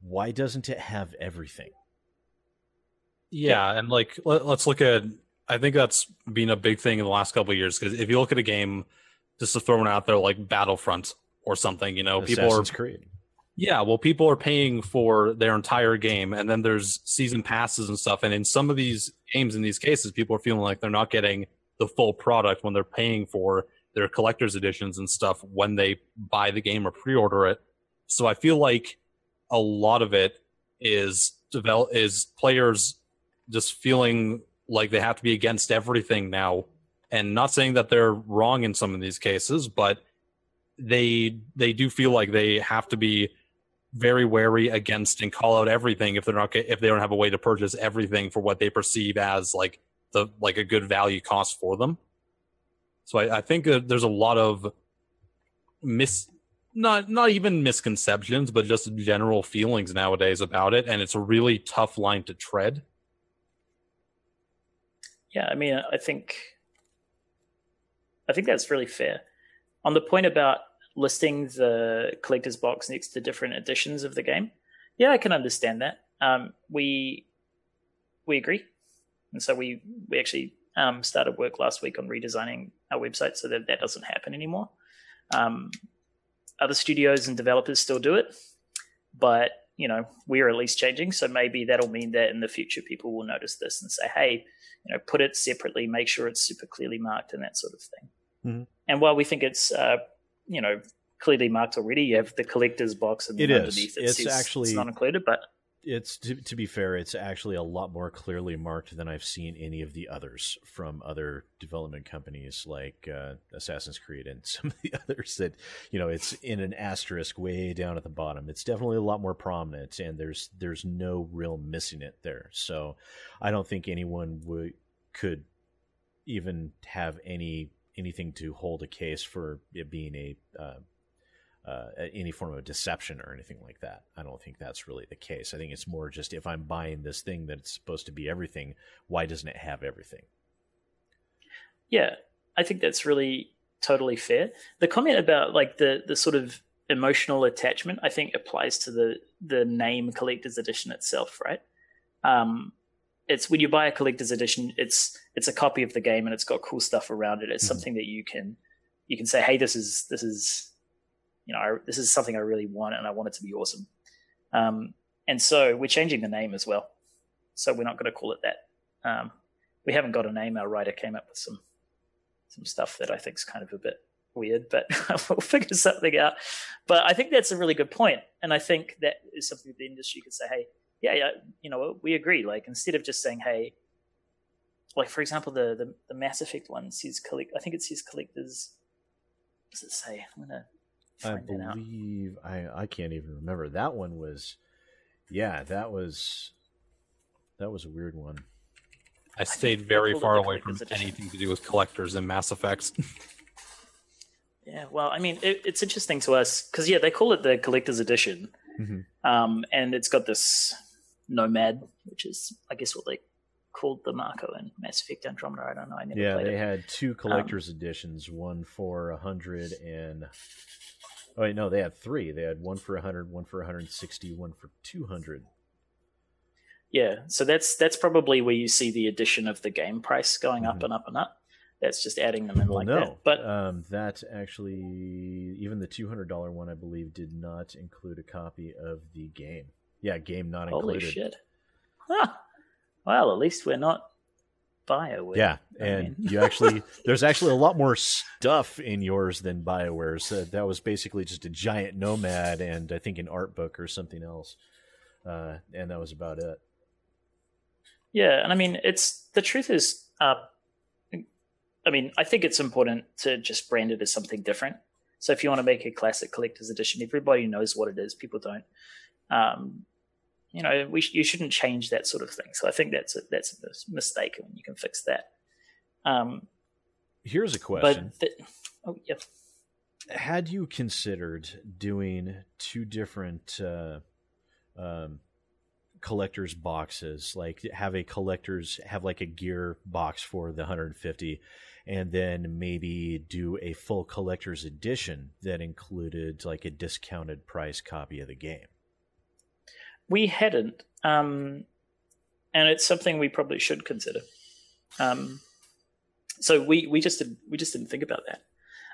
[0.00, 1.70] why doesn't it have everything
[3.30, 5.04] Yeah, and like let, us look at.
[5.48, 8.08] I think that's been a big thing in the last couple of years because if
[8.10, 8.84] you look at a game,
[9.38, 12.64] just to throw it out there like Battlefront or something, you know, Assassin's people are
[12.64, 13.06] Creed.
[13.58, 17.98] Yeah, well, people are paying for their entire game, and then there's season passes and
[17.98, 18.22] stuff.
[18.22, 21.10] And in some of these games, in these cases, people are feeling like they're not
[21.10, 21.46] getting
[21.78, 26.50] the full product when they're paying for their collector's editions and stuff when they buy
[26.50, 27.58] the game or pre-order it.
[28.06, 28.98] So I feel like
[29.50, 30.34] a lot of it
[30.80, 32.98] is develop is players
[33.48, 36.66] just feeling like they have to be against everything now,
[37.10, 40.02] and not saying that they're wrong in some of these cases, but
[40.78, 43.30] they they do feel like they have to be
[43.96, 47.16] very wary against and call out everything if they're not if they don't have a
[47.16, 49.80] way to purchase everything for what they perceive as like
[50.12, 51.98] the like a good value cost for them.
[53.04, 54.72] So I, I think that there's a lot of
[55.82, 56.28] mis
[56.74, 61.58] not not even misconceptions, but just general feelings nowadays about it, and it's a really
[61.58, 62.82] tough line to tread.
[65.34, 66.36] Yeah, I mean, I think
[68.28, 69.22] I think that's really fair.
[69.84, 70.58] On the point about
[70.96, 74.50] listing the collector's box next to different editions of the game.
[74.98, 76.00] Yeah, I can understand that.
[76.20, 77.26] Um, we
[78.26, 78.64] we agree,
[79.32, 83.48] and so we we actually um, started work last week on redesigning our website so
[83.48, 84.70] that that doesn't happen anymore.
[85.34, 85.70] Um,
[86.60, 88.34] other studios and developers still do it,
[89.18, 91.12] but you know we're at least changing.
[91.12, 94.44] So maybe that'll mean that in the future people will notice this and say, "Hey,
[94.86, 97.80] you know, put it separately, make sure it's super clearly marked, and that sort of
[97.82, 98.08] thing."
[98.46, 98.62] Mm-hmm.
[98.88, 99.98] And while we think it's uh,
[100.46, 100.80] you know
[101.18, 102.02] clearly marked already.
[102.02, 104.18] You have the collector's box, and it underneath is.
[104.18, 105.40] it it's actually it's not included, but
[105.86, 109.56] it's to, to, be fair, it's actually a lot more clearly marked than I've seen
[109.56, 114.76] any of the others from other development companies like uh, Assassin's Creed and some of
[114.82, 115.54] the others that
[115.92, 118.50] you know it's in an asterisk way down at the bottom.
[118.50, 122.50] It's definitely a lot more prominent, and there's there's no real missing it there.
[122.52, 122.96] So
[123.40, 124.74] I don't think anyone would
[125.12, 125.44] could
[126.26, 130.74] even have any anything to hold a case for it being a uh,
[131.66, 134.02] uh, any form of deception or anything like that.
[134.16, 135.52] I don't think that's really the case.
[135.52, 138.74] I think it's more just if I'm buying this thing that's supposed to be everything,
[139.08, 140.22] why doesn't it have everything?
[141.90, 142.14] Yeah,
[142.56, 143.50] I think that's really
[143.80, 144.50] totally fair.
[144.78, 149.16] The comment about like the the sort of emotional attachment, I think applies to the
[149.44, 151.60] the name collector's edition itself, right?
[152.22, 152.72] Um,
[153.28, 156.34] it's when you buy a collector's edition, it's it's a copy of the game and
[156.34, 157.50] it's got cool stuff around it.
[157.50, 157.74] It's mm-hmm.
[157.74, 158.56] something that you can
[159.08, 160.72] you can say, hey, this is this is
[161.46, 163.52] you know, I, this is something I really want and I want it to be
[163.52, 163.86] awesome.
[164.52, 164.94] Um,
[165.28, 166.88] and so we're changing the name as well.
[167.54, 169.08] So we're not going to call it that.
[169.08, 169.30] Um,
[169.84, 170.56] we haven't got a name.
[170.56, 171.60] Our writer came up with some
[172.48, 173.96] some stuff that I think is kind of a bit
[174.34, 174.86] weird, but
[175.28, 176.34] we'll figure something out.
[176.86, 179.78] But I think that's a really good point, and I think that is something that
[179.78, 180.66] the industry could say, "Hey,
[181.02, 181.30] yeah, yeah,
[181.62, 183.74] you know, we agree." Like instead of just saying, "Hey,"
[184.96, 187.52] like for example, the the, the Mass Effect one says collect.
[187.56, 188.72] I think it says collectors.
[189.66, 190.26] What does it say?
[190.36, 190.66] I'm gonna
[191.24, 194.56] I believe I I can't even remember that one was
[195.30, 196.52] yeah that was
[197.58, 198.36] that was a weird one.
[199.38, 202.92] I stayed very far away from anything to do with collectors and Mass Effects.
[204.66, 207.58] yeah, well, I mean, it, it's interesting to us because yeah, they call it the
[207.58, 208.48] collector's edition,
[208.80, 209.00] mm-hmm.
[209.30, 210.74] um, and it's got this
[211.28, 213.18] nomad, which is I guess what they
[213.72, 215.68] called the Mako and Mass Effect Andromeda.
[215.70, 215.96] I don't know.
[216.00, 216.58] I never yeah, they it.
[216.58, 220.26] had two um, collector's um, editions, one for a hundred and
[221.36, 222.32] Oh wait, no, they had three.
[222.32, 225.44] They had one for a hundred, one for 160, one for 200.
[226.90, 230.62] Yeah, so that's that's probably where you see the addition of the game price going
[230.62, 230.76] mm-hmm.
[230.76, 231.36] up and up and up.
[231.82, 233.18] That's just adding them in well, like no, that.
[233.22, 238.18] But um, that actually, even the two hundred dollar one, I believe, did not include
[238.18, 239.66] a copy of the game.
[240.00, 241.02] Yeah, game not included.
[241.02, 241.36] Holy shit!
[242.08, 242.28] Huh.
[243.04, 244.02] Well, at least we're not
[244.86, 245.36] Bioware.
[245.36, 246.30] Yeah, and mean.
[246.30, 250.30] you actually there's actually a lot more stuff in yours than Bioware's.
[250.30, 253.88] Uh, that was basically just a giant nomad and I think an art book or
[253.88, 254.56] something else,
[255.24, 256.60] uh, and that was about it.
[258.12, 260.36] Yeah, and I mean it's the truth is, uh,
[261.84, 264.76] I mean I think it's important to just brand it as something different.
[265.18, 268.14] So if you want to make a classic collector's edition, everybody knows what it is.
[268.14, 268.64] People don't.
[269.30, 269.84] Um,
[270.52, 272.46] you know, we you shouldn't change that sort of thing.
[272.52, 275.26] So I think that's a, that's a mistake, and you can fix that.
[276.04, 276.46] Um,
[277.24, 278.12] Here's a question.
[278.20, 278.30] The,
[278.86, 279.16] oh yeah.
[280.08, 283.98] Had you considered doing two different uh,
[284.78, 285.18] um,
[286.00, 291.40] collectors boxes, like have a collectors have like a gear box for the 150,
[291.86, 298.20] and then maybe do a full collector's edition that included like a discounted price copy
[298.20, 298.66] of the game?
[300.08, 300.82] We hadn't.
[301.04, 301.64] Um,
[302.54, 304.20] and it's something we probably should consider.
[304.98, 305.40] Um,
[306.40, 308.42] so we we just did, we just didn't think about that.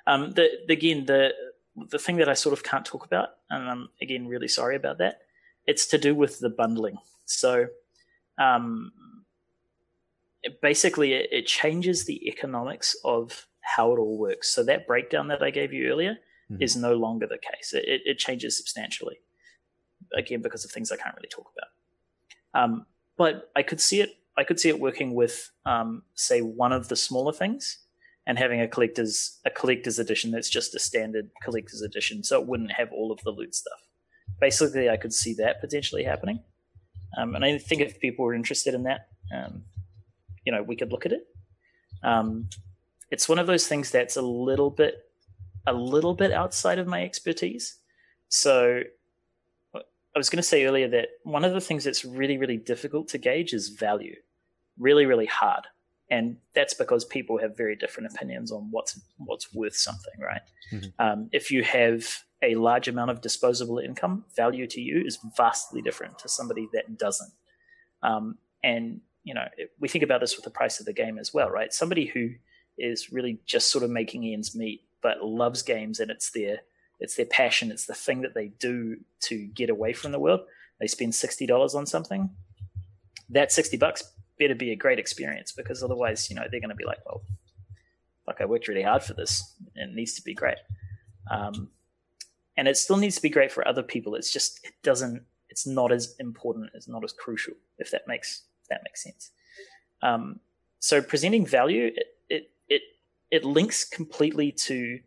[0.06, 1.32] Um, the, again the
[1.76, 4.98] the thing that I sort of can't talk about, and I'm again really sorry about
[4.98, 5.20] that.
[5.66, 6.98] It's to do with the bundling.
[7.24, 7.68] So,
[8.38, 8.92] um,
[10.42, 14.48] it basically, it, it, changes the economics of how it all works.
[14.48, 16.18] So that breakdown that I gave you earlier
[16.50, 16.60] mm-hmm.
[16.60, 17.72] is no longer the case.
[17.72, 19.20] It, it, changes substantially,
[20.14, 22.62] again because of things I can't really talk about.
[22.62, 22.86] Um,
[23.16, 24.10] but I could see it.
[24.36, 27.78] I could see it working with, um, say, one of the smaller things
[28.26, 32.46] and having a collector's a collector's edition that's just a standard collector's edition, so it
[32.46, 33.80] wouldn't have all of the loot stuff.
[34.40, 36.40] Basically, I could see that potentially happening,
[37.18, 39.64] um, and I think if people were interested in that, um,
[40.44, 41.26] you know, we could look at it.
[42.02, 42.48] Um,
[43.10, 44.94] it's one of those things that's a little bit
[45.66, 47.78] a little bit outside of my expertise.
[48.28, 48.80] So
[50.14, 53.08] I was going to say earlier that one of the things that's really really difficult
[53.08, 54.16] to gauge is value.
[54.78, 55.66] Really really hard
[56.12, 60.42] and that's because people have very different opinions on what's what's worth something, right?
[60.70, 60.88] Mm-hmm.
[60.98, 62.06] Um, if you have
[62.42, 66.98] a large amount of disposable income, value to you is vastly different to somebody that
[66.98, 67.32] doesn't.
[68.02, 69.46] Um, and you know,
[69.80, 71.72] we think about this with the price of the game as well, right?
[71.72, 72.30] Somebody who
[72.76, 76.58] is really just sort of making ends meet, but loves games and it's their
[77.02, 78.96] it's their passion, it's the thing that they do
[79.28, 80.40] to get away from the world.
[80.80, 82.30] They spend sixty dollars on something.
[83.28, 84.02] That sixty bucks
[84.38, 87.22] better be a great experience because otherwise, you know, they're going to be like, well,
[88.24, 89.54] fuck, I worked really hard for this.
[89.74, 90.58] It needs to be great.
[91.30, 91.68] Um,
[92.56, 94.14] and it still needs to be great for other people.
[94.14, 98.42] It's just, it doesn't, it's not as important, it's not as crucial, if that makes,
[98.62, 99.30] if that makes sense.
[100.02, 100.40] Um,
[100.80, 102.82] so presenting value, it, it, it,
[103.30, 104.98] it links completely to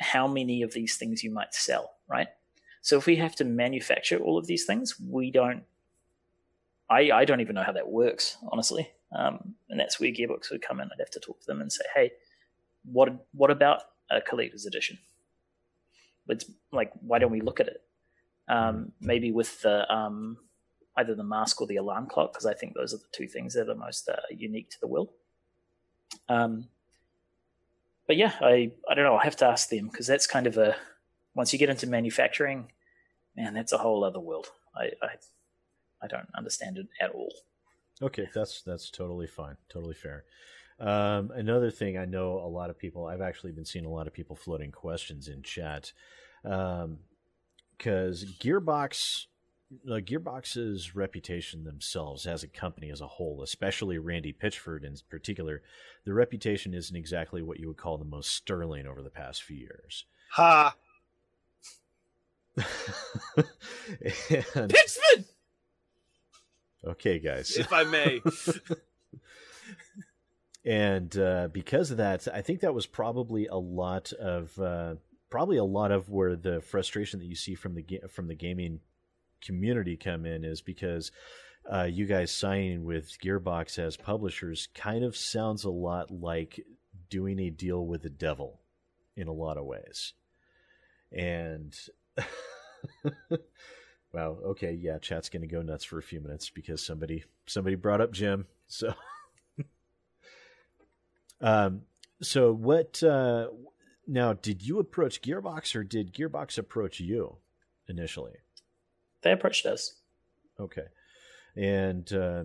[0.00, 2.28] how many of these things you might sell, right?
[2.82, 5.64] So if we have to manufacture all of these things, we don't
[6.90, 8.90] I, I don't even know how that works, honestly.
[9.16, 10.88] Um, and that's where Gearbox would come in.
[10.92, 12.12] I'd have to talk to them and say, hey,
[12.84, 14.98] what what about a collector's edition?
[16.28, 17.82] It's like, why don't we look at it?
[18.48, 20.38] Um, maybe with the um,
[20.96, 23.54] either the mask or the alarm clock, because I think those are the two things
[23.54, 25.12] that are most uh, unique to the will.
[26.28, 26.68] Um,
[28.06, 29.16] but yeah, I I don't know.
[29.16, 30.76] I have to ask them because that's kind of a
[31.34, 32.70] once you get into manufacturing,
[33.36, 34.46] man, that's a whole other world.
[34.76, 35.08] I, I
[36.02, 37.32] I don't understand it at all.
[38.02, 40.24] Okay, that's that's totally fine, totally fair.
[40.80, 43.06] Um, another thing I know a lot of people.
[43.06, 45.92] I've actually been seeing a lot of people floating questions in chat
[46.42, 49.26] because um, Gearbox,
[49.88, 55.62] uh, Gearbox's reputation themselves as a company as a whole, especially Randy Pitchford in particular,
[56.04, 59.56] the reputation isn't exactly what you would call the most sterling over the past few
[59.56, 60.04] years.
[60.32, 60.74] Ha!
[62.56, 62.66] and,
[64.70, 65.24] Pitchford.
[66.86, 67.56] Okay, guys.
[67.56, 68.20] If I may.
[70.64, 74.96] and uh, because of that, I think that was probably a lot of uh,
[75.30, 78.80] probably a lot of where the frustration that you see from the from the gaming
[79.44, 81.10] community come in is because
[81.70, 86.60] uh, you guys signing with Gearbox as publishers kind of sounds a lot like
[87.10, 88.60] doing a deal with the devil
[89.16, 90.14] in a lot of ways,
[91.12, 91.74] and.
[94.14, 94.38] Wow.
[94.44, 94.72] Okay.
[94.80, 94.98] Yeah.
[94.98, 98.46] Chat's gonna go nuts for a few minutes because somebody somebody brought up Jim.
[98.68, 98.94] So,
[101.40, 101.82] um,
[102.22, 103.02] so what?
[103.02, 103.48] Uh,
[104.06, 107.38] now, did you approach Gearbox or did Gearbox approach you
[107.88, 108.34] initially?
[109.24, 109.94] They approached us.
[110.60, 110.86] Okay.
[111.56, 112.44] And uh,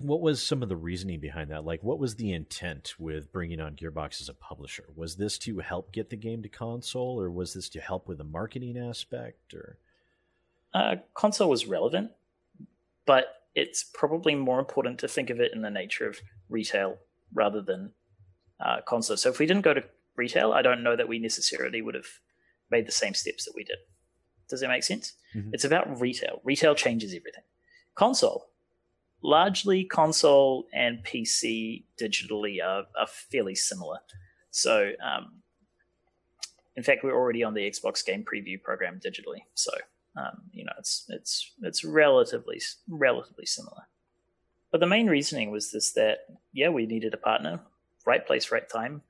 [0.00, 1.64] what was some of the reasoning behind that?
[1.64, 4.86] Like, what was the intent with bringing on Gearbox as a publisher?
[4.96, 8.18] Was this to help get the game to console, or was this to help with
[8.18, 9.78] the marketing aspect, or?
[10.74, 12.10] uh, console was relevant,
[13.06, 16.98] but it's probably more important to think of it in the nature of retail
[17.32, 17.92] rather than
[18.64, 19.16] uh, console.
[19.16, 19.84] So if we didn't go to
[20.16, 22.06] retail, I don't know that we necessarily would have
[22.70, 23.78] made the same steps that we did.
[24.48, 25.14] Does that make sense?
[25.34, 25.50] Mm-hmm.
[25.52, 26.40] It's about retail.
[26.44, 27.44] Retail changes everything.
[27.94, 28.46] Console,
[29.22, 33.98] largely console and PC digitally are, are fairly similar.
[34.50, 35.42] So, um,
[36.76, 39.42] in fact, we're already on the Xbox Game Preview program digitally.
[39.54, 39.72] So
[40.18, 43.82] um, you know, it's it's it's relatively relatively similar.
[44.70, 47.60] But the main reasoning was this: that yeah, we needed a partner,
[48.06, 49.02] right place, right time,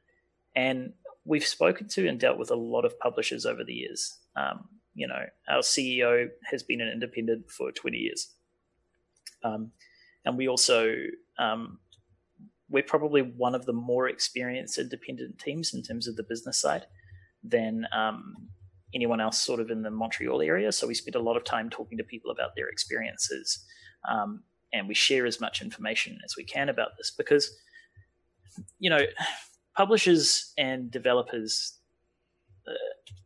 [0.54, 0.92] and
[1.24, 4.18] we've spoken to and dealt with a lot of publishers over the years.
[4.36, 4.68] Um,
[4.98, 8.34] you know, our CEO has been an independent for 20 years,
[9.44, 9.70] um,
[10.24, 10.94] and we also
[11.38, 11.78] um,
[12.68, 16.86] we're probably one of the more experienced independent teams in terms of the business side
[17.42, 18.34] than um,
[18.94, 20.72] anyone else sort of in the Montreal area.
[20.72, 23.64] So we spend a lot of time talking to people about their experiences.
[24.08, 24.42] Um,
[24.72, 27.56] and we share as much information as we can about this because
[28.78, 29.02] you know
[29.76, 31.77] publishers and developers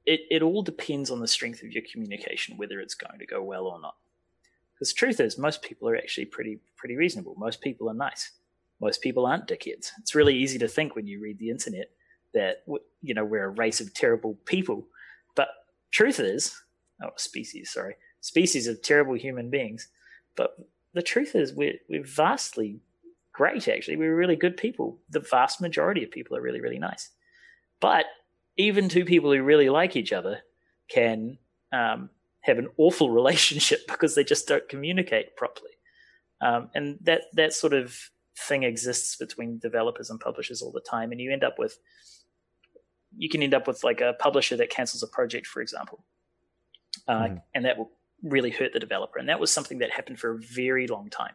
[0.06, 3.42] it, it all depends on the strength of your communication whether it's going to go
[3.42, 3.94] well or not.
[4.74, 7.34] Because truth is most people are actually pretty pretty reasonable.
[7.38, 8.32] Most people are nice.
[8.80, 9.92] Most people aren't dickheads.
[10.00, 11.90] It's really easy to think when you read the internet
[12.34, 12.64] that
[13.00, 14.86] you know we're a race of terrible people.
[15.36, 15.48] But
[15.90, 16.60] truth is
[17.02, 19.88] oh species sorry species of terrible human beings.
[20.34, 20.56] But
[20.94, 22.80] the truth is we're, we're vastly
[23.32, 23.96] great actually.
[23.96, 24.98] We're really good people.
[25.10, 27.10] The vast majority of people are really really nice.
[27.78, 28.06] But
[28.56, 30.40] even two people who really like each other
[30.88, 31.38] can
[31.72, 32.10] um,
[32.40, 35.72] have an awful relationship because they just don't communicate properly
[36.40, 37.96] um, and that that sort of
[38.36, 41.78] thing exists between developers and publishers all the time and you end up with
[43.16, 46.04] you can end up with like a publisher that cancels a project for example
[47.08, 47.42] uh, mm.
[47.54, 47.90] and that will
[48.22, 49.18] really hurt the developer.
[49.18, 51.34] And that was something that happened for a very long time.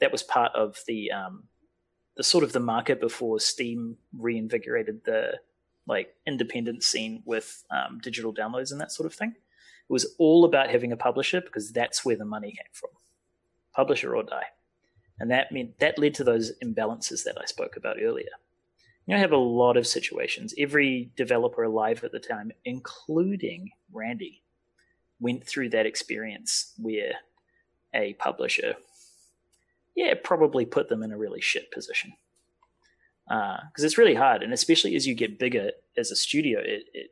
[0.00, 1.44] That was part of the um,
[2.16, 5.34] the sort of the market before Steam reinvigorated the
[5.86, 9.30] like independent scene with um, digital downloads and that sort of thing.
[9.30, 12.90] It was all about having a publisher because that's where the money came from,
[13.74, 14.46] publisher or die,
[15.18, 18.30] and that meant that led to those imbalances that I spoke about earlier.
[19.06, 20.54] You know, I have a lot of situations.
[20.56, 24.44] Every developer alive at the time, including Randy,
[25.18, 27.14] went through that experience where
[27.94, 28.76] a publisher,
[29.96, 32.12] yeah, probably put them in a really shit position.
[33.30, 36.82] Because uh, it's really hard, and especially as you get bigger as a studio, it,
[36.92, 37.10] it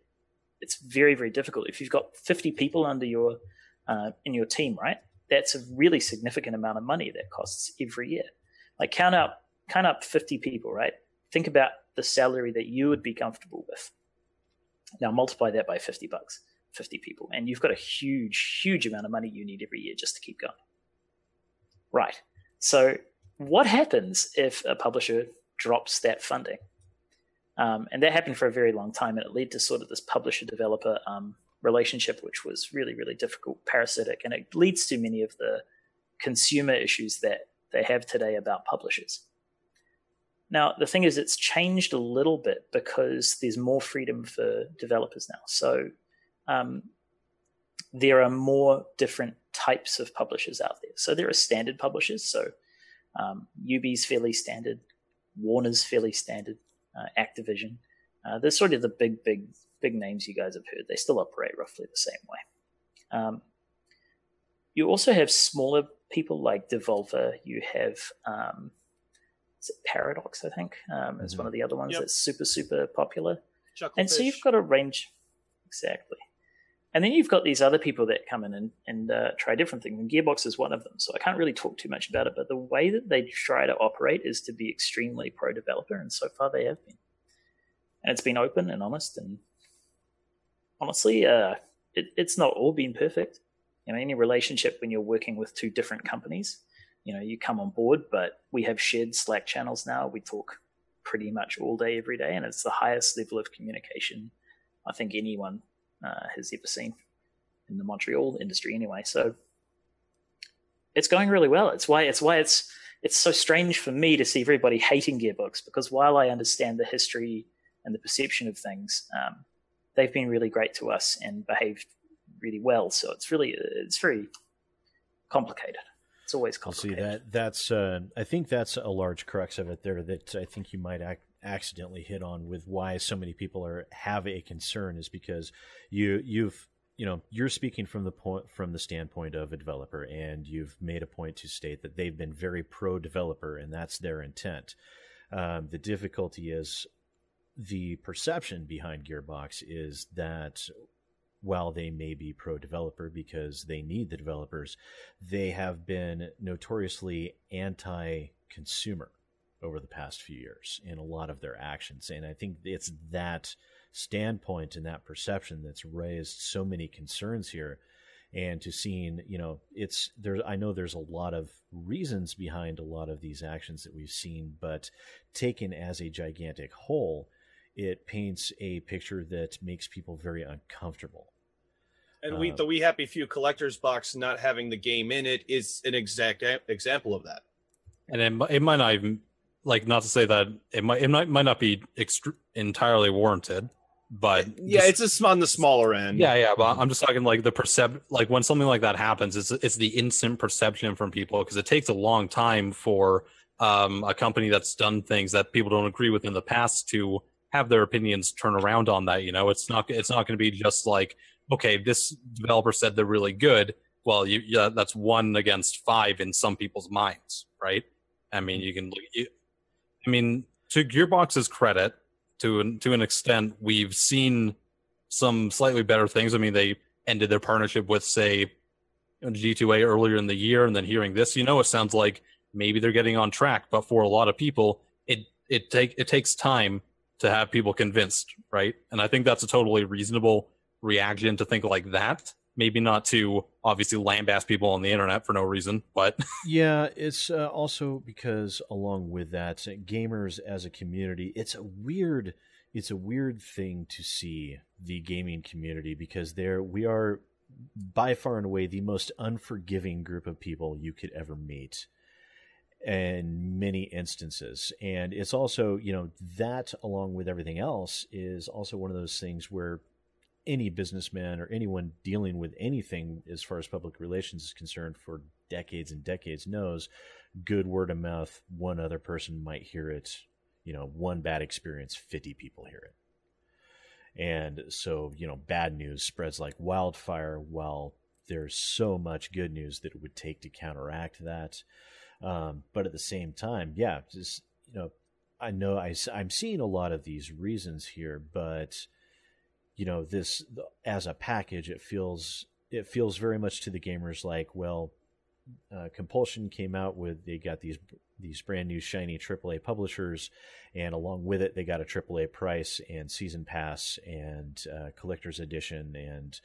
[0.60, 1.68] it's very very difficult.
[1.68, 3.36] If you've got fifty people under your
[3.86, 4.96] uh, in your team, right?
[5.30, 8.24] That's a really significant amount of money that costs every year.
[8.80, 10.94] Like count up count up fifty people, right?
[11.30, 13.92] Think about the salary that you would be comfortable with.
[15.00, 16.40] Now multiply that by fifty bucks.
[16.72, 19.94] 50 people, and you've got a huge, huge amount of money you need every year
[19.96, 20.52] just to keep going.
[21.90, 22.20] Right.
[22.58, 22.98] So,
[23.38, 25.24] what happens if a publisher
[25.58, 26.58] drops that funding?
[27.56, 29.88] Um, and that happened for a very long time, and it led to sort of
[29.88, 34.96] this publisher developer um, relationship, which was really, really difficult, parasitic, and it leads to
[34.96, 35.62] many of the
[36.20, 39.26] consumer issues that they have today about publishers.
[40.50, 45.28] Now, the thing is, it's changed a little bit because there's more freedom for developers
[45.30, 45.40] now.
[45.46, 45.90] So,
[46.46, 46.84] um,
[47.92, 50.92] there are more different types of publishers out there.
[50.96, 52.24] So there are standard publishers.
[52.24, 52.50] So
[53.18, 54.80] um, Ubi's fairly standard,
[55.40, 56.58] Warner's fairly standard,
[56.98, 57.76] uh, Activision.
[58.24, 59.48] Uh, they're sort of the big, big,
[59.80, 60.84] big names you guys have heard.
[60.88, 63.18] They still operate roughly the same way.
[63.20, 63.42] Um,
[64.74, 67.32] you also have smaller people like Devolver.
[67.44, 67.96] You have
[68.26, 68.70] um,
[69.86, 71.38] Paradox, I think, um, is mm-hmm.
[71.38, 72.02] one of the other ones yep.
[72.02, 73.38] that's super, super popular.
[73.80, 73.92] Chucklefish.
[73.96, 75.08] And so you've got a range.
[75.66, 76.18] Exactly.
[76.94, 79.82] And then you've got these other people that come in and, and uh, try different
[79.82, 80.00] things.
[80.00, 80.94] And Gearbox is one of them.
[80.96, 82.32] So I can't really talk too much about it.
[82.34, 85.96] But the way that they try to operate is to be extremely pro developer.
[85.96, 86.96] And so far they have been.
[88.02, 89.18] And it's been open and honest.
[89.18, 89.38] And
[90.80, 91.56] honestly, uh,
[91.94, 93.40] it, it's not all been perfect.
[93.86, 96.58] You know, any relationship when you're working with two different companies,
[97.04, 100.06] you know, you come on board, but we have shared Slack channels now.
[100.06, 100.58] We talk
[101.04, 102.34] pretty much all day, every day.
[102.34, 104.30] And it's the highest level of communication
[104.86, 105.60] I think anyone
[106.04, 106.94] uh, has ever seen
[107.68, 109.02] in the Montreal industry, anyway.
[109.04, 109.34] So
[110.94, 111.70] it's going really well.
[111.70, 112.70] It's why it's why it's
[113.02, 116.84] it's so strange for me to see everybody hating Gearbox because while I understand the
[116.84, 117.46] history
[117.84, 119.44] and the perception of things, um,
[119.94, 121.86] they've been really great to us and behaved
[122.40, 122.90] really well.
[122.90, 124.26] So it's really it's very
[125.28, 125.76] complicated.
[126.24, 126.98] It's always complicated.
[126.98, 130.44] see that that's uh, I think that's a large crux of it there that I
[130.44, 134.40] think you might act, accidentally hit on with why so many people are have a
[134.40, 135.52] concern is because
[135.90, 136.66] you you've
[136.96, 140.76] you know you're speaking from the point from the standpoint of a developer and you've
[140.80, 144.74] made a point to state that they've been very pro developer and that's their intent.
[145.30, 146.86] Um, the difficulty is
[147.56, 150.60] the perception behind gearbox is that
[151.40, 154.76] while they may be pro developer because they need the developers
[155.20, 159.10] they have been notoriously anti consumer
[159.62, 162.10] over the past few years in a lot of their actions.
[162.10, 163.54] And I think it's that
[163.92, 167.78] standpoint and that perception that's raised so many concerns here.
[168.34, 170.46] And to seeing, you know, it's there.
[170.46, 174.10] I know there's a lot of reasons behind a lot of these actions that we've
[174.10, 174.90] seen, but
[175.32, 177.30] taken as a gigantic whole,
[177.74, 181.32] it paints a picture that makes people very uncomfortable.
[182.22, 185.44] And we, uh, the We Happy Few collector's box not having the game in it
[185.48, 187.42] is an exact example of that.
[188.10, 189.20] And it, it might not even
[189.64, 191.82] like not to say that it might it might, might not be
[192.54, 193.68] entirely warranted
[194.10, 196.18] but yeah, just, it's a, on the smaller end.
[196.18, 199.36] Yeah, yeah, but I'm just talking like the percep like when something like that happens,
[199.36, 203.24] it's it's the instant perception from people because it takes a long time for
[203.60, 207.20] um, a company that's done things that people don't agree with in the past to
[207.50, 209.24] have their opinions turn around on that.
[209.24, 211.16] You know, it's not it's not going to be just like
[211.52, 213.74] okay, this developer said they're really good.
[214.04, 217.84] Well, you, yeah, that's one against five in some people's minds, right?
[218.32, 218.90] I mean, you can.
[220.06, 221.94] I mean, to Gearbox's credit,
[222.40, 224.54] to an, to an extent, we've seen
[225.08, 226.34] some slightly better things.
[226.34, 226.76] I mean, they
[227.06, 228.52] ended their partnership with, say,
[229.22, 232.22] G2A earlier in the year, and then hearing this, you know, it sounds like
[232.54, 233.64] maybe they're getting on track.
[233.70, 236.82] But for a lot of people, it it take it takes time
[237.18, 238.74] to have people convinced, right?
[238.92, 240.48] And I think that's a totally reasonable
[240.82, 242.32] reaction to think like that.
[242.58, 247.30] Maybe not to obviously lambast people on the internet for no reason, but yeah, it's
[247.30, 252.34] uh, also because along with that, gamers as a community, it's a weird,
[252.74, 257.20] it's a weird thing to see the gaming community because there we are
[257.94, 261.86] by far and away the most unforgiving group of people you could ever meet
[262.84, 264.72] in many instances.
[264.80, 269.18] And it's also, you know, that along with everything else is also one of those
[269.18, 269.80] things where
[270.48, 275.20] any businessman or anyone dealing with anything as far as public relations is concerned for
[275.50, 276.88] decades and decades knows
[277.44, 280.10] good word of mouth one other person might hear it.
[280.64, 284.20] You know one bad experience 50 people hear it.
[284.20, 287.94] And so you know bad news spreads like wildfire while
[288.26, 291.62] there's so much good news that it would take to counteract that.
[292.22, 294.42] Um, but at the same time yeah just
[294.72, 294.90] you know
[295.40, 298.74] i know I, i'm seeing a lot of these reasons here but
[299.78, 300.44] you know this
[300.84, 304.90] as a package it feels it feels very much to the gamers like well
[305.74, 307.78] uh, compulsion came out with they got these
[308.20, 310.30] these brand new shiny AAA publishers,
[310.74, 315.40] and along with it they got a AAA price and season pass and uh, collector's
[315.40, 316.40] edition and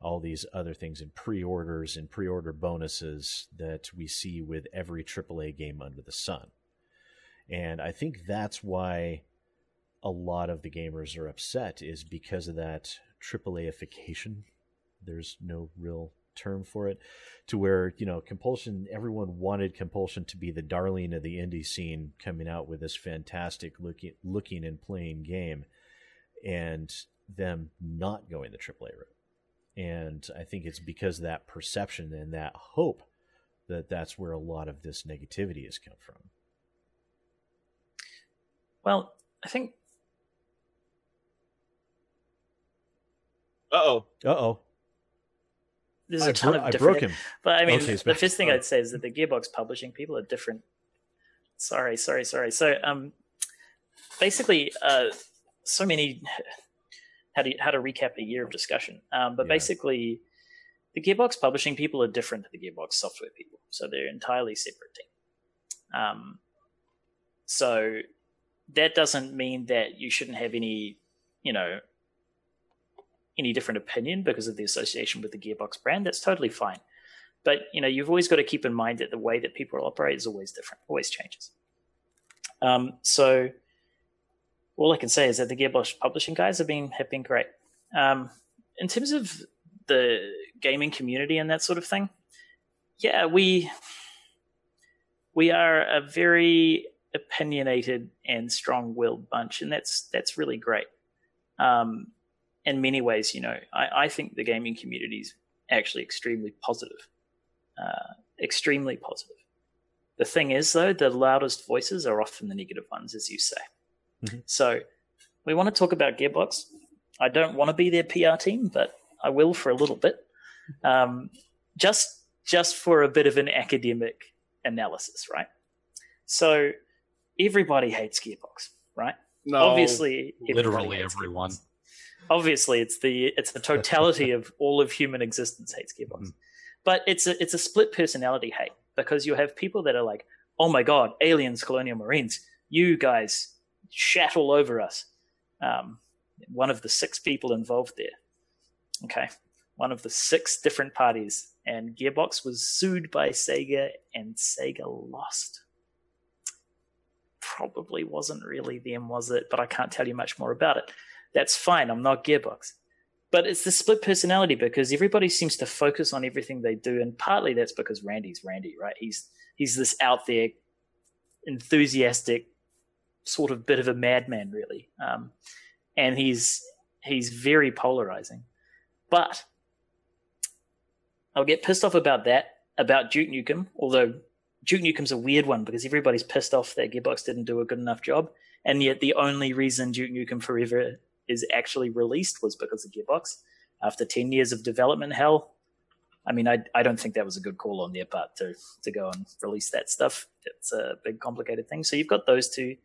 [0.00, 5.56] all these other things and pre-orders and pre-order bonuses that we see with every AAA
[5.56, 6.48] game under the sun.
[7.48, 9.22] And I think that's why
[10.04, 14.42] a lot of the gamers are upset is because of that AAAification.
[15.04, 16.98] There's no real term for it.
[17.48, 21.64] To where you know compulsion everyone wanted compulsion to be the darling of the indie
[21.64, 25.64] scene coming out with this fantastic looking looking and playing game
[26.46, 26.92] and
[27.34, 29.16] them not going the AAA route.
[29.76, 33.02] And i think it's because of that perception and that hope
[33.68, 36.16] that that's where a lot of this negativity has come from.
[38.84, 39.14] Well
[39.44, 39.72] i think
[43.74, 44.04] oh.
[44.24, 44.58] Uh oh.
[46.08, 46.96] There's a ton bro- of different.
[46.96, 47.16] I broke him.
[47.42, 50.16] But I mean, okay, the first thing I'd say is that the Gearbox publishing people
[50.16, 50.62] are different.
[51.56, 52.50] Sorry, sorry, sorry.
[52.50, 53.12] So, um,
[54.20, 55.06] basically, uh,
[55.62, 56.22] so many.
[57.34, 59.00] How to how to recap a year of discussion?
[59.12, 59.54] Um, but yeah.
[59.54, 60.20] basically,
[60.94, 64.94] the Gearbox publishing people are different to the Gearbox software people, so they're entirely separate
[64.94, 66.00] team.
[66.00, 66.38] Um,
[67.46, 68.00] so
[68.74, 70.98] that doesn't mean that you shouldn't have any,
[71.42, 71.80] you know,
[73.38, 76.78] any different opinion because of the association with the Gearbox brand, that's totally fine.
[77.44, 79.80] But you know, you've always got to keep in mind that the way that people
[79.84, 81.50] operate is always different, always changes.
[82.62, 83.50] Um, so
[84.76, 87.46] all I can say is that the Gearbox publishing guys have been have been great.
[87.94, 88.30] Um,
[88.78, 89.42] in terms of
[89.86, 92.08] the gaming community and that sort of thing,
[92.98, 93.70] yeah, we
[95.34, 100.86] we are a very opinionated and strong-willed bunch, and that's that's really great.
[101.58, 102.08] Um,
[102.64, 105.34] in many ways, you know, I, I think the gaming community is
[105.70, 107.08] actually extremely positive,
[107.78, 109.36] uh, extremely positive.
[110.16, 113.56] The thing is, though, the loudest voices are often the negative ones, as you say.
[114.24, 114.38] Mm-hmm.
[114.46, 114.80] So
[115.44, 116.64] we want to talk about Gearbox.
[117.20, 120.24] I don't want to be their PR team, but I will for a little bit,
[120.82, 121.30] um,
[121.76, 124.34] just just for a bit of an academic
[124.64, 125.46] analysis, right?
[126.26, 126.72] So
[127.40, 129.14] everybody hates Gearbox, right?
[129.44, 131.52] No, obviously, literally everyone
[132.30, 136.20] obviously it's the it's the totality of all of human existence hates Gearbox.
[136.20, 136.28] Mm-hmm.
[136.84, 140.26] But it's a it's a split personality hate because you have people that are like,
[140.58, 143.54] oh my god, aliens, colonial marines, you guys
[143.90, 145.06] shat all over us.
[145.62, 145.98] Um,
[146.52, 148.06] one of the six people involved there.
[149.04, 149.28] Okay,
[149.76, 155.62] one of the six different parties, and Gearbox was sued by Sega, and Sega lost.
[157.40, 159.44] Probably wasn't really them, was it?
[159.50, 160.90] But I can't tell you much more about it.
[161.34, 161.90] That's fine.
[161.90, 162.72] I'm not Gearbox.
[163.30, 167.18] But it's the split personality because everybody seems to focus on everything they do, and
[167.18, 168.94] partly that's because Randy's Randy, right?
[168.96, 170.50] He's he's this out there,
[171.44, 172.46] enthusiastic,
[173.24, 174.88] sort of bit of a madman, really.
[175.04, 175.32] Um,
[175.96, 176.64] and he's
[177.02, 178.44] he's very polarizing.
[179.10, 179.44] But
[181.34, 184.14] I'll get pissed off about that, about Duke Nukem, although
[184.64, 187.78] Duke Nukem's a weird one because everybody's pissed off that Gearbox didn't do a good
[187.78, 188.30] enough job.
[188.64, 190.98] And yet the only reason Duke Nukem Forever
[191.28, 193.38] is actually released was because of Gearbox.
[193.82, 195.54] After 10 years of development hell,
[196.26, 198.54] I mean, I, I don't think that was a good call on their part to,
[198.82, 200.26] to go and release that stuff.
[200.46, 201.84] It's a big, complicated thing.
[201.84, 202.76] So you've got those two.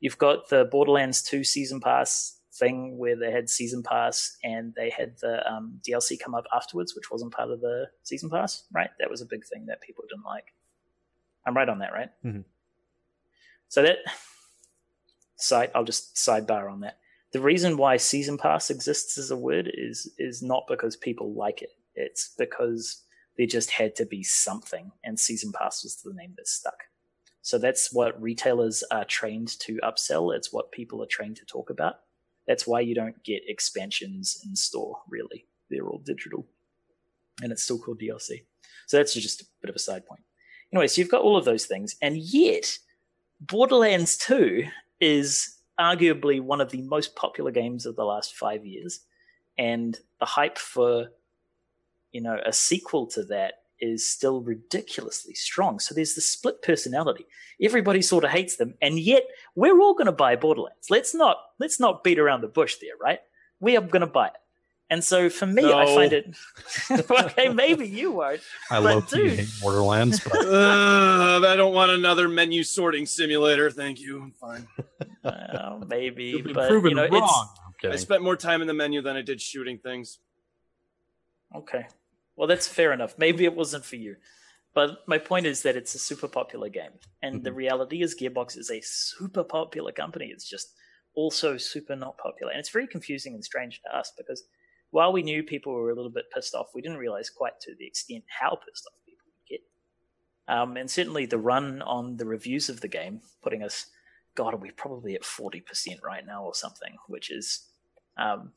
[0.00, 4.90] You've got the Borderlands 2 Season Pass thing where they had Season Pass and they
[4.90, 8.90] had the um, DLC come up afterwards, which wasn't part of the Season Pass, right?
[8.98, 10.54] That was a big thing that people didn't like.
[11.46, 12.10] I'm right on that, right?
[12.24, 12.40] Mm-hmm.
[13.68, 13.98] So that
[15.36, 16.98] side, I'll just sidebar on that.
[17.32, 21.62] The reason why Season Pass exists as a word is is not because people like
[21.62, 21.70] it.
[21.94, 23.02] It's because
[23.36, 26.84] there just had to be something, and Season Pass was the name that stuck.
[27.42, 30.34] So that's what retailers are trained to upsell.
[30.36, 32.00] It's what people are trained to talk about.
[32.46, 35.46] That's why you don't get expansions in store, really.
[35.70, 36.46] They're all digital.
[37.42, 38.44] And it's still called DLC.
[38.86, 40.22] So that's just a bit of a side point.
[40.72, 42.78] Anyway, so you've got all of those things, and yet
[43.40, 44.64] Borderlands 2
[45.00, 49.00] is arguably one of the most popular games of the last five years.
[49.56, 51.08] And the hype for,
[52.12, 55.78] you know, a sequel to that is still ridiculously strong.
[55.78, 57.26] So there's the split personality.
[57.60, 59.24] Everybody sort of hates them, and yet
[59.54, 60.90] we're all going to buy Borderlands.
[60.90, 63.20] Let's not let's not beat around the bush there, right?
[63.60, 64.34] We are going to buy it.
[64.90, 65.76] And so for me, no.
[65.76, 66.34] I find it
[67.10, 67.48] okay.
[67.50, 68.40] Maybe you won't.
[68.70, 69.46] I love dude...
[69.60, 73.70] Borderlands, but uh, I don't want another menu sorting simulator.
[73.70, 74.22] Thank you.
[74.22, 74.66] I'm fine.
[75.22, 77.48] Uh, maybe, but you know, wrong.
[77.84, 80.18] I spent more time in the menu than I did shooting things.
[81.54, 81.86] Okay,
[82.36, 83.16] well that's fair enough.
[83.18, 84.16] Maybe it wasn't for you,
[84.74, 86.92] but my point is that it's a super popular game,
[87.22, 87.44] and mm-hmm.
[87.44, 90.26] the reality is Gearbox is a super popular company.
[90.26, 90.72] It's just
[91.14, 94.44] also super not popular, and it's very confusing and strange to us because
[94.90, 97.74] while we knew people were a little bit pissed off, we didn't realize quite to
[97.78, 99.60] the extent how pissed off people would get.
[100.48, 103.86] Um, and certainly the run on the reviews of the game, putting us,
[104.34, 107.68] God, are we probably at 40% right now or something, which is
[108.16, 108.52] um,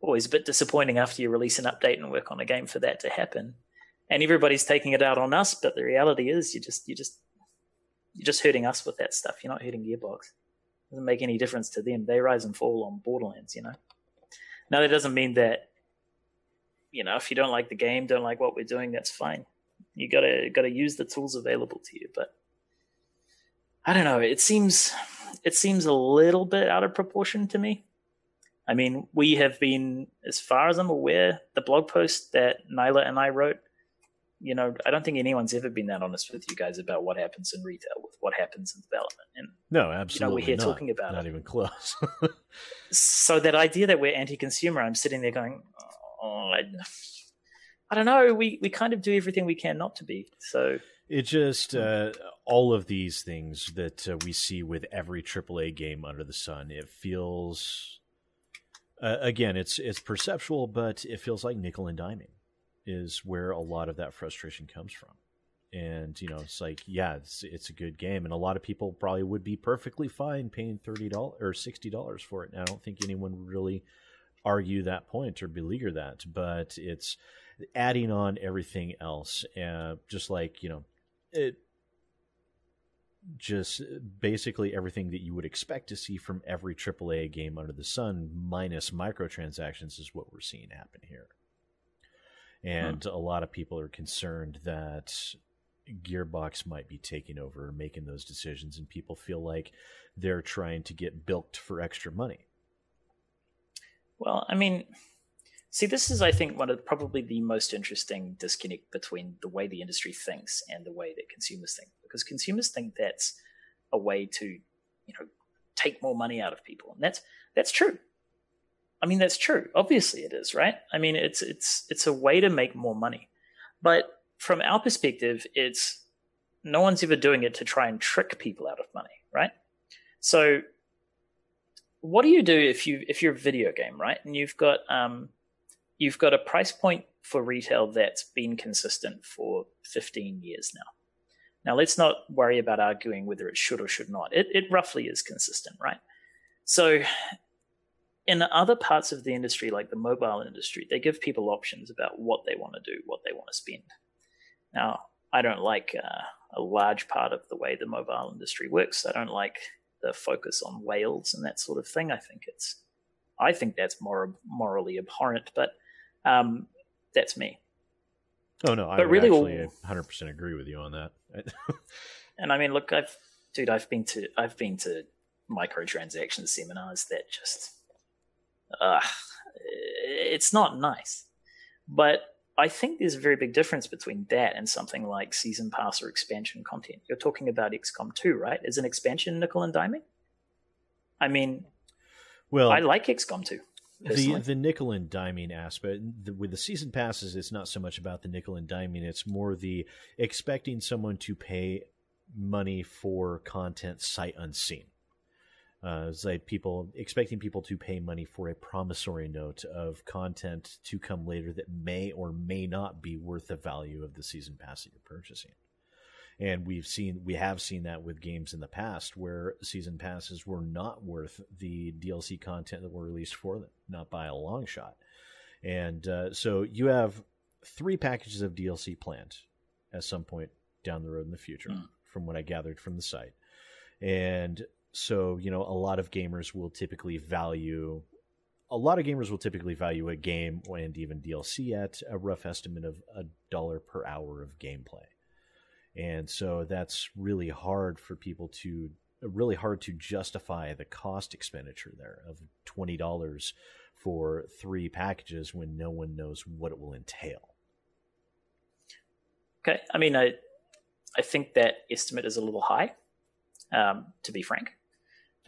[0.00, 2.78] always a bit disappointing after you release an update and work on a game for
[2.80, 3.54] that to happen.
[4.08, 7.18] And everybody's taking it out on us, but the reality is you just you just
[8.14, 9.36] you're just hurting us with that stuff.
[9.42, 10.18] You're not hurting Gearbox.
[10.18, 12.06] It doesn't make any difference to them.
[12.06, 13.74] They rise and fall on Borderlands, you know.
[14.70, 15.68] Now that doesn't mean that
[16.92, 19.44] you know if you don't like the game, don't like what we're doing, that's fine.
[19.94, 22.08] You gotta gotta use the tools available to you.
[22.14, 22.34] But
[23.84, 24.20] I don't know.
[24.20, 24.92] It seems
[25.44, 27.84] it seems a little bit out of proportion to me.
[28.68, 33.08] I mean, we have been, as far as I'm aware, the blog post that Nyla
[33.08, 33.58] and I wrote
[34.40, 37.18] you know, I don't think anyone's ever been that honest with you guys about what
[37.18, 39.28] happens in retail with what happens in development.
[39.36, 40.64] And no, absolutely, you know, we're here not.
[40.72, 41.28] talking about not it.
[41.28, 41.94] even close.
[42.90, 45.62] so that idea that we're anti-consumer, I'm sitting there going,
[46.22, 46.62] oh, I,
[47.90, 48.32] I, don't know.
[48.32, 50.26] We we kind of do everything we can not to be.
[50.38, 50.78] So
[51.10, 52.12] it just uh,
[52.46, 56.70] all of these things that uh, we see with every AAA game under the sun.
[56.70, 57.98] It feels.
[59.02, 62.28] Uh, again, it's it's perceptual, but it feels like nickel and diming
[62.86, 65.10] is where a lot of that frustration comes from.
[65.72, 68.62] And you know, it's like, yeah, it's it's a good game, and a lot of
[68.62, 72.52] people probably would be perfectly fine paying thirty dollars or sixty dollars for it.
[72.52, 73.84] And I don't think anyone would really
[74.44, 77.16] argue that point or beleaguer that, but it's
[77.74, 79.44] adding on everything else,
[80.08, 80.84] just like you know,
[81.32, 81.58] it
[83.36, 83.82] just
[84.20, 88.30] basically everything that you would expect to see from every AAA game under the sun,
[88.34, 91.28] minus microtransactions, is what we're seeing happen here
[92.64, 92.74] Uh-huh.
[92.74, 93.12] and huh.
[93.14, 95.14] a lot of people are concerned that
[96.02, 99.72] Gearbox might be taking over, making those decisions, and people feel like
[100.16, 102.46] they're trying to get bilked for extra money.
[104.18, 104.84] Well, I mean,
[105.70, 109.66] see, this is, I think, one of probably the most interesting disconnect between the way
[109.66, 113.40] the industry thinks and the way that consumers think, because consumers think that's
[113.92, 115.26] a way to, you know,
[115.74, 117.22] take more money out of people, and that's
[117.56, 117.98] that's true.
[119.02, 119.68] I mean, that's true.
[119.74, 120.74] Obviously, it is, right?
[120.92, 123.28] I mean, it's it's it's a way to make more money,
[123.82, 124.04] but
[124.38, 126.02] from our perspective, it's
[126.64, 129.50] no one's ever doing it to try and trick people out of money, right?
[130.20, 130.60] So,
[132.00, 134.80] what do you do if you if you're a video game, right, and you've got
[134.90, 135.30] um,
[135.98, 140.90] you've got a price point for retail that's been consistent for 15 years now.
[141.64, 144.34] Now, let's not worry about arguing whether it should or should not.
[144.34, 145.98] It it roughly is consistent, right?
[146.64, 147.02] So
[148.30, 152.20] in other parts of the industry, like the mobile industry, they give people options about
[152.20, 153.82] what they want to do, what they want to spend.
[154.72, 155.00] Now,
[155.32, 156.22] I don't like uh,
[156.54, 159.04] a large part of the way the mobile industry works.
[159.04, 159.58] I don't like
[160.00, 162.12] the focus on whales and that sort of thing.
[162.12, 162.76] I think it's
[163.40, 165.70] I think that's more morally abhorrent, but
[166.24, 166.68] um,
[167.12, 167.58] that's me.
[168.64, 171.10] Oh no, I but really actually 100 percent agree with you on that.
[172.38, 173.16] and I mean, look, I've
[173.54, 175.02] dude, I've been to I've been to
[175.50, 177.72] microtransaction seminars that just,
[178.80, 179.00] uh,
[180.04, 181.24] it's not nice.
[181.88, 182.20] But
[182.56, 186.08] I think there's a very big difference between that and something like season pass or
[186.08, 187.00] expansion content.
[187.08, 188.60] You're talking about XCOM 2, right?
[188.64, 190.02] Is an expansion nickel and diming?
[191.20, 191.64] I mean,
[192.50, 193.60] well, I like XCOM 2.
[194.02, 197.98] The the nickel and diming aspect the, with the season passes, it's not so much
[197.98, 199.02] about the nickel and diming.
[199.02, 199.86] It's more the
[200.16, 201.82] expecting someone to pay
[202.34, 204.84] money for content sight unseen.
[205.82, 210.76] Uh, it's like people expecting people to pay money for a promissory note of content
[210.84, 214.56] to come later that may or may not be worth the value of the season
[214.58, 215.52] pass that you're purchasing.
[216.38, 220.46] And we've seen we have seen that with games in the past where season passes
[220.46, 224.64] were not worth the DLC content that were released for them, not by a long
[224.64, 224.96] shot.
[225.62, 227.22] And uh, so you have
[227.64, 229.36] three packages of DLC planned
[229.92, 230.50] at some point
[230.82, 231.84] down the road in the future, mm.
[232.04, 233.34] from what I gathered from the site.
[234.00, 238.02] And so, you know, a lot of gamers will typically value
[238.70, 242.46] a lot of gamers will typically value a game and even DLC at a rough
[242.46, 245.06] estimate of a dollar per hour of gameplay.
[245.96, 248.90] And so that's really hard for people to
[249.22, 253.52] really hard to justify the cost expenditure there of $20
[253.94, 257.54] for three packages when no one knows what it will entail.
[259.62, 260.34] Okay, I mean I
[261.18, 262.92] I think that estimate is a little high
[263.72, 264.70] um, to be frank.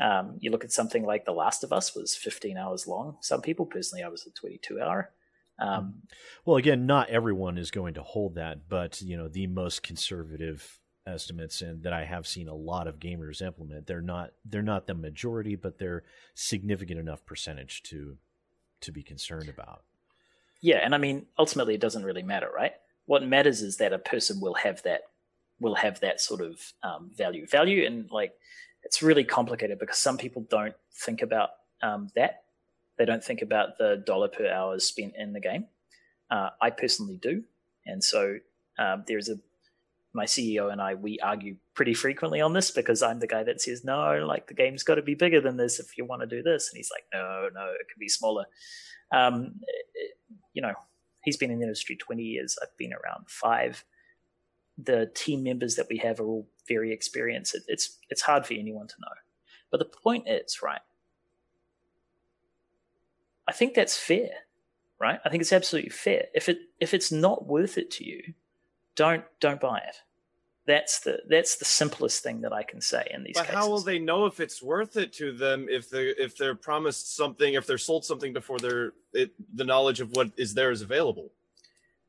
[0.03, 3.19] Um, you look at something like The Last of Us was 15 hours long.
[3.21, 5.13] Some people, personally, I was a 22 hour.
[5.61, 6.03] Um,
[6.45, 10.81] well, again, not everyone is going to hold that, but you know the most conservative
[11.07, 13.87] estimates and that I have seen a lot of gamers implement.
[13.87, 16.03] They're not they're not the majority, but they're
[16.35, 18.17] significant enough percentage to
[18.81, 19.83] to be concerned about.
[20.61, 22.73] Yeah, and I mean ultimately it doesn't really matter, right?
[23.07, 25.03] What matters is that a person will have that
[25.61, 28.33] will have that sort of um, value value and like
[28.83, 31.51] it's really complicated because some people don't think about
[31.83, 32.45] um, that.
[32.99, 35.67] They don't think about the dollar per hour spent in the game.
[36.31, 37.45] Uh, I personally do,
[37.87, 38.39] and so
[38.79, 39.37] um, there's a
[40.15, 43.61] my CEO and I we argue pretty frequently on this because I'm the guy that
[43.61, 46.27] says no, like the game's got to be bigger than this if you want to
[46.27, 48.45] do this, and he's like, no, no, it can be smaller.
[49.15, 49.55] Um,
[49.95, 50.13] it,
[50.53, 50.75] you know,
[51.25, 52.57] he's been in the industry 20 years.
[52.63, 53.85] I've been around five
[54.79, 57.55] the team members that we have are all very experienced.
[57.55, 59.15] It, it's it's hard for anyone to know.
[59.71, 60.81] But the point is, right?
[63.49, 64.31] I think that's fair,
[65.01, 65.21] right?
[65.25, 66.27] I think it's absolutely fair.
[66.35, 68.35] If it if it's not worth it to you,
[68.95, 69.97] don't don't buy it.
[70.65, 73.35] That's the that's the simplest thing that I can say in these.
[73.35, 73.57] But cases.
[73.57, 77.17] how will they know if it's worth it to them if they if they're promised
[77.17, 80.83] something if they're sold something before they're it, the knowledge of what is there is
[80.83, 81.33] available?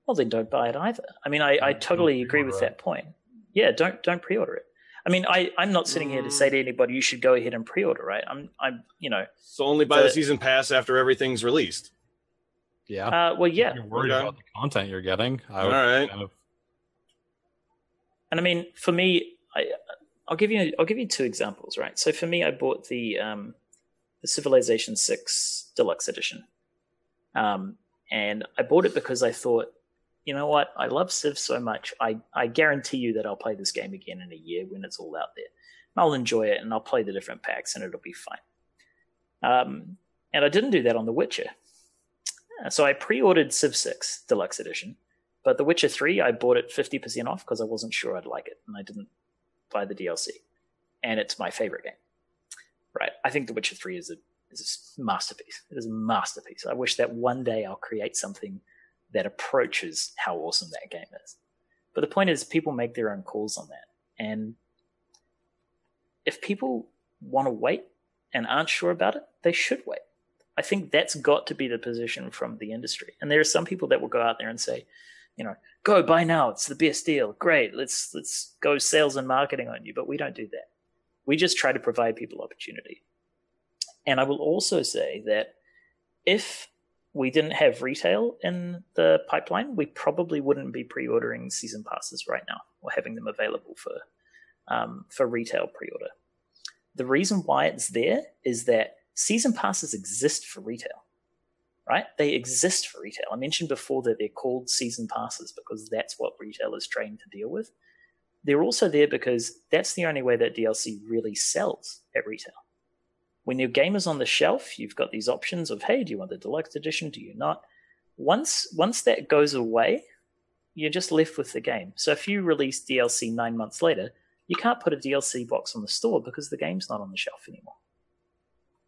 [0.06, 1.06] Well then don't buy it either.
[1.26, 3.06] I mean, I, I totally agree with that point.
[3.54, 4.66] Yeah, don't don't pre-order it.
[5.06, 6.62] I mean, I I'm not sitting here to say to mm.
[6.62, 8.24] anybody you should go ahead and pre-order, right?
[8.28, 9.26] I'm I'm you know.
[9.44, 11.92] So only buy the, the season pass after everything's released.
[12.88, 13.08] Yeah.
[13.08, 13.70] Uh, well, yeah.
[13.70, 14.22] If you're worried okay.
[14.22, 15.42] about the content you're getting.
[15.50, 16.10] I All right.
[16.10, 16.32] Kind of...
[18.32, 19.66] And I mean, for me, I
[20.28, 21.98] I'll give you I'll give you two examples, right?
[22.00, 23.56] So for me, I bought the um,
[24.22, 26.46] the Civilization Six Deluxe Edition,
[27.36, 27.78] um,
[28.12, 29.74] and I bought it because I thought
[30.26, 30.74] you know what?
[30.78, 31.94] I love Civ so much.
[32.00, 35.00] I, I guarantee you that I'll play this game again in a year when it's
[35.00, 35.45] all out there.
[35.95, 38.38] I'll enjoy it and I'll play the different packs and it'll be fine.
[39.44, 39.98] Um,
[40.34, 41.50] and I didn't do that on The Witcher.
[42.64, 44.95] Uh, so I pre ordered Civ 6 Deluxe Edition,
[45.44, 48.48] but The Witcher 3, I bought it 50% off because I wasn't sure I'd like
[48.48, 49.10] it and I didn't
[49.72, 50.30] buy the DLC.
[51.04, 51.94] And it's my favorite game.
[52.98, 53.12] Right.
[53.26, 54.16] I think The Witcher 3 is a,
[54.52, 55.64] is a masterpiece.
[55.70, 56.66] It is a masterpiece.
[56.68, 58.62] I wish that one day I'll create something
[59.14, 61.38] that approaches how awesome that game is.
[61.94, 63.85] But the point is, people make their own calls on that.
[64.23, 64.56] And
[66.26, 66.88] if people
[67.22, 67.85] want to wait
[68.34, 69.99] and aren't sure about it, they should wait.
[70.57, 73.14] I think that's got to be the position from the industry.
[73.22, 74.85] And there are some people that will go out there and say,
[75.35, 76.49] you know, go buy now.
[76.49, 77.35] It's the best deal.
[77.40, 77.73] Great.
[77.73, 79.94] Let's let's go sales and marketing on you.
[79.94, 80.69] But we don't do that.
[81.26, 83.02] We just try to provide people opportunity.
[84.06, 85.56] And I will also say that
[86.26, 86.68] if
[87.14, 92.44] we didn't have retail in the pipeline, we probably wouldn't be pre-ordering season passes right
[92.49, 93.94] now or having them available for
[94.68, 96.11] um, for retail pre-order.
[96.95, 101.03] The reason why it's there is that season passes exist for retail,
[101.88, 102.06] right?
[102.18, 103.26] They exist for retail.
[103.31, 107.38] I mentioned before that they're called season passes because that's what retail is trained to
[107.38, 107.72] deal with.
[108.45, 112.53] They're also there because that's the only way that DLC really sells at retail.
[113.44, 116.18] When your game is on the shelf, you've got these options of, hey, do you
[116.18, 117.10] want the deluxe edition?
[117.10, 117.64] Do you not?
[118.18, 120.03] Once once that goes away,
[120.76, 121.94] you're just left with the game.
[121.95, 124.11] So if you release DLC nine months later,
[124.48, 127.18] you can't put a DLC box on the store because the game's not on the
[127.18, 127.76] shelf anymore.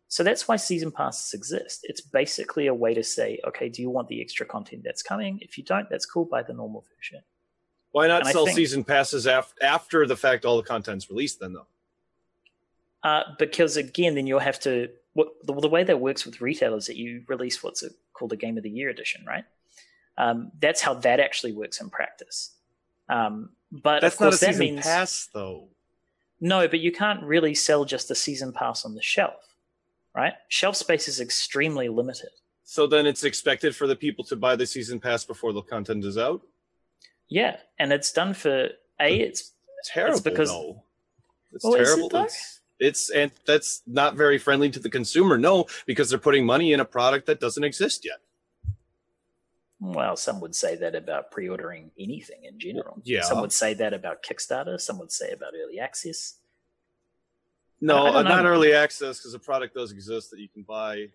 [0.07, 1.82] So that's why season passes exist.
[1.84, 5.40] It's basically a way to say, okay, do you want the extra content that's coming?
[5.41, 6.26] If you don't, that's cool.
[6.26, 7.22] Buy the normal version.
[7.91, 11.40] Why not and sell think, season passes af- after the fact all the content's released
[11.40, 11.68] then though?
[13.06, 14.90] Uh, because again, then you'll have to.
[15.14, 18.34] What, the, the, way that works with retail is that you release what's a, called
[18.34, 19.45] a Game of the Year edition, right?
[20.18, 22.56] Um, that's how that actually works in practice.
[23.07, 25.68] Um, but that's of course, not a season means, pass, though.
[26.41, 29.56] No, but you can't really sell just a season pass on the shelf,
[30.15, 30.34] right?
[30.48, 32.30] Shelf space is extremely limited.
[32.64, 36.03] So then it's expected for the people to buy the season pass before the content
[36.06, 36.41] is out.
[37.30, 38.69] Yeah, and it's done for
[38.99, 39.15] a.
[39.15, 39.52] It's
[39.86, 40.14] terrible.
[40.14, 40.84] It's because though.
[41.53, 42.15] it's well, terrible.
[42.15, 45.38] It it's, it's and that's not very friendly to the consumer.
[45.38, 48.19] No, because they're putting money in a product that doesn't exist yet.
[49.80, 53.02] Well, some would say that about pre-ordering anything in general.
[53.03, 53.23] Yeah.
[53.23, 54.80] Some would say that about Kickstarter.
[54.80, 56.35] Some would say about early access.
[57.81, 61.10] No, not early access because a product does exist that you can buy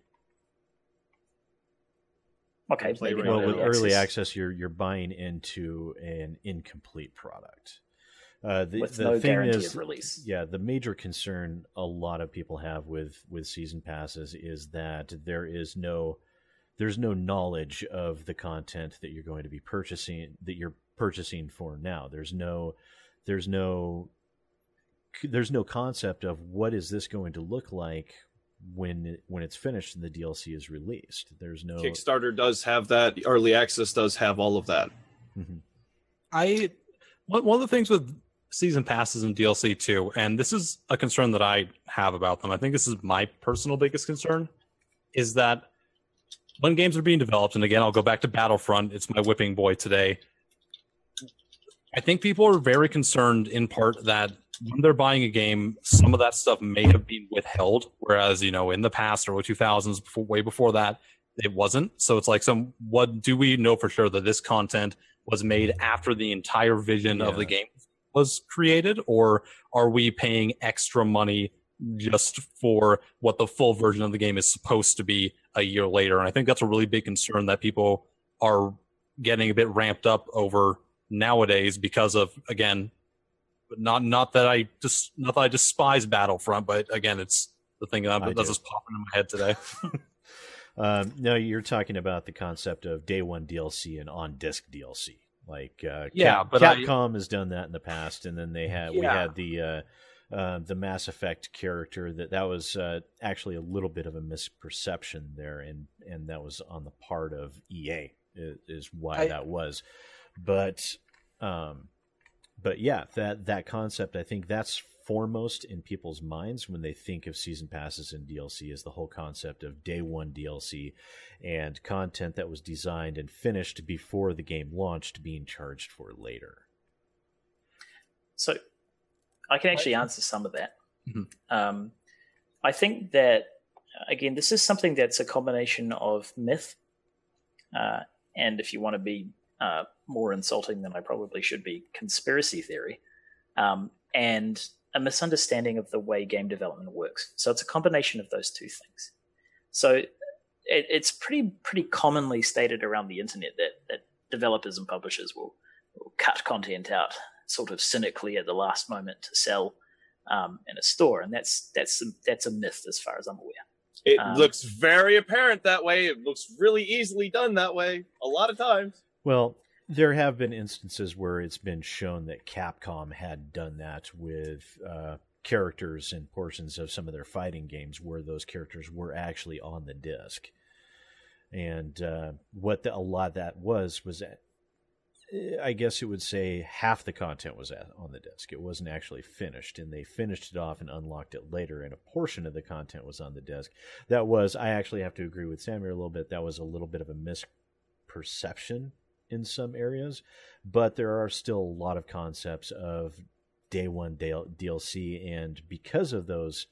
[2.71, 7.81] Okay, maybe well, with early access, you're you're buying into an incomplete product.
[8.43, 10.23] Uh, the, with the no thing is, release.
[10.25, 15.13] Yeah, the major concern a lot of people have with with season passes is that
[15.23, 16.17] there is no
[16.77, 21.49] there's no knowledge of the content that you're going to be purchasing that you're purchasing
[21.49, 22.07] for now.
[22.11, 22.73] There's no
[23.25, 24.09] there's no
[25.23, 28.15] there's no concept of what is this going to look like
[28.73, 31.31] when when it's finished and the DLC is released.
[31.39, 33.19] There's no Kickstarter does have that.
[33.23, 34.89] Early access does have all of that.
[35.37, 35.57] Mm-hmm.
[36.31, 36.71] I
[37.27, 38.19] one of the things with
[38.51, 42.51] season passes and DLC too, and this is a concern that I have about them.
[42.51, 44.47] I think this is my personal biggest concern,
[45.13, 45.71] is that
[46.59, 48.93] when games are being developed, and again, I'll go back to Battlefront.
[48.93, 50.19] It's my whipping boy today.
[51.95, 54.31] I think people are very concerned in part that
[54.69, 58.51] when they're buying a game, some of that stuff may have been withheld, whereas you
[58.51, 60.99] know in the past or 2000s, before, way before that,
[61.37, 61.91] it wasn't.
[61.97, 64.95] So it's like some what do we know for sure that this content
[65.25, 67.25] was made after the entire vision yeah.
[67.25, 67.87] of the game was
[68.49, 69.43] created, or
[69.73, 71.51] are we paying extra money
[71.97, 75.87] just for what the full version of the game is supposed to be a year
[75.87, 76.19] later?
[76.19, 78.05] And I think that's a really big concern that people
[78.41, 78.73] are
[79.21, 80.79] getting a bit ramped up over
[81.09, 82.89] nowadays because of again
[83.77, 88.03] not not that I just not that I despise Battlefront, but again, it's the thing
[88.03, 89.55] that, that's just popping in my head today.
[90.77, 95.20] um, no, you're talking about the concept of day one DLC and on disc DLC.
[95.47, 98.53] Like uh, yeah, Cap- but Capcom I, has done that in the past, and then
[98.53, 98.99] they had yeah.
[98.99, 103.61] we had the uh, uh, the Mass Effect character that that was uh, actually a
[103.61, 108.11] little bit of a misperception there, and and that was on the part of EA
[108.35, 109.83] is, is why I, that was,
[110.37, 110.95] but
[111.41, 111.89] um,
[112.61, 117.27] but yeah, that that concept, I think that's foremost in people's minds when they think
[117.27, 120.93] of season passes and DLC is the whole concept of day one DLC
[121.43, 126.59] and content that was designed and finished before the game launched being charged for later.
[128.37, 128.55] So
[129.49, 130.75] I can actually answer some of that.
[131.09, 131.23] Mm-hmm.
[131.49, 131.91] Um,
[132.63, 133.47] I think that,
[134.07, 136.75] again, this is something that's a combination of myth
[137.77, 137.99] uh,
[138.37, 139.27] and if you want to be
[139.59, 143.01] uh, more insulting than I probably should be conspiracy theory,
[143.57, 144.61] um, and
[144.93, 147.33] a misunderstanding of the way game development works.
[147.35, 149.11] So it's a combination of those two things.
[149.71, 155.33] So it, it's pretty pretty commonly stated around the internet that that developers and publishers
[155.35, 155.55] will,
[155.95, 157.13] will cut content out
[157.47, 159.75] sort of cynically at the last moment to sell
[160.29, 163.53] um, in a store, and that's that's that's a myth as far as I'm aware.
[164.03, 166.07] It um, looks very apparent that way.
[166.07, 169.01] It looks really easily done that way a lot of times.
[169.23, 169.55] Well,
[169.91, 175.17] there have been instances where it's been shown that Capcom had done that with uh,
[175.43, 179.83] characters and portions of some of their fighting games where those characters were actually on
[179.83, 180.49] the disc.
[181.51, 184.39] And uh, what the, a lot of that was was that,
[185.33, 188.53] eh, I guess it would say half the content was on the disc.
[188.53, 191.97] It wasn't actually finished, and they finished it off and unlocked it later, and a
[191.97, 193.71] portion of the content was on the disc.
[194.07, 196.29] That was, I actually have to agree with Samuel a little bit.
[196.29, 198.91] That was a little bit of a misperception
[199.31, 200.21] in some areas,
[200.63, 203.15] but there are still a lot of concepts of
[203.69, 206.67] day one DLC, and because of those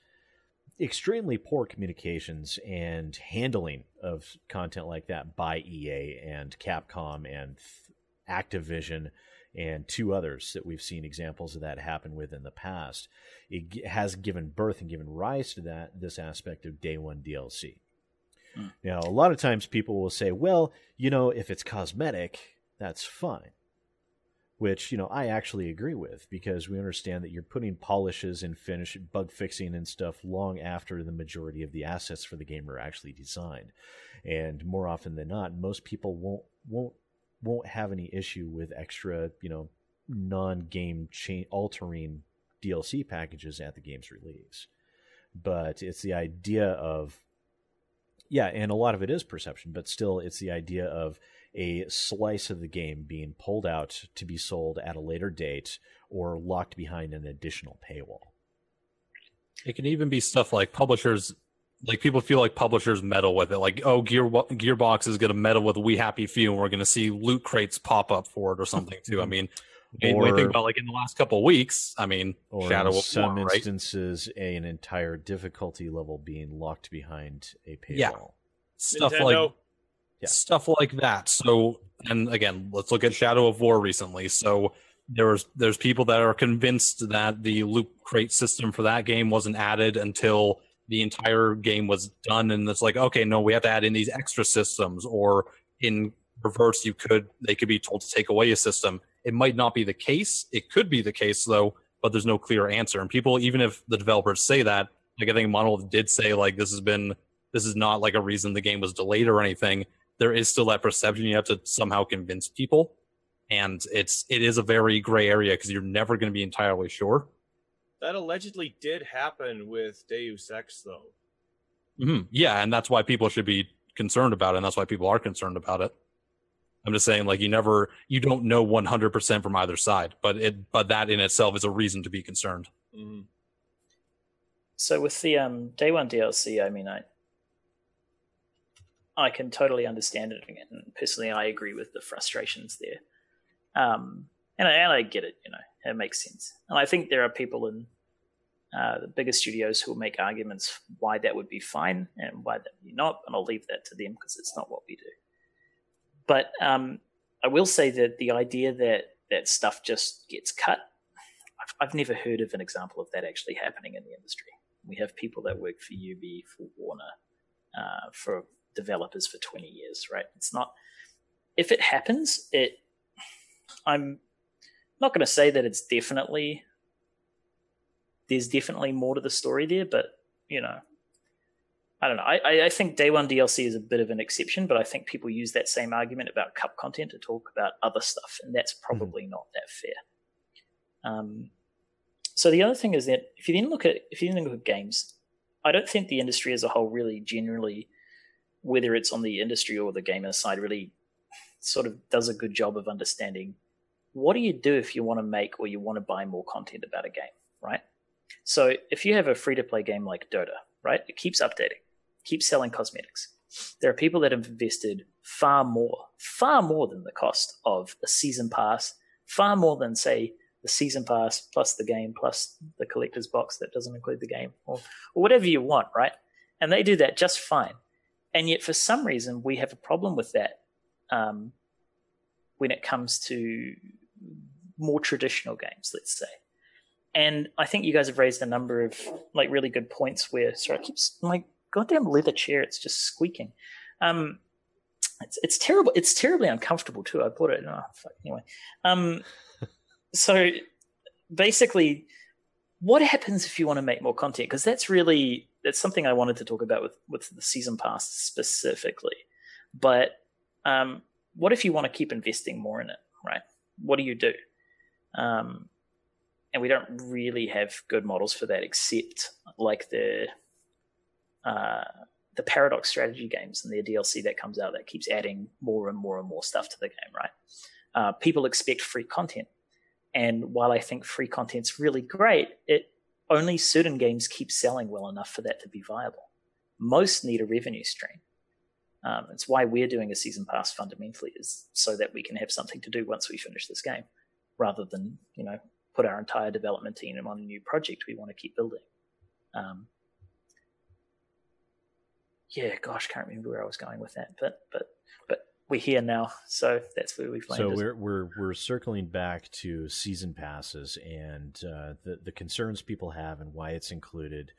[0.79, 7.57] extremely poor communications and handling of content like that by EA and Capcom and
[8.29, 9.11] Activision
[9.55, 13.07] and two others that we've seen examples of that happen with in the past.
[13.49, 17.77] It has given birth and given rise to that this aspect of day one DLC.
[18.55, 18.67] Hmm.
[18.83, 23.03] Now, a lot of times people will say, well, you know, if it's cosmetic, that's
[23.03, 23.51] fine
[24.59, 28.57] which you know I actually agree with because we understand that you're putting polishes and
[28.57, 32.69] finish bug fixing and stuff long after the majority of the assets for the game
[32.69, 33.71] are actually designed,
[34.23, 36.93] and more often than not, most people won't won't
[37.41, 39.69] won't have any issue with extra you know
[40.09, 42.23] non-game cha- altering
[42.61, 44.67] DLC packages at the game's release,
[45.33, 47.17] but it's the idea of
[48.29, 51.19] yeah, and a lot of it is perception, but still, it's the idea of
[51.55, 55.79] a slice of the game being pulled out to be sold at a later date
[56.09, 58.33] or locked behind an additional paywall.
[59.65, 61.33] It can even be stuff like publishers,
[61.85, 63.57] like people feel like publishers meddle with it.
[63.57, 66.79] Like, oh, Gear Gearbox is going to meddle with We Happy Few, and we're going
[66.79, 69.21] to see loot crates pop up for it or something too.
[69.21, 69.49] I mean,
[70.03, 72.35] or, when you think about like in the last couple of weeks, I mean,
[72.67, 74.43] Shadow of some War, instances, right?
[74.43, 77.97] a, an entire difficulty level being locked behind a paywall.
[77.97, 78.11] Yeah.
[78.77, 79.45] Stuff Nintendo.
[79.45, 79.53] like
[80.21, 80.29] yeah.
[80.29, 81.29] stuff like that.
[81.29, 84.27] So, and again, let's look at Shadow of War recently.
[84.27, 84.73] So
[85.07, 89.55] there's there's people that are convinced that the loot crate system for that game wasn't
[89.55, 93.69] added until the entire game was done, and it's like, okay, no, we have to
[93.69, 95.45] add in these extra systems, or
[95.81, 96.13] in
[96.43, 99.01] reverse, you could they could be told to take away a system.
[99.25, 100.45] It might not be the case.
[100.51, 103.01] It could be the case though, but there's no clear answer.
[103.01, 104.87] And people, even if the developers say that,
[105.19, 107.13] like I think Monolith did say, like this has been
[107.53, 109.85] this is not like a reason the game was delayed or anything
[110.19, 112.93] there is still that perception you have to somehow convince people
[113.49, 116.89] and it's it is a very gray area because you're never going to be entirely
[116.89, 117.27] sure
[118.01, 121.05] that allegedly did happen with deus ex though
[121.99, 122.21] mm-hmm.
[122.31, 125.19] yeah and that's why people should be concerned about it and that's why people are
[125.19, 125.93] concerned about it
[126.89, 130.71] i'm just saying like you never you don't know 100% from either side but it
[130.71, 133.21] but that in itself is a reason to be concerned mm-hmm.
[134.75, 137.01] so with the um day one dlc i mean i
[139.19, 140.43] I can totally understand it.
[140.47, 142.99] And personally, I agree with the frustrations there.
[143.75, 144.25] Um,
[144.57, 146.53] and, I, and I get it, you know, it makes sense.
[146.69, 147.85] And I think there are people in
[148.77, 152.57] uh, the bigger studios who will make arguments why that would be fine and why
[152.57, 153.21] that would be not.
[153.27, 155.03] And I'll leave that to them because it's not what we do.
[156.29, 156.99] But um,
[157.43, 160.77] I will say that the idea that that stuff just gets cut,
[161.59, 164.51] I've, I've never heard of an example of that actually happening in the industry.
[164.85, 166.21] We have people that work for UB,
[166.55, 167.03] for Warner,
[167.75, 168.43] uh, for
[168.75, 170.25] developers for 20 years, right?
[170.35, 170.71] It's not,
[171.57, 172.73] if it happens, it,
[173.87, 174.19] I'm
[175.01, 176.63] not going to say that it's definitely,
[178.29, 180.05] there's definitely more to the story there, but,
[180.47, 180.77] you know,
[182.01, 182.23] I don't know.
[182.23, 185.05] I, I think day one DLC is a bit of an exception, but I think
[185.05, 188.73] people use that same argument about cup content to talk about other stuff, and that's
[188.73, 188.85] hmm.
[188.85, 189.31] probably mm-hmm.
[189.31, 191.11] not that fair.
[191.11, 191.49] Um,
[192.35, 194.53] so the other thing is that if you then look at if you then look
[194.53, 195.13] at games,
[195.65, 197.89] I don't think the industry as a whole really generally
[198.61, 200.91] whether it's on the industry or the gamer side, really
[201.59, 203.55] sort of does a good job of understanding
[204.13, 206.43] what do you do if you want to make or you want to buy more
[206.45, 207.25] content about a game,
[207.61, 207.81] right?
[208.43, 211.81] So if you have a free to play game like Dota, right, it keeps updating,
[212.29, 213.29] keeps selling cosmetics.
[213.81, 218.07] There are people that have invested far more, far more than the cost of a
[218.07, 218.93] season pass,
[219.25, 223.71] far more than say the season pass plus the game plus the collector's box that
[223.71, 224.79] doesn't include the game or,
[225.15, 226.11] or whatever you want, right?
[226.61, 227.73] And they do that just fine.
[228.33, 230.59] And yet, for some reason, we have a problem with that
[231.09, 231.51] um,
[232.57, 233.73] when it comes to
[234.77, 236.27] more traditional games, let's say.
[237.15, 238.95] And I think you guys have raised a number of
[239.33, 243.53] like really good points where, sorry, I keep my goddamn leather chair, it's just squeaking.
[244.01, 244.39] Um,
[245.21, 245.91] it's it's terrible.
[245.95, 247.23] It's terribly uncomfortable too.
[247.23, 247.59] I bought it.
[247.59, 248.41] In oh, fuck, anyway.
[248.83, 249.23] Um,
[250.13, 250.49] so
[251.33, 252.05] basically,
[252.79, 254.49] what happens if you want to make more content?
[254.49, 258.09] Because that's really that's something I wanted to talk about with with the season pass
[258.09, 259.17] specifically.
[259.77, 260.11] But
[260.65, 261.01] um,
[261.35, 262.97] what if you want to keep investing more in it?
[263.25, 263.41] Right?
[263.81, 264.33] What do you do?
[265.15, 265.69] Um,
[266.53, 270.27] and we don't really have good models for that, except like the
[271.45, 271.83] uh,
[272.35, 275.97] the paradox strategy games and their DLC that comes out that keeps adding more and
[275.97, 277.13] more and more stuff to the game.
[277.15, 277.29] Right?
[277.95, 279.47] Uh, people expect free content
[280.13, 282.91] and while I think free content's really great, it
[283.29, 286.29] only certain games keep selling well enough for that to be viable.
[286.79, 288.19] Most need a revenue stream.
[289.03, 292.51] Um, it's why we're doing a season pass fundamentally is so that we can have
[292.51, 294.03] something to do once we finish this game,
[294.57, 295.57] rather than you know
[295.95, 298.81] put our entire development team on a new project we want to keep building.
[299.53, 299.87] Um,
[302.51, 304.87] yeah, gosh, can't remember where I was going with that, but but
[305.27, 307.69] but we're here now, so that's where we've landed.
[307.69, 313.11] So we're we're we're circling back to season passes and uh, the the concerns people
[313.11, 314.51] have and why it's included,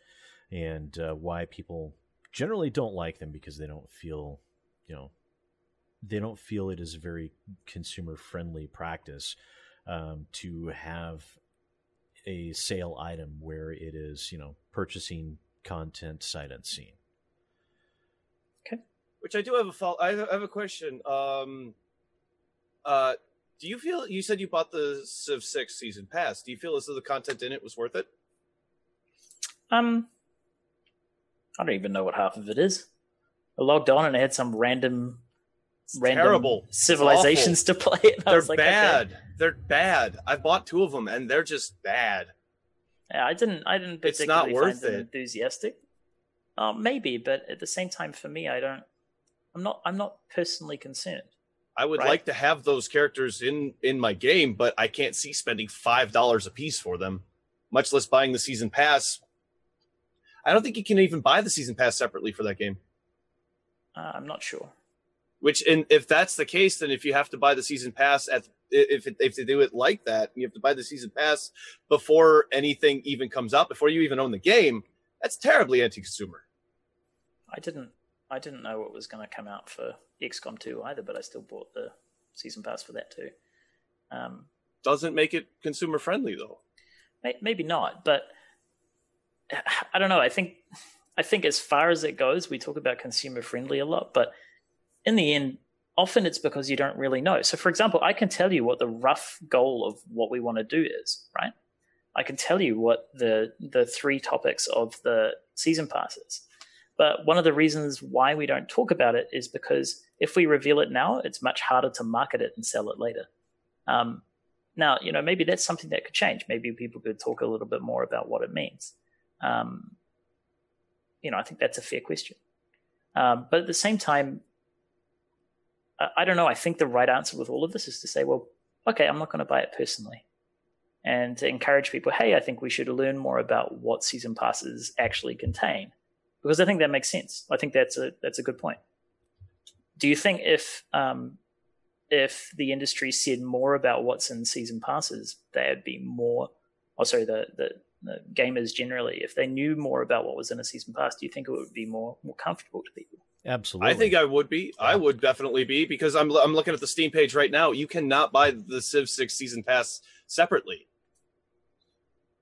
[0.53, 1.95] and uh, why people
[2.33, 4.39] generally don't like them because they don't feel,
[4.87, 5.11] you know,
[6.07, 7.33] they don't feel it is a very
[7.67, 9.35] consumer friendly practice
[9.89, 11.25] um, to have
[12.27, 16.93] a sale item where it is you know purchasing content sight unseen.
[19.21, 19.99] Which I do have a fault.
[20.01, 21.01] I have a question.
[21.07, 21.75] Um,
[22.85, 23.15] uh,
[23.61, 26.43] do you feel you said you bought the Civ Six season pass?
[26.43, 28.07] Do you feel as though the content in it was worth it?
[29.71, 30.09] Um,
[31.59, 32.87] I don't even know what half of it is.
[33.59, 35.19] I logged on and I had some random,
[35.85, 36.67] It's random terrible.
[36.71, 37.99] civilizations to play.
[38.03, 38.69] And They're was like, okay.
[38.71, 39.17] bad.
[39.37, 40.17] They're bad.
[40.27, 42.29] I bought two of them and they're just bad.
[43.13, 43.65] Yeah, I didn't.
[43.67, 45.01] I didn't It's not particularly worth find them it.
[45.01, 45.77] enthusiastic.
[46.57, 48.83] Uh, maybe, but at the same time, for me, I don't.
[49.55, 49.81] I'm not.
[49.85, 51.23] I'm not personally concerned.
[51.77, 52.09] I would Right.
[52.09, 56.13] like to have those characters in in my game, but I can't see spending five
[56.13, 57.25] dollars a piece for them,
[57.71, 59.21] much less buying the season pass.
[60.45, 62.79] I don't think you can even buy the season pass separately for that game.
[63.95, 64.71] Uh, I'm not sure.
[65.41, 68.29] Which, and if that's the case, then if you have to buy the season pass
[68.29, 71.11] at if it, if they do it like that, you have to buy the season
[71.11, 71.51] pass
[71.89, 74.85] before anything even comes out, before you even own the game.
[75.21, 76.45] That's terribly anti-consumer.
[77.53, 77.91] I didn't.
[78.31, 81.21] I didn't know what was going to come out for XCOM 2 either, but I
[81.21, 81.89] still bought the
[82.35, 83.29] season pass for that too.
[84.13, 84.47] Um,
[84.85, 86.59] Doesn't make it consumer friendly though.
[87.25, 88.23] may- maybe not, but
[89.93, 90.21] I don't know.
[90.21, 90.55] I think
[91.17, 94.33] I think as far as it goes, we talk about consumer friendly a lot, but
[95.05, 95.59] in the end,
[95.99, 97.43] often it's because you don't really know.
[97.43, 100.59] So, for example, I can tell you what the rough goal of what we want
[100.59, 101.53] to do is, right?
[102.17, 106.43] I can tell you what the the three topics of the season pass is.
[107.01, 110.45] But one of the reasons why we don't talk about it is because if we
[110.45, 113.25] reveal it now, it's much harder to market it and sell it later.
[113.87, 114.21] Um,
[114.77, 116.45] now, you know, maybe that's something that could change.
[116.47, 118.93] Maybe people could talk a little bit more about what it means.
[119.41, 119.93] Um,
[121.23, 122.37] you know, I think that's a fair question.
[123.17, 124.43] Um, but at the same time,
[125.99, 126.49] I, I don't know.
[126.49, 128.47] I think the right answer with all of this is to say, well,
[128.87, 130.27] okay, I'm not going to buy it personally.
[131.03, 134.93] And to encourage people, hey, I think we should learn more about what season passes
[134.99, 135.93] actually contain,
[136.43, 137.47] because I think that makes sense.
[137.51, 138.79] I think that's a that's a good point.
[139.99, 141.39] Do you think if um,
[142.11, 146.51] if the industry said more about what's in season passes, there'd be more?
[146.99, 147.71] Oh, sorry, the, the
[148.03, 151.27] the gamers generally, if they knew more about what was in a season pass, do
[151.27, 153.19] you think it would be more more comfortable to people?
[153.47, 153.91] Absolutely.
[153.91, 154.73] I think I would be.
[154.79, 157.73] I would definitely be because I'm I'm looking at the Steam page right now.
[157.73, 160.87] You cannot buy the Civ Six season pass separately.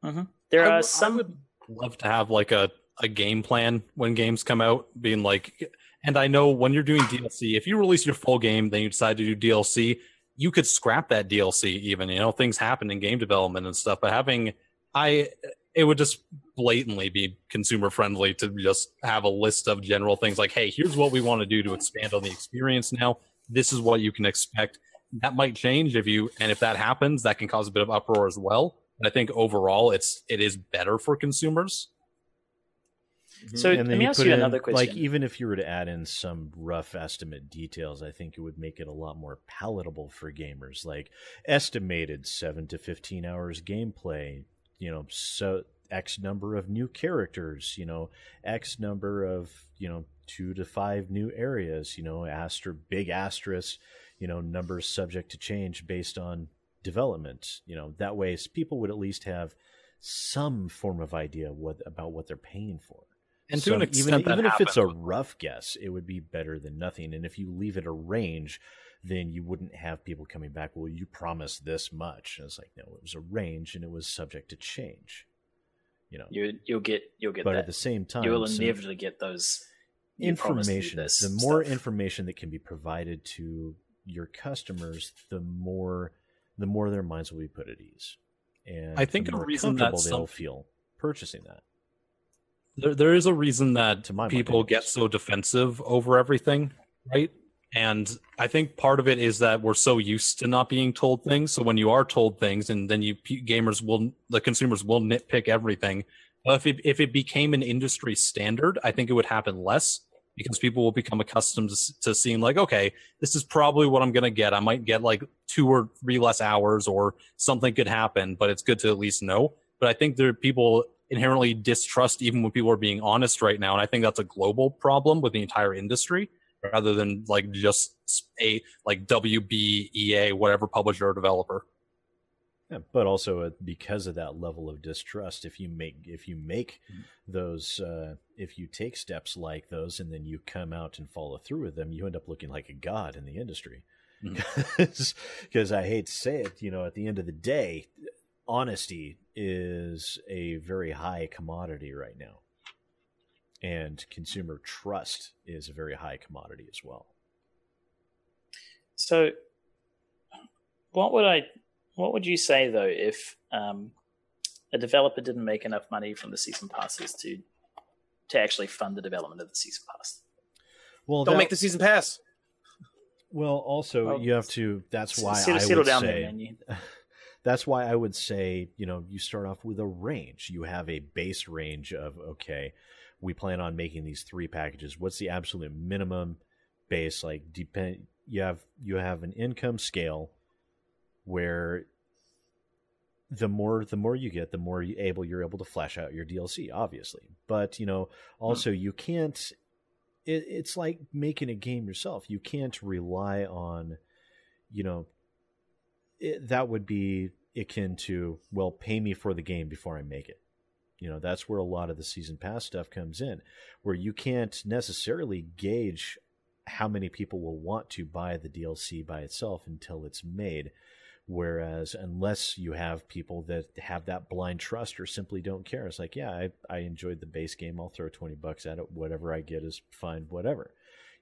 [0.03, 1.17] There I are w- I some.
[1.17, 1.37] would
[1.69, 2.71] love to have like a,
[3.01, 5.73] a game plan when games come out, being like,
[6.05, 8.89] and I know when you're doing DLC, if you release your full game, then you
[8.89, 9.99] decide to do DLC,
[10.37, 12.09] you could scrap that DLC even.
[12.09, 14.53] You know, things happen in game development and stuff, but having,
[14.95, 15.29] I,
[15.75, 16.25] it would just
[16.57, 20.97] blatantly be consumer friendly to just have a list of general things like, hey, here's
[20.97, 23.19] what we want to do to expand on the experience now.
[23.49, 24.79] This is what you can expect.
[25.23, 27.91] That might change if you, and if that happens, that can cause a bit of
[27.91, 28.77] uproar as well.
[28.99, 31.89] But I think overall, it's it is better for consumers.
[33.47, 33.57] Mm-hmm.
[33.57, 34.77] So And let me ask you in- another question.
[34.77, 38.41] Like even if you were to add in some rough estimate details, I think it
[38.41, 40.85] would make it a lot more palatable for gamers.
[40.85, 41.11] Like
[41.47, 44.45] estimated seven to fifteen hours gameplay,
[44.79, 48.11] you know, so X number of new characters, you know,
[48.45, 53.79] X number of, you know, two to five new areas, you know, aster big asterisk,
[54.19, 56.49] you know, numbers subject to change based on
[56.83, 57.61] development.
[57.67, 59.55] You know, that way people would at least have
[60.01, 63.05] some form of idea what about what they're paying for.
[63.51, 66.21] And to an even, extent, that even if it's a rough guess, it would be
[66.21, 67.15] better than nothing.
[67.15, 68.61] And if you leave it a range,
[69.03, 70.73] then you wouldn't have people coming back.
[70.75, 72.37] Well, you promised this much.
[72.39, 75.27] And it's like no, it was a range, and it was subject to change.
[76.11, 77.61] You know, you you'll get you'll get but that.
[77.61, 79.65] at the same time, you will inevitably get those
[80.19, 80.97] you promised me information.
[80.99, 81.73] The more stuff.
[81.73, 86.13] information that can be provided to your customers, the more
[86.59, 88.17] the more their minds will be put at ease.
[88.67, 90.67] And I think the a more reason that comfortable they'll some- feel
[90.99, 91.63] purchasing that.
[92.79, 94.69] There, there is a reason that To my mind, people anyways.
[94.69, 96.73] get so defensive over everything,
[97.13, 97.31] right?
[97.75, 101.23] And I think part of it is that we're so used to not being told
[101.23, 101.53] things.
[101.53, 105.49] So when you are told things, and then you gamers will, the consumers will nitpick
[105.49, 106.05] everything.
[106.45, 110.01] But if it, if it became an industry standard, I think it would happen less
[110.37, 114.13] because people will become accustomed to, to seeing like, okay, this is probably what I'm
[114.13, 114.55] going to get.
[114.55, 118.63] I might get like two or three less hours, or something could happen, but it's
[118.63, 119.55] good to at least know.
[119.81, 123.59] But I think there are people inherently distrust even when people are being honest right
[123.59, 126.31] now, and I think that's a global problem with the entire industry.
[126.73, 127.95] rather than like just
[128.41, 131.65] a like WBEA whatever publisher or developer.
[132.71, 136.37] Yeah, but also uh, because of that level of distrust, if you make if you
[136.37, 137.03] make mm-hmm.
[137.27, 141.39] those uh, if you take steps like those and then you come out and follow
[141.39, 143.85] through with them, you end up looking like a god in the industry.
[144.23, 145.15] Because
[145.55, 145.75] mm-hmm.
[145.75, 147.87] I hate to say it, you know, at the end of the day,
[148.49, 152.41] honesty is a very high commodity right now,
[153.63, 157.07] and consumer trust is a very high commodity as well.
[158.97, 159.31] So,
[160.91, 161.47] what would I
[161.95, 163.93] what would you say though if um,
[164.73, 167.39] a developer didn't make enough money from the season passes to
[168.31, 170.21] to actually fund the development of the season pass?
[171.07, 172.19] Well, don't that, make the season pass.
[173.31, 174.83] Well, also well, you have to.
[174.91, 176.57] That's why settle, I settle would down say.
[176.67, 176.79] There,
[177.45, 180.51] that's why I would say you know you start off with a range.
[180.53, 182.73] You have a base range of okay,
[183.21, 184.99] we plan on making these three packages.
[184.99, 186.37] What's the absolute minimum
[186.89, 187.23] base?
[187.23, 188.07] Like depend.
[188.27, 190.31] You have you have an income scale
[191.25, 191.85] where
[193.31, 196.15] the more the more you get, the more you able you're able to flesh out
[196.15, 197.23] your DLC, obviously.
[197.47, 198.09] But you know,
[198.39, 199.53] also you can't.
[200.25, 202.25] It, it's like making a game yourself.
[202.29, 203.99] You can't rely on,
[204.73, 205.07] you know,
[206.21, 210.29] it, that would be akin to well, pay me for the game before I make
[210.29, 210.41] it.
[210.99, 213.41] You know, that's where a lot of the season pass stuff comes in,
[213.83, 216.19] where you can't necessarily gauge
[216.67, 220.73] how many people will want to buy the DLC by itself until it's made
[221.29, 225.99] Whereas, unless you have people that have that blind trust or simply don't care, it's
[225.99, 227.79] like, yeah, I, I enjoyed the base game.
[227.79, 228.91] I'll throw 20 bucks at it.
[228.91, 230.73] Whatever I get is fine, whatever.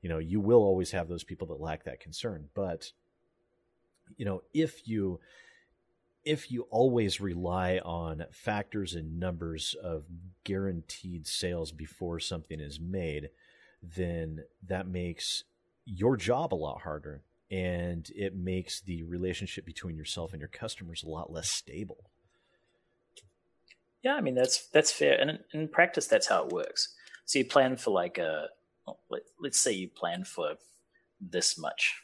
[0.02, 2.50] You know, you will always have those people that lack that concern.
[2.54, 2.92] But,
[4.16, 5.20] you know, if you
[6.24, 10.04] if you always rely on factors and numbers of
[10.42, 13.30] guaranteed sales before something is made,
[13.80, 15.44] then that makes
[15.84, 21.04] your job a lot harder and it makes the relationship between yourself and your customers
[21.04, 22.10] a lot less stable.
[24.02, 26.94] Yeah, I mean that's that's fair, and in, practice, that's how it works.
[27.24, 28.48] So you plan for like a
[29.10, 30.54] let, let's say you plan for
[31.20, 32.02] this much,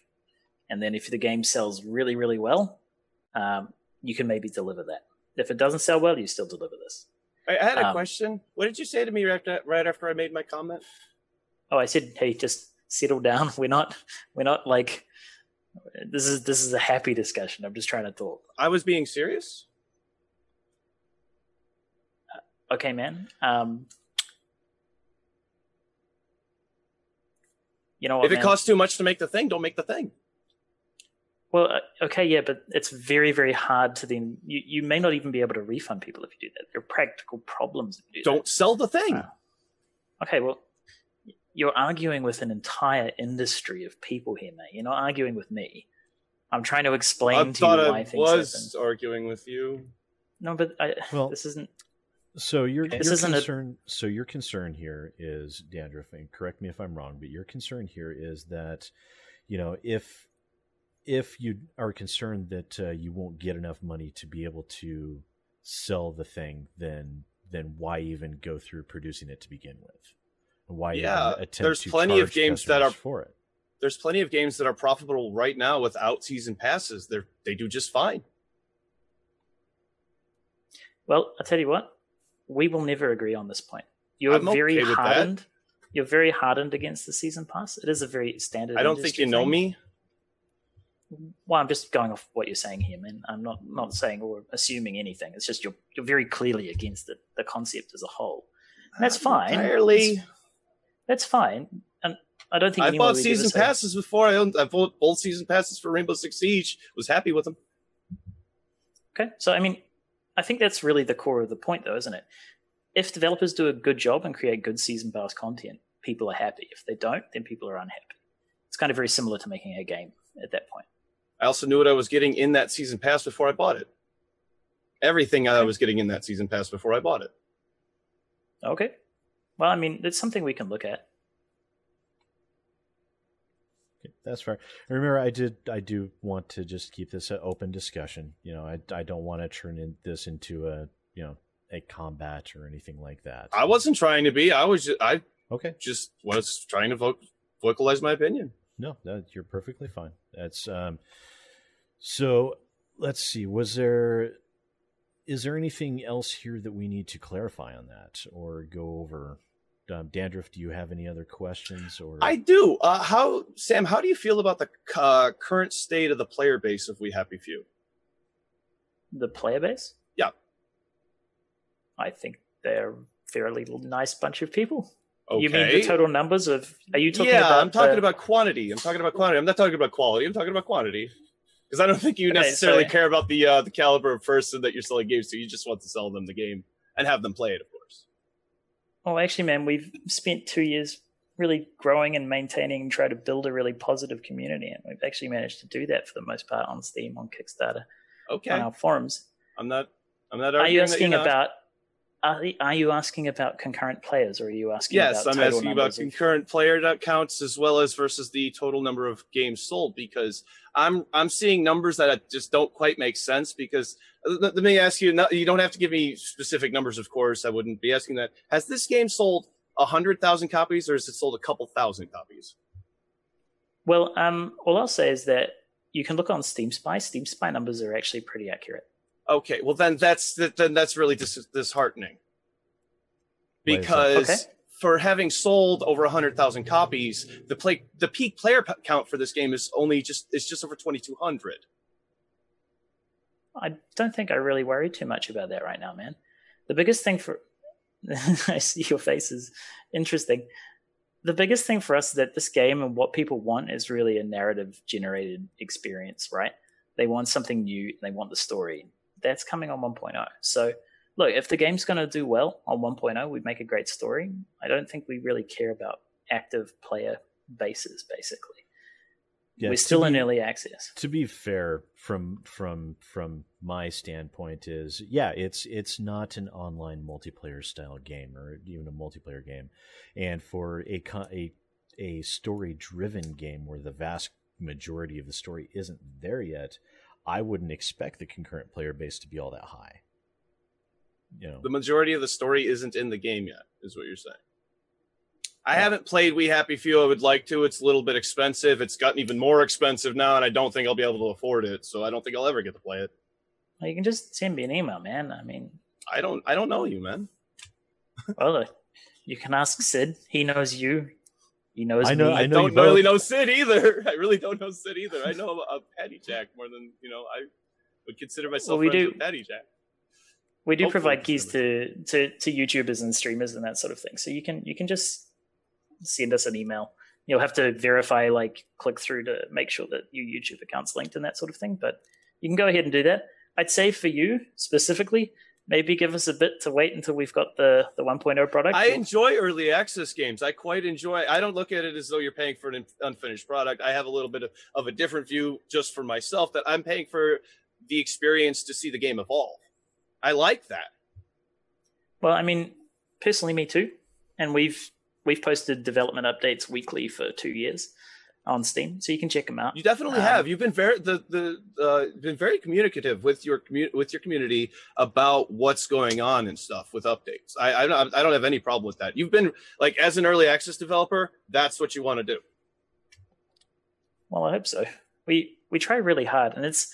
[0.73, 2.79] and then if the game sells really really well,
[3.35, 3.69] um,
[4.03, 5.05] you can maybe deliver that.
[5.37, 7.07] If it doesn't sell well, you still deliver this.
[7.47, 8.41] I had a um, question.
[8.55, 10.83] What did you say to me right after, right after I made my comment?
[11.71, 13.51] Oh, I said, "Hey, just settle down.
[13.59, 13.97] We're not
[14.35, 15.07] we're not like
[16.11, 17.67] this is this is a happy discussion.
[17.67, 18.43] I'm just trying to talk.
[18.59, 19.67] I was being serious.
[22.35, 23.29] Uh, okay, man.
[23.43, 23.87] Um,
[28.01, 28.45] you know, what, if it man?
[28.45, 30.13] costs too much to make the thing, don't make the thing.
[31.53, 34.39] Well, uh, okay, yeah, but it's very, very hard to then.
[34.47, 36.65] You, you may not even be able to refund people if you do that.
[36.73, 38.03] There are practical problems.
[38.13, 39.17] Do not sell the thing.
[39.17, 39.29] Uh,
[40.23, 40.61] okay, well,
[41.53, 44.71] you're arguing with an entire industry of people here, mate.
[44.73, 45.87] You're not arguing with me.
[46.51, 47.95] I'm trying to explain I to you why things are.
[47.95, 48.87] I things was happen.
[48.87, 49.87] arguing with you.
[50.41, 51.69] No, but I, well, this isn't.
[52.37, 53.91] So your, this your concern, a...
[53.91, 57.87] so your concern here is dandruff, and correct me if I'm wrong, but your concern
[57.87, 58.91] here is that,
[59.49, 60.27] you know, if
[61.05, 65.23] if you are concerned that uh, you won't get enough money to be able to
[65.63, 70.15] sell the thing, then then why even go through producing it to begin with?
[70.69, 73.35] why yeah, there's plenty of games that are for it.
[73.81, 77.09] There's plenty of games that are profitable right now without season passes.
[77.09, 78.23] They they do just fine.
[81.07, 81.97] Well, I tell you what,
[82.49, 83.85] we will never agree on this point.
[84.19, 85.45] You're I'm very okay hardened.
[85.93, 87.77] You're very hardened against the season pass.
[87.77, 88.79] It is a very standard.
[88.79, 89.77] I don't think you know me.
[91.47, 93.23] Well, I'm just going off what you're saying here, man.
[93.29, 95.33] I'm not not saying or assuming anything.
[95.35, 98.47] It's just you're you're very clearly against it, the concept as a whole.
[98.95, 99.55] And that's uh, fine.
[99.55, 100.23] Entirely.
[101.09, 101.69] That's fine.
[102.03, 102.17] And
[102.51, 104.27] I don't think I bought season passes before.
[104.27, 106.79] I owned I bought both season passes for Rainbow Six Siege.
[106.97, 107.57] Was happy with them.
[109.15, 109.83] Okay, so I mean,
[110.37, 112.25] I think that's really the core of the point, though, isn't it?
[112.95, 116.69] If developers do a good job and create good season pass content, people are happy.
[116.71, 118.17] If they don't, then people are unhappy.
[118.69, 120.13] It's kind of very similar to making a game
[120.43, 120.87] at that point.
[121.43, 123.89] I also knew what I was getting in that season pass before I bought it.
[125.03, 125.57] Everything okay.
[125.57, 127.33] I was getting in that season pass before I bought it.
[128.63, 128.93] Okay.
[129.59, 131.09] Well, I mean, it's something we can look at.
[134.01, 134.59] Okay, that's fair.
[134.89, 135.57] remember, I did.
[135.71, 138.35] I do want to just keep this an open discussion.
[138.45, 141.37] You know, I I don't want to turn in this into a you know
[141.73, 143.49] a combat or anything like that.
[143.53, 144.53] I wasn't trying to be.
[144.53, 145.75] I was just I okay.
[145.81, 147.15] Just was trying to
[147.61, 148.53] vocalize my opinion.
[148.79, 150.13] No, no, you're perfectly fine.
[150.33, 151.01] That's um.
[152.05, 152.57] So
[152.99, 153.47] let's see.
[153.47, 154.33] Was there
[155.27, 159.39] is there anything else here that we need to clarify on that or go over?
[159.91, 162.01] um, Dandruff, do you have any other questions?
[162.01, 162.77] Or I do.
[162.81, 163.85] Uh, how Sam?
[163.85, 167.11] How do you feel about the uh, current state of the player base of We
[167.11, 167.65] Happy Few?
[169.13, 169.95] The player base?
[170.17, 170.31] Yeah.
[171.99, 172.95] I think they're a
[173.31, 174.93] fairly nice bunch of people.
[175.31, 175.43] Okay.
[175.43, 176.75] You mean the total numbers of?
[176.93, 177.61] Are you talking yeah, about?
[177.61, 178.71] I'm talking the, about quantity.
[178.71, 179.39] I'm talking about quantity.
[179.39, 180.27] I'm not talking about quality.
[180.27, 181.11] I'm talking about quantity.
[181.73, 184.23] Because I don't think you Okay, necessarily so- care about the uh, the caliber of
[184.23, 185.39] person that you're selling games to.
[185.39, 186.65] You just want to sell them the game
[186.99, 188.05] and have them play it, of course.
[189.07, 191.01] Well, actually, man, we've spent two years
[191.39, 195.29] really growing and maintaining and trying to build a really positive community, and we've actually
[195.29, 197.85] managed to do that for the most part on Steam, on Kickstarter,
[198.31, 199.29] Okay, on our forums.
[199.59, 199.89] I'm not.
[200.31, 200.55] I'm not.
[200.55, 201.49] Are you asking about?
[202.25, 205.01] Are, are you asking about concurrent players, or are you asking?
[205.01, 208.81] About Yes, I'm asking about of- concurrent player counts as well as versus the total
[208.81, 210.45] number of games sold because
[210.77, 213.53] I'm I'm seeing numbers that just don't quite make sense.
[213.53, 216.97] Because uh, let, let me ask you, you don't have to give me specific numbers,
[216.97, 217.45] of course.
[217.45, 218.31] I wouldn't be asking that.
[218.51, 219.47] Has this game sold
[219.77, 222.55] a hundred thousand copies, or has it sold a couple thousand copies?
[223.85, 225.51] Well, um, all I'll say is that
[225.93, 226.99] you can look on Steam Spy.
[226.99, 228.85] Steam Spy numbers are actually pretty accurate.
[229.29, 232.17] Okay, well then that's then that's really dis- disheartening
[233.65, 233.87] Why is that?
[233.87, 234.53] because Okay.
[234.81, 239.17] for having sold over hundred thousand copies, the play the peak player p- count for
[239.17, 241.67] this game is only just it's just over twenty two hundred.
[243.55, 246.17] I don't think I really worry too much about that right now, man.
[246.69, 247.41] The biggest thing for
[248.49, 249.53] I see your faces
[249.95, 250.49] interesting.
[251.25, 254.19] The biggest thing for us is that this game and what people want is really
[254.19, 256.51] a narrative generated experience, right?
[256.97, 258.87] They want something new and they want the story.
[259.23, 260.27] That's coming on 1.0.
[260.41, 260.73] So,
[261.17, 264.33] look, if the game's going to do well on 1.0, we'd make a great story.
[264.63, 266.01] I don't think we really care about
[266.31, 267.19] active player
[267.59, 268.57] bases, basically.
[269.59, 270.91] Yeah, We're still in early access.
[270.97, 277.05] to be fair from from from my standpoint is yeah it's it's not an online
[277.07, 279.69] multiplayer style game or even a multiplayer game
[280.17, 281.53] and for a a
[281.99, 286.79] a story driven game where the vast majority of the story isn't there yet
[287.27, 290.03] i wouldn't expect the concurrent player base to be all that high
[291.41, 294.17] you know The majority of the story isn't in the game yet, is what you're
[294.17, 294.37] saying.
[295.65, 297.01] I haven't played We Happy Few.
[297.01, 297.65] I would like to.
[297.65, 298.81] It's a little bit expensive.
[298.81, 301.65] It's gotten even more expensive now, and I don't think I'll be able to afford
[301.65, 301.87] it.
[301.87, 303.11] So I don't think I'll ever get to play it.
[303.81, 305.31] Well, you can just send me an email, man.
[305.31, 305.71] I mean,
[306.13, 306.43] I don't.
[306.47, 307.29] I don't know you, man.
[308.37, 308.65] well, uh,
[309.25, 310.17] you can ask Sid.
[310.29, 311.11] He knows you.
[311.75, 312.35] He knows I know- me.
[312.35, 314.03] I, I know you don't really know Sid either.
[314.07, 315.23] I really don't know Sid either.
[315.25, 317.23] I know a Patty Jack more than you know.
[317.23, 317.47] I
[318.07, 319.63] would consider myself Well, we friends do- with Patty Jack.
[320.65, 323.99] we do hopefully provide keys to, to to YouTubers and streamers and that sort of
[324.01, 324.17] thing.
[324.17, 325.29] So you can you can just
[326.03, 326.93] send us an email.
[327.27, 331.15] You'll have to verify, like, click through to make sure that your YouTube account's linked
[331.15, 331.79] and that sort of thing.
[331.81, 332.01] But
[332.41, 333.27] you can go ahead and do that.
[333.57, 335.33] I'd say for you specifically,
[335.69, 338.77] maybe give us a bit to wait until we've got the the 1.0 product.
[338.77, 340.43] I enjoy early access games.
[340.43, 341.25] I quite enjoy.
[341.29, 343.81] I don't look at it as though you're paying for an unfinished product.
[343.81, 346.83] I have a little bit of, of a different view just for myself that I'm
[346.83, 347.41] paying for
[347.89, 349.59] the experience to see the game evolve.
[350.23, 350.93] I like that.
[352.21, 352.73] Well, I mean,
[353.21, 353.91] personally, me too.
[354.39, 354.91] And we've
[355.25, 357.95] we've posted development updates weekly for two years
[358.45, 359.77] on Steam, so you can check them out.
[359.77, 360.49] You definitely Um, have.
[360.49, 361.45] You've been very the the
[361.81, 366.59] uh, been very communicative with your commu- with your community about what's going on and
[366.59, 367.55] stuff with updates.
[367.61, 369.17] I I don't, I don't have any problem with that.
[369.17, 372.39] You've been like as an early access developer, that's what you want to do.
[374.31, 374.85] Well, I hope so.
[375.27, 376.93] We we try really hard, and it's.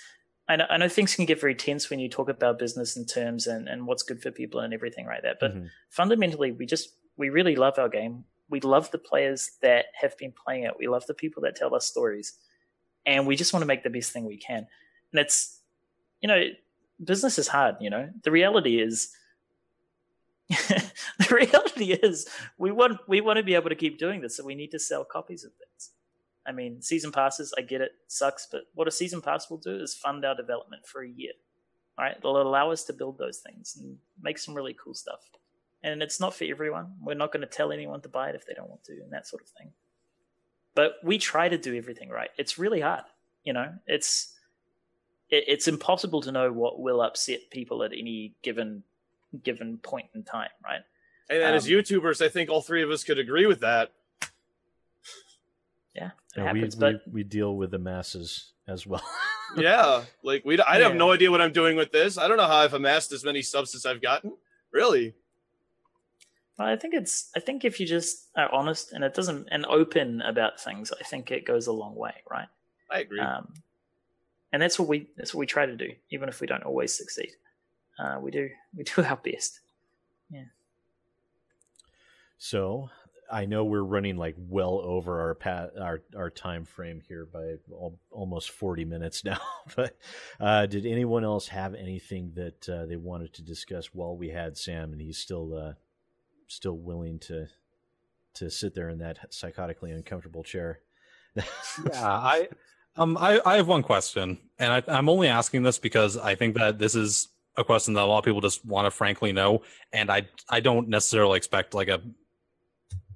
[0.50, 3.06] I know, I know things can get very tense when you talk about business and
[3.06, 5.36] terms and, and what's good for people and everything like that.
[5.40, 5.68] But Mhm.
[5.90, 8.24] fundamentally, we just we really love our game.
[8.50, 10.74] We love the players that have been playing it.
[10.78, 12.34] We love the people that tell us stories,
[13.06, 14.66] and we just want to make the best thing we can.
[15.12, 15.60] And it's,
[16.20, 16.44] you know,
[17.02, 17.76] business is hard.
[17.80, 19.10] You know, the reality is,
[20.48, 24.44] the reality is, we want we want to be able to keep doing this, so
[24.44, 25.90] we need to sell copies of things.
[26.46, 29.80] I mean, season passes, I get it, sucks, but what a season pass will do
[29.82, 31.32] is fund our development for a year.
[31.98, 35.20] All right, it'll allow us to build those things and make some really cool stuff.
[35.82, 36.94] And it's not for everyone.
[37.00, 39.12] We're not going to tell anyone to buy it if they don't want to, and
[39.12, 39.70] that sort of thing.
[40.74, 42.30] But we try to do everything right.
[42.36, 43.04] It's really hard,
[43.44, 43.72] you know.
[43.86, 44.34] It's
[45.30, 48.82] it, it's impossible to know what will upset people at any given
[49.44, 50.80] given point in time, right?
[51.30, 53.92] And, and as Um, YouTubers, I think all three of us could agree with that.
[55.94, 56.76] Yeah, it Yeah, we, happens.
[56.76, 59.02] we, but we deal with the masses as well
[59.56, 60.60] yeah, like we.
[60.60, 62.18] I have no idea what I'm doing with this.
[62.18, 64.32] I don't know how I've amassed as many subs as I've gotten.
[64.72, 65.14] Really,
[66.58, 67.30] Well, I think it's.
[67.36, 71.04] I think if you just are honest and it doesn't and open about things, I
[71.04, 72.48] think it goes a long way, right?
[72.90, 73.20] I agree.
[73.20, 73.54] Um,
[74.52, 76.92] and that's what we that's what we try to do, even if we don't always
[76.92, 77.30] succeed.
[77.98, 79.60] Uh, we do we do our best.
[80.30, 80.44] Yeah.
[82.38, 82.90] So
[83.30, 87.54] I know we're running like well over our pat our our time frame here by
[87.70, 89.38] al- almost forty minutes now.
[89.76, 89.96] but
[90.40, 94.56] uh, did anyone else have anything that uh, they wanted to discuss while we had
[94.56, 95.72] Sam and he's still uh,
[96.48, 97.46] still willing to
[98.34, 100.80] to sit there in that psychotically uncomfortable chair?
[101.36, 101.44] yeah,
[101.94, 102.48] I
[102.96, 106.56] um I, I have one question, and I, I'm only asking this because I think
[106.56, 109.62] that this is a question that a lot of people just want to frankly know,
[109.92, 112.00] and I I don't necessarily expect like a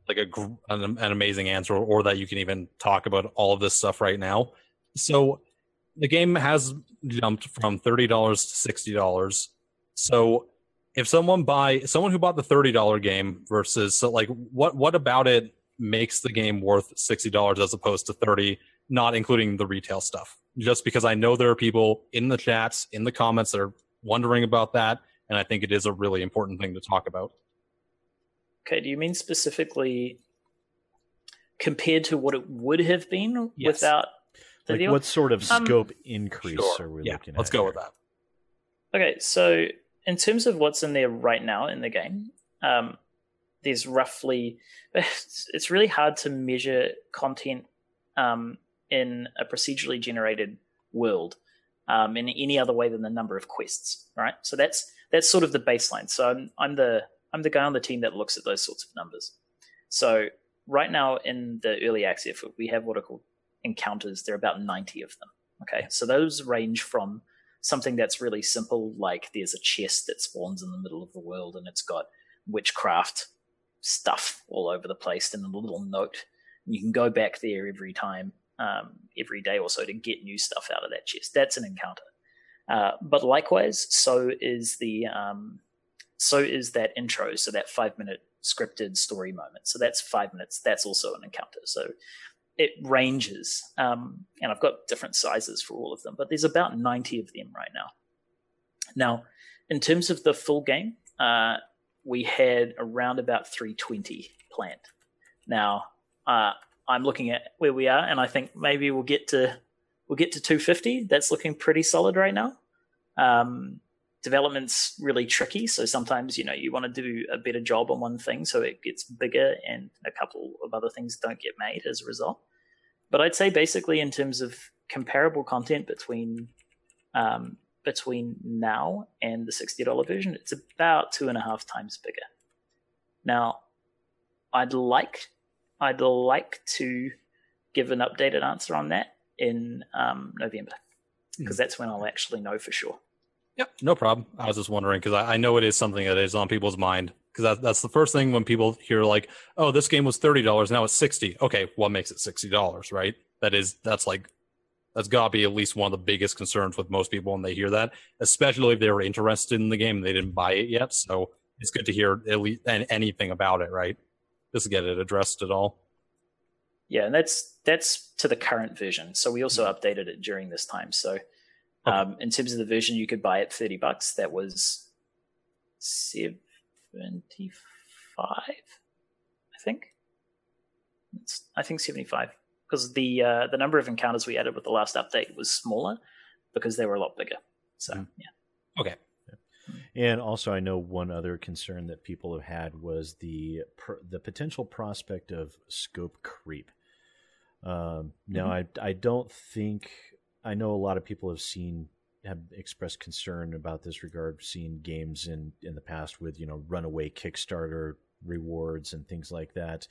[0.09, 3.60] like a an, an amazing answer or that you can even talk about all of
[3.60, 4.52] this stuff right now.
[4.96, 5.40] So
[5.96, 6.74] the game has
[7.06, 9.50] jumped from thirty dollars to sixty dollars.
[9.94, 10.46] So
[10.94, 14.94] if someone buy someone who bought the thirty dollar game versus so like what what
[14.94, 18.59] about it makes the game worth sixty dollars as opposed to thirty,
[18.89, 20.36] not including the retail stuff?
[20.59, 23.73] Just because I know there are people in the chats, in the comments that are
[24.02, 24.98] wondering about that,
[25.28, 27.32] and I think it is a really important thing to talk about.
[28.66, 30.19] Okay, do you mean specifically
[31.59, 33.74] compared to what it would have been yes.
[33.74, 34.06] without
[34.69, 34.93] like deal?
[34.93, 36.86] What sort of um, scope um, increase sure.
[36.86, 37.39] are we yeah, looking at?
[37.39, 37.66] Let's go here?
[37.66, 37.93] with that.
[38.94, 39.66] Okay, so
[40.06, 42.30] in terms of what's in there right now in the game,
[42.62, 42.96] um,
[43.62, 44.58] there's roughly
[44.94, 47.66] it's really hard to measure content
[48.16, 48.58] um,
[48.90, 50.56] in a procedurally generated
[50.92, 51.36] world
[51.88, 54.34] um, in any other way than the number of quests, right?
[54.42, 56.08] So that's that's sort of the baseline.
[56.10, 57.02] So I'm, I'm the
[57.32, 59.32] I'm the guy on the team that looks at those sorts of numbers.
[59.88, 60.26] So
[60.66, 63.22] right now in the early access, we have what are called
[63.64, 64.22] encounters.
[64.22, 65.28] There are about 90 of them.
[65.62, 67.22] Okay, so those range from
[67.62, 71.20] something that's really simple, like there's a chest that spawns in the middle of the
[71.20, 72.06] world and it's got
[72.47, 73.28] witchcraft
[73.80, 76.24] stuff all over the place and a little note.
[76.66, 80.39] You can go back there every time, um, every day or so to get new
[80.39, 81.32] stuff out of that chest.
[81.34, 82.02] That's an encounter.
[82.68, 85.60] Uh, but likewise, so is the um,
[86.16, 89.66] so is that intro, so that five minute scripted story moment.
[89.66, 90.60] So that's five minutes.
[90.64, 91.60] That's also an encounter.
[91.64, 91.89] So
[92.58, 96.78] it ranges, um, and I've got different sizes for all of them, but there's about
[96.78, 97.90] 90 of them right now.
[98.94, 99.24] Now,
[99.70, 101.56] in terms of the full game, uh,
[102.04, 104.80] we had around about 320 planned.
[105.46, 105.84] Now,
[106.26, 106.52] uh,
[106.88, 109.56] I'm looking at where we are, and I think maybe we'll get to
[110.08, 111.04] we'll get to 250.
[111.04, 112.56] That's looking pretty solid right now.
[113.16, 113.80] Um,
[114.23, 115.66] development's really tricky.
[115.66, 118.62] So sometimes, you know, you want to do a better job on one thing so
[118.62, 122.39] it gets bigger and a couple of other things don't get made as a result.
[123.11, 126.49] But I'd say basically in terms of comparable content between
[127.15, 131.99] um, between now and the sixty dollar version, it's about two and a half times
[131.99, 132.23] bigger.
[133.24, 133.59] Now,
[134.53, 135.28] I'd like
[135.81, 137.11] I'd like to
[137.74, 140.77] give an updated answer on that in um, November
[141.39, 141.59] because mm.
[141.59, 142.99] that's when I'll actually know for sure.
[143.56, 144.26] Yep, no problem.
[144.38, 146.78] I was just wondering because I, I, know it is something that is on people's
[146.78, 150.16] mind because that, that's the first thing when people hear like, "Oh, this game was
[150.16, 152.92] thirty dollars, now it's 60 Okay, what makes it sixty dollars?
[152.92, 153.14] Right?
[153.42, 154.28] That is that's like
[154.94, 157.42] that's got to be at least one of the biggest concerns with most people when
[157.42, 160.52] they hear that, especially if they were interested in the game and they didn't buy
[160.52, 160.92] it yet.
[160.92, 161.30] So
[161.60, 163.96] it's good to hear at least anything about it, right?
[164.52, 165.78] Just to get it addressed at all.
[166.88, 169.14] Yeah, and that's that's to the current version.
[169.14, 169.74] So we also mm-hmm.
[169.74, 170.92] updated it during this time.
[170.92, 171.18] So
[171.86, 171.96] Okay.
[171.96, 174.88] Um, in terms of the version you could buy at 30 bucks, that was
[175.78, 177.50] 75,
[178.18, 178.54] I
[179.64, 179.86] think.
[181.20, 182.30] It's, I think 75
[182.72, 185.98] because the uh, the number of encounters we added with the last update was smaller
[186.54, 187.36] because they were a lot bigger.
[187.76, 188.06] So mm.
[188.16, 188.80] yeah.
[188.80, 188.94] Okay.
[189.94, 193.62] And also, I know one other concern that people have had was the
[194.09, 196.70] the potential prospect of scope creep.
[197.62, 198.80] Um, now, mm-hmm.
[198.80, 199.90] I I don't think
[200.44, 201.89] I know a lot of people have seen
[202.24, 206.62] have expressed concern about this regard, seeing games in in the past with you know
[206.69, 207.94] runaway Kickstarter
[208.24, 209.89] rewards and things like that.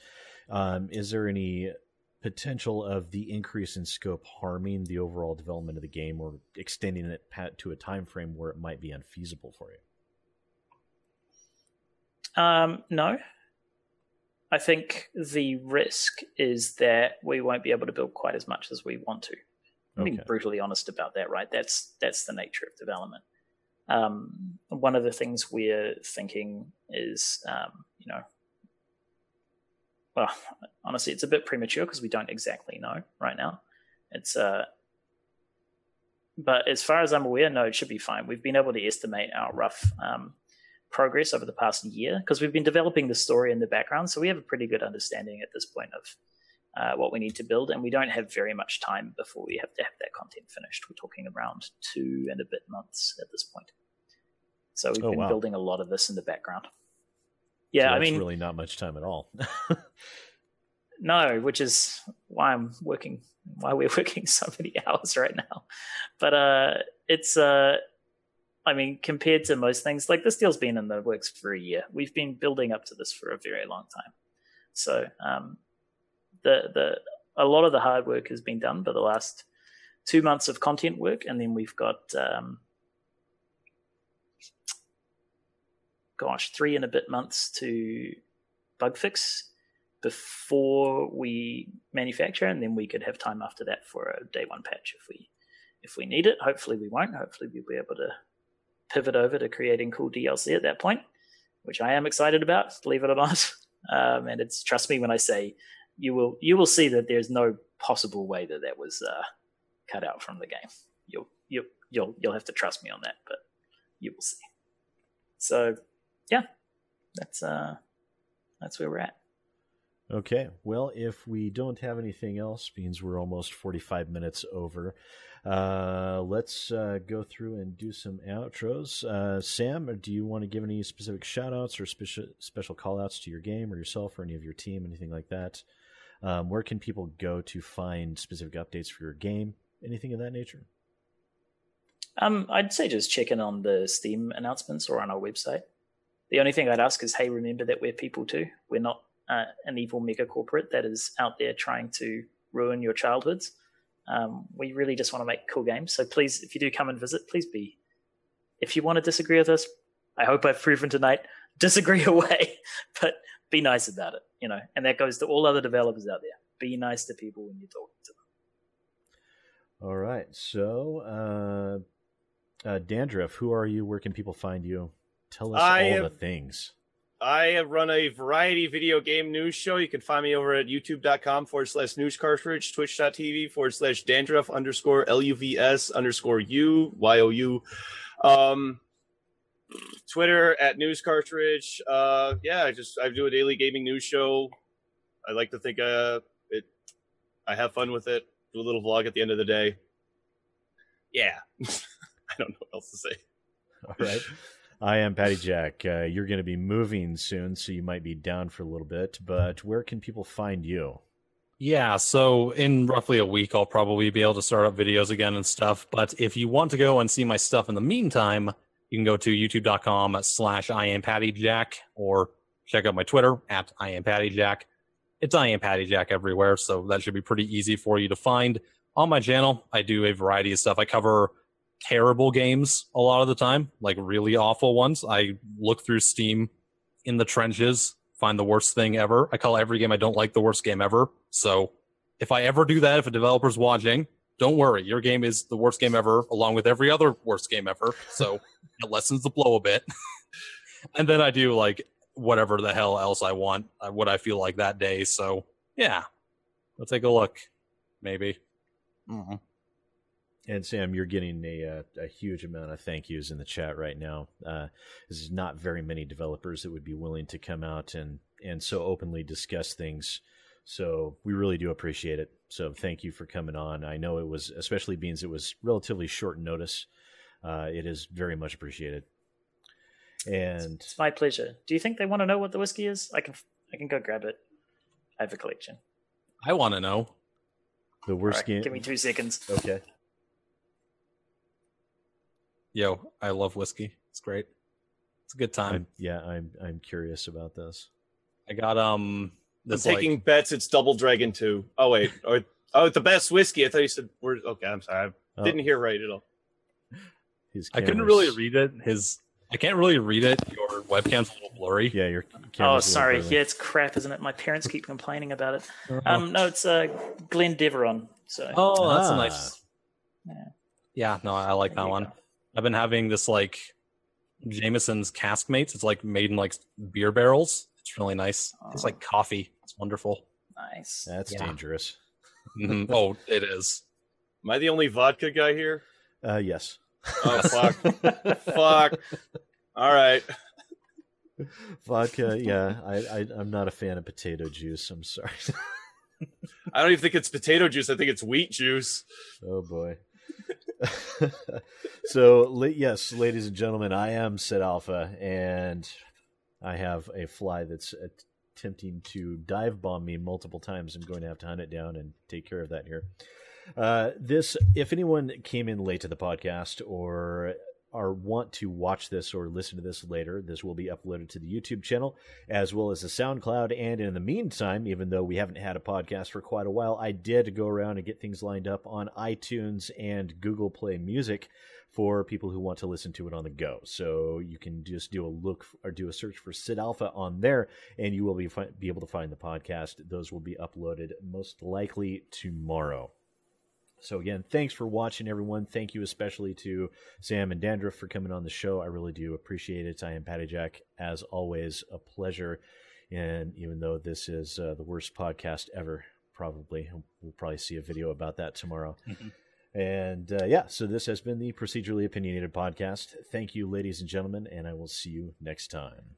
[0.49, 1.71] Um, is there any
[2.21, 7.05] potential of the increase in scope harming the overall development of the game or extending
[7.05, 7.23] it
[7.57, 9.77] to a time frame where it might be unfeasible for you?
[12.41, 13.17] Um, no.
[14.51, 18.71] I think the risk is that we won't be able to build quite as much
[18.71, 19.35] as we want to.
[19.97, 21.49] I'm being brutally honest about that, right?
[21.51, 23.23] That's that's the nature of development.
[23.89, 28.21] Um, one of the things we're thinking is, um, you know,
[30.15, 30.29] well,
[30.85, 33.61] honestly, it's a bit premature because we don't exactly know right now.
[34.11, 34.65] It's uh,
[36.37, 38.27] but as far as I'm aware, no, it should be fine.
[38.27, 40.33] We've been able to estimate our rough um,
[40.89, 44.21] progress over the past year because we've been developing the story in the background, so
[44.21, 46.15] we have a pretty good understanding at this point of
[46.77, 49.57] uh, what we need to build, and we don't have very much time before we
[49.57, 50.89] have to have that content finished.
[50.89, 53.71] We're talking around two and a bit months at this point.
[54.73, 55.27] So we've oh, been wow.
[55.27, 56.67] building a lot of this in the background.
[57.71, 59.29] Yeah, so I mean, really not much time at all.
[61.01, 63.21] no, which is why I'm working,
[63.59, 65.63] why we're working so many hours right now.
[66.19, 66.73] But uh,
[67.07, 67.77] it's uh,
[68.65, 71.59] I mean, compared to most things, like this deal's been in the works for a
[71.59, 71.83] year.
[71.91, 74.13] We've been building up to this for a very long time.
[74.73, 75.57] So um,
[76.43, 76.99] the the
[77.37, 79.45] a lot of the hard work has been done by the last
[80.05, 82.59] two months of content work, and then we've got um,
[86.21, 88.13] gosh, three and a bit months to
[88.79, 89.49] bug fix
[90.01, 94.61] before we manufacture, and then we could have time after that for a day one
[94.63, 95.29] patch if we
[95.83, 96.37] if we need it.
[96.41, 97.15] Hopefully, we won't.
[97.15, 98.09] Hopefully, we'll be able to
[98.93, 101.01] pivot over to creating cool DLC at that point,
[101.63, 103.51] which I am excited about, believe it or not.
[103.91, 105.55] Um, and it's trust me when I say
[105.97, 109.23] you will you will see that there's no possible way that that was uh,
[109.91, 110.69] cut out from the game.
[111.07, 113.37] You'll you you'll you'll have to trust me on that, but
[113.99, 114.37] you will see.
[115.37, 115.75] So,
[116.29, 116.43] yeah,
[117.15, 117.75] that's uh
[118.59, 119.17] that's where we're at.
[120.11, 120.49] Okay.
[120.63, 124.93] Well, if we don't have anything else, means we're almost 45 minutes over.
[125.45, 129.03] Uh, let's uh, go through and do some outros.
[129.03, 132.99] Uh, Sam, do you want to give any specific shout outs or special, special call
[132.99, 135.63] outs to your game or yourself or any of your team, anything like that?
[136.23, 139.55] Um, where can people go to find specific updates for your game?
[139.83, 140.63] Anything of that nature?
[142.17, 145.61] Um, I'd say just check in on the Steam announcements or on our website.
[146.29, 148.45] The only thing I'd ask is, hey, remember that we're people too.
[148.69, 152.23] We're not uh, an evil mega corporate that is out there trying to
[152.53, 153.53] ruin your childhoods.
[154.07, 155.93] Um, we really just want to make cool games.
[155.93, 157.77] So please, if you do come and visit, please be.
[158.59, 159.65] If you want to disagree with us,
[160.17, 161.21] I hope I've proven tonight.
[161.61, 162.59] Disagree away,
[162.99, 163.13] but
[163.49, 164.21] be nice about it.
[164.41, 166.31] You know, and that goes to all other developers out there.
[166.59, 169.89] Be nice to people when you're talking to them.
[169.89, 170.27] All right.
[170.31, 171.83] So,
[172.65, 173.85] uh, uh, Dandruff, who are you?
[173.85, 174.91] Where can people find you?
[175.31, 176.73] Tell us I all am, the things.
[177.21, 179.77] I run a variety video game news show.
[179.77, 184.49] You can find me over at youtube.com forward slash news cartridge, twitch.tv forward slash dandruff
[184.49, 187.63] underscore L U V S underscore U Y O U.
[188.23, 188.79] Um,
[190.11, 191.81] Twitter at news cartridge.
[191.89, 194.49] Uh, yeah, I just I do a daily gaming news show.
[195.27, 196.19] I like to think uh
[196.49, 196.65] it
[197.47, 198.23] I have fun with it.
[198.53, 199.77] Do a little vlog at the end of the day.
[201.11, 201.37] Yeah.
[201.61, 203.15] I don't know what else to say.
[203.87, 204.21] All right.
[204.81, 205.83] I am Patty Jack.
[205.85, 208.87] Uh, you're going to be moving soon, so you might be down for a little
[208.87, 209.19] bit.
[209.23, 210.99] But where can people find you?
[211.59, 215.35] Yeah, so in roughly a week, I'll probably be able to start up videos again
[215.35, 215.85] and stuff.
[215.91, 218.49] But if you want to go and see my stuff in the meantime,
[218.91, 222.29] you can go to youtube.com slash I am Patty Jack or
[222.67, 224.67] check out my Twitter at I am Patty Jack.
[225.21, 228.15] It's I am Patty Jack everywhere, so that should be pretty easy for you to
[228.15, 228.59] find.
[228.95, 230.77] On my channel, I do a variety of stuff.
[230.77, 231.31] I cover
[231.81, 235.05] terrible games a lot of the time, like really awful ones.
[235.07, 236.49] I look through Steam
[237.05, 239.29] in the trenches, find the worst thing ever.
[239.31, 241.09] I call every game I don't like the worst game ever.
[241.29, 241.71] So
[242.19, 244.05] if I ever do that, if a developer's watching,
[244.37, 247.67] don't worry, your game is the worst game ever, along with every other worst game
[247.67, 247.95] ever.
[248.09, 248.41] So
[248.83, 249.83] it lessens the blow a bit.
[250.95, 254.39] and then I do like whatever the hell else I want, uh, what I feel
[254.39, 255.03] like that day.
[255.03, 255.45] So
[255.75, 256.03] yeah,
[256.77, 257.39] we'll take a look,
[258.01, 258.37] maybe.
[259.09, 259.35] Mm-hmm.
[260.47, 263.45] And Sam, you're getting a, a, uh, a, huge amount of thank yous in the
[263.45, 264.27] chat right now.
[264.45, 264.67] Uh,
[265.07, 268.83] there's not very many developers that would be willing to come out and, and so
[268.83, 270.21] openly discuss things.
[270.65, 272.31] So we really do appreciate it.
[272.49, 273.83] So thank you for coming on.
[273.83, 276.85] I know it was, especially beans, it was relatively short notice.
[277.43, 279.03] Uh, it is very much appreciated.
[280.27, 281.57] And it's my pleasure.
[281.65, 283.11] Do you think they want to know what the whiskey is?
[283.13, 283.33] I can
[283.73, 284.39] I can go grab it.
[285.19, 285.77] I have a collection.
[286.45, 287.09] I want to know.
[288.07, 288.61] The worst right, game.
[288.61, 289.41] Give me two seconds.
[289.49, 289.81] Okay.
[292.73, 293.93] Yo, I love whiskey.
[294.09, 294.45] It's great.
[295.25, 295.75] It's a good time.
[295.75, 297.89] I'm, yeah, I'm I'm curious about this.
[298.49, 299.31] I got um.
[299.65, 300.25] This, I'm taking like...
[300.25, 300.51] bets.
[300.51, 301.65] It's Double Dragon two.
[301.77, 303.65] Oh wait, or oh, the best whiskey.
[303.65, 304.67] I thought you said we're okay.
[304.67, 305.43] I'm sorry, I oh.
[305.43, 306.23] didn't hear right at all.
[307.53, 308.71] His I couldn't really read it.
[308.83, 309.19] His
[309.51, 310.39] I can't really read it.
[310.49, 311.91] Your webcam's a little blurry.
[311.93, 312.25] Yeah, your
[312.59, 313.19] oh sorry.
[313.21, 314.21] Yeah, it's crap, isn't it?
[314.21, 315.69] My parents keep complaining about it.
[315.89, 316.01] Uh-huh.
[316.05, 316.87] Um, no, it's uh
[317.29, 318.07] Glen Deveron.
[318.27, 319.15] So oh, that's ah.
[319.15, 319.61] nice.
[320.25, 320.33] Yeah.
[320.93, 322.03] Yeah, no, I like there that one.
[322.05, 322.11] Go.
[322.55, 323.59] I've been having this like
[324.47, 325.75] Jameson's Caskmates.
[325.75, 326.55] It's like made in like
[326.91, 327.67] beer barrels.
[327.79, 328.53] It's really nice.
[328.63, 328.69] Oh.
[328.71, 329.51] It's like coffee.
[329.63, 330.25] It's wonderful.
[330.55, 331.07] Nice.
[331.09, 331.45] That's yeah.
[331.45, 331.97] dangerous.
[332.59, 332.93] Mm-hmm.
[332.93, 333.83] Oh, it is.
[334.43, 335.83] Am I the only vodka guy here?
[336.23, 336.77] Uh, yes.
[337.25, 337.75] Oh fuck!
[338.41, 338.93] fuck!
[339.75, 340.23] All right.
[341.85, 342.79] Vodka, yeah.
[342.85, 344.89] I, I I'm not a fan of potato juice.
[344.91, 345.31] I'm sorry.
[346.73, 347.89] I don't even think it's potato juice.
[347.89, 349.03] I think it's wheat juice.
[349.47, 349.97] Oh boy.
[352.05, 355.89] so yes, ladies and gentlemen, I am Sid Alpha, and
[356.61, 357.93] I have a fly that's
[358.55, 360.95] attempting to dive bomb me multiple times.
[360.95, 363.03] I'm going to have to hunt it down and take care of that here.
[363.75, 367.55] Uh, this, if anyone came in late to the podcast or
[367.93, 371.39] or want to watch this or listen to this later, this will be uploaded to
[371.39, 372.15] the YouTube channel
[372.49, 373.77] as well as the SoundCloud.
[373.77, 376.97] And in the meantime, even though we haven't had a podcast for quite a while,
[376.99, 381.49] I did go around and get things lined up on iTunes and Google Play Music
[381.89, 383.81] for people who want to listen to it on the go.
[383.83, 387.41] So you can just do a look or do a search for Sid Alpha on
[387.41, 387.67] there,
[387.99, 389.95] and you will be fi- be able to find the podcast.
[390.09, 393.11] Those will be uploaded most likely tomorrow.
[394.01, 395.65] So again, thanks for watching, everyone.
[395.65, 396.89] Thank you especially to
[397.21, 398.81] Sam and Dandruff for coming on the show.
[398.81, 400.03] I really do appreciate it.
[400.03, 402.59] I am Patty Jack, as always, a pleasure.
[403.11, 406.89] And even though this is uh, the worst podcast ever, probably
[407.21, 408.95] we'll probably see a video about that tomorrow.
[409.07, 409.79] Mm-hmm.
[409.79, 413.15] And uh, yeah, so this has been the procedurally opinionated podcast.
[413.31, 416.17] Thank you, ladies and gentlemen, and I will see you next time.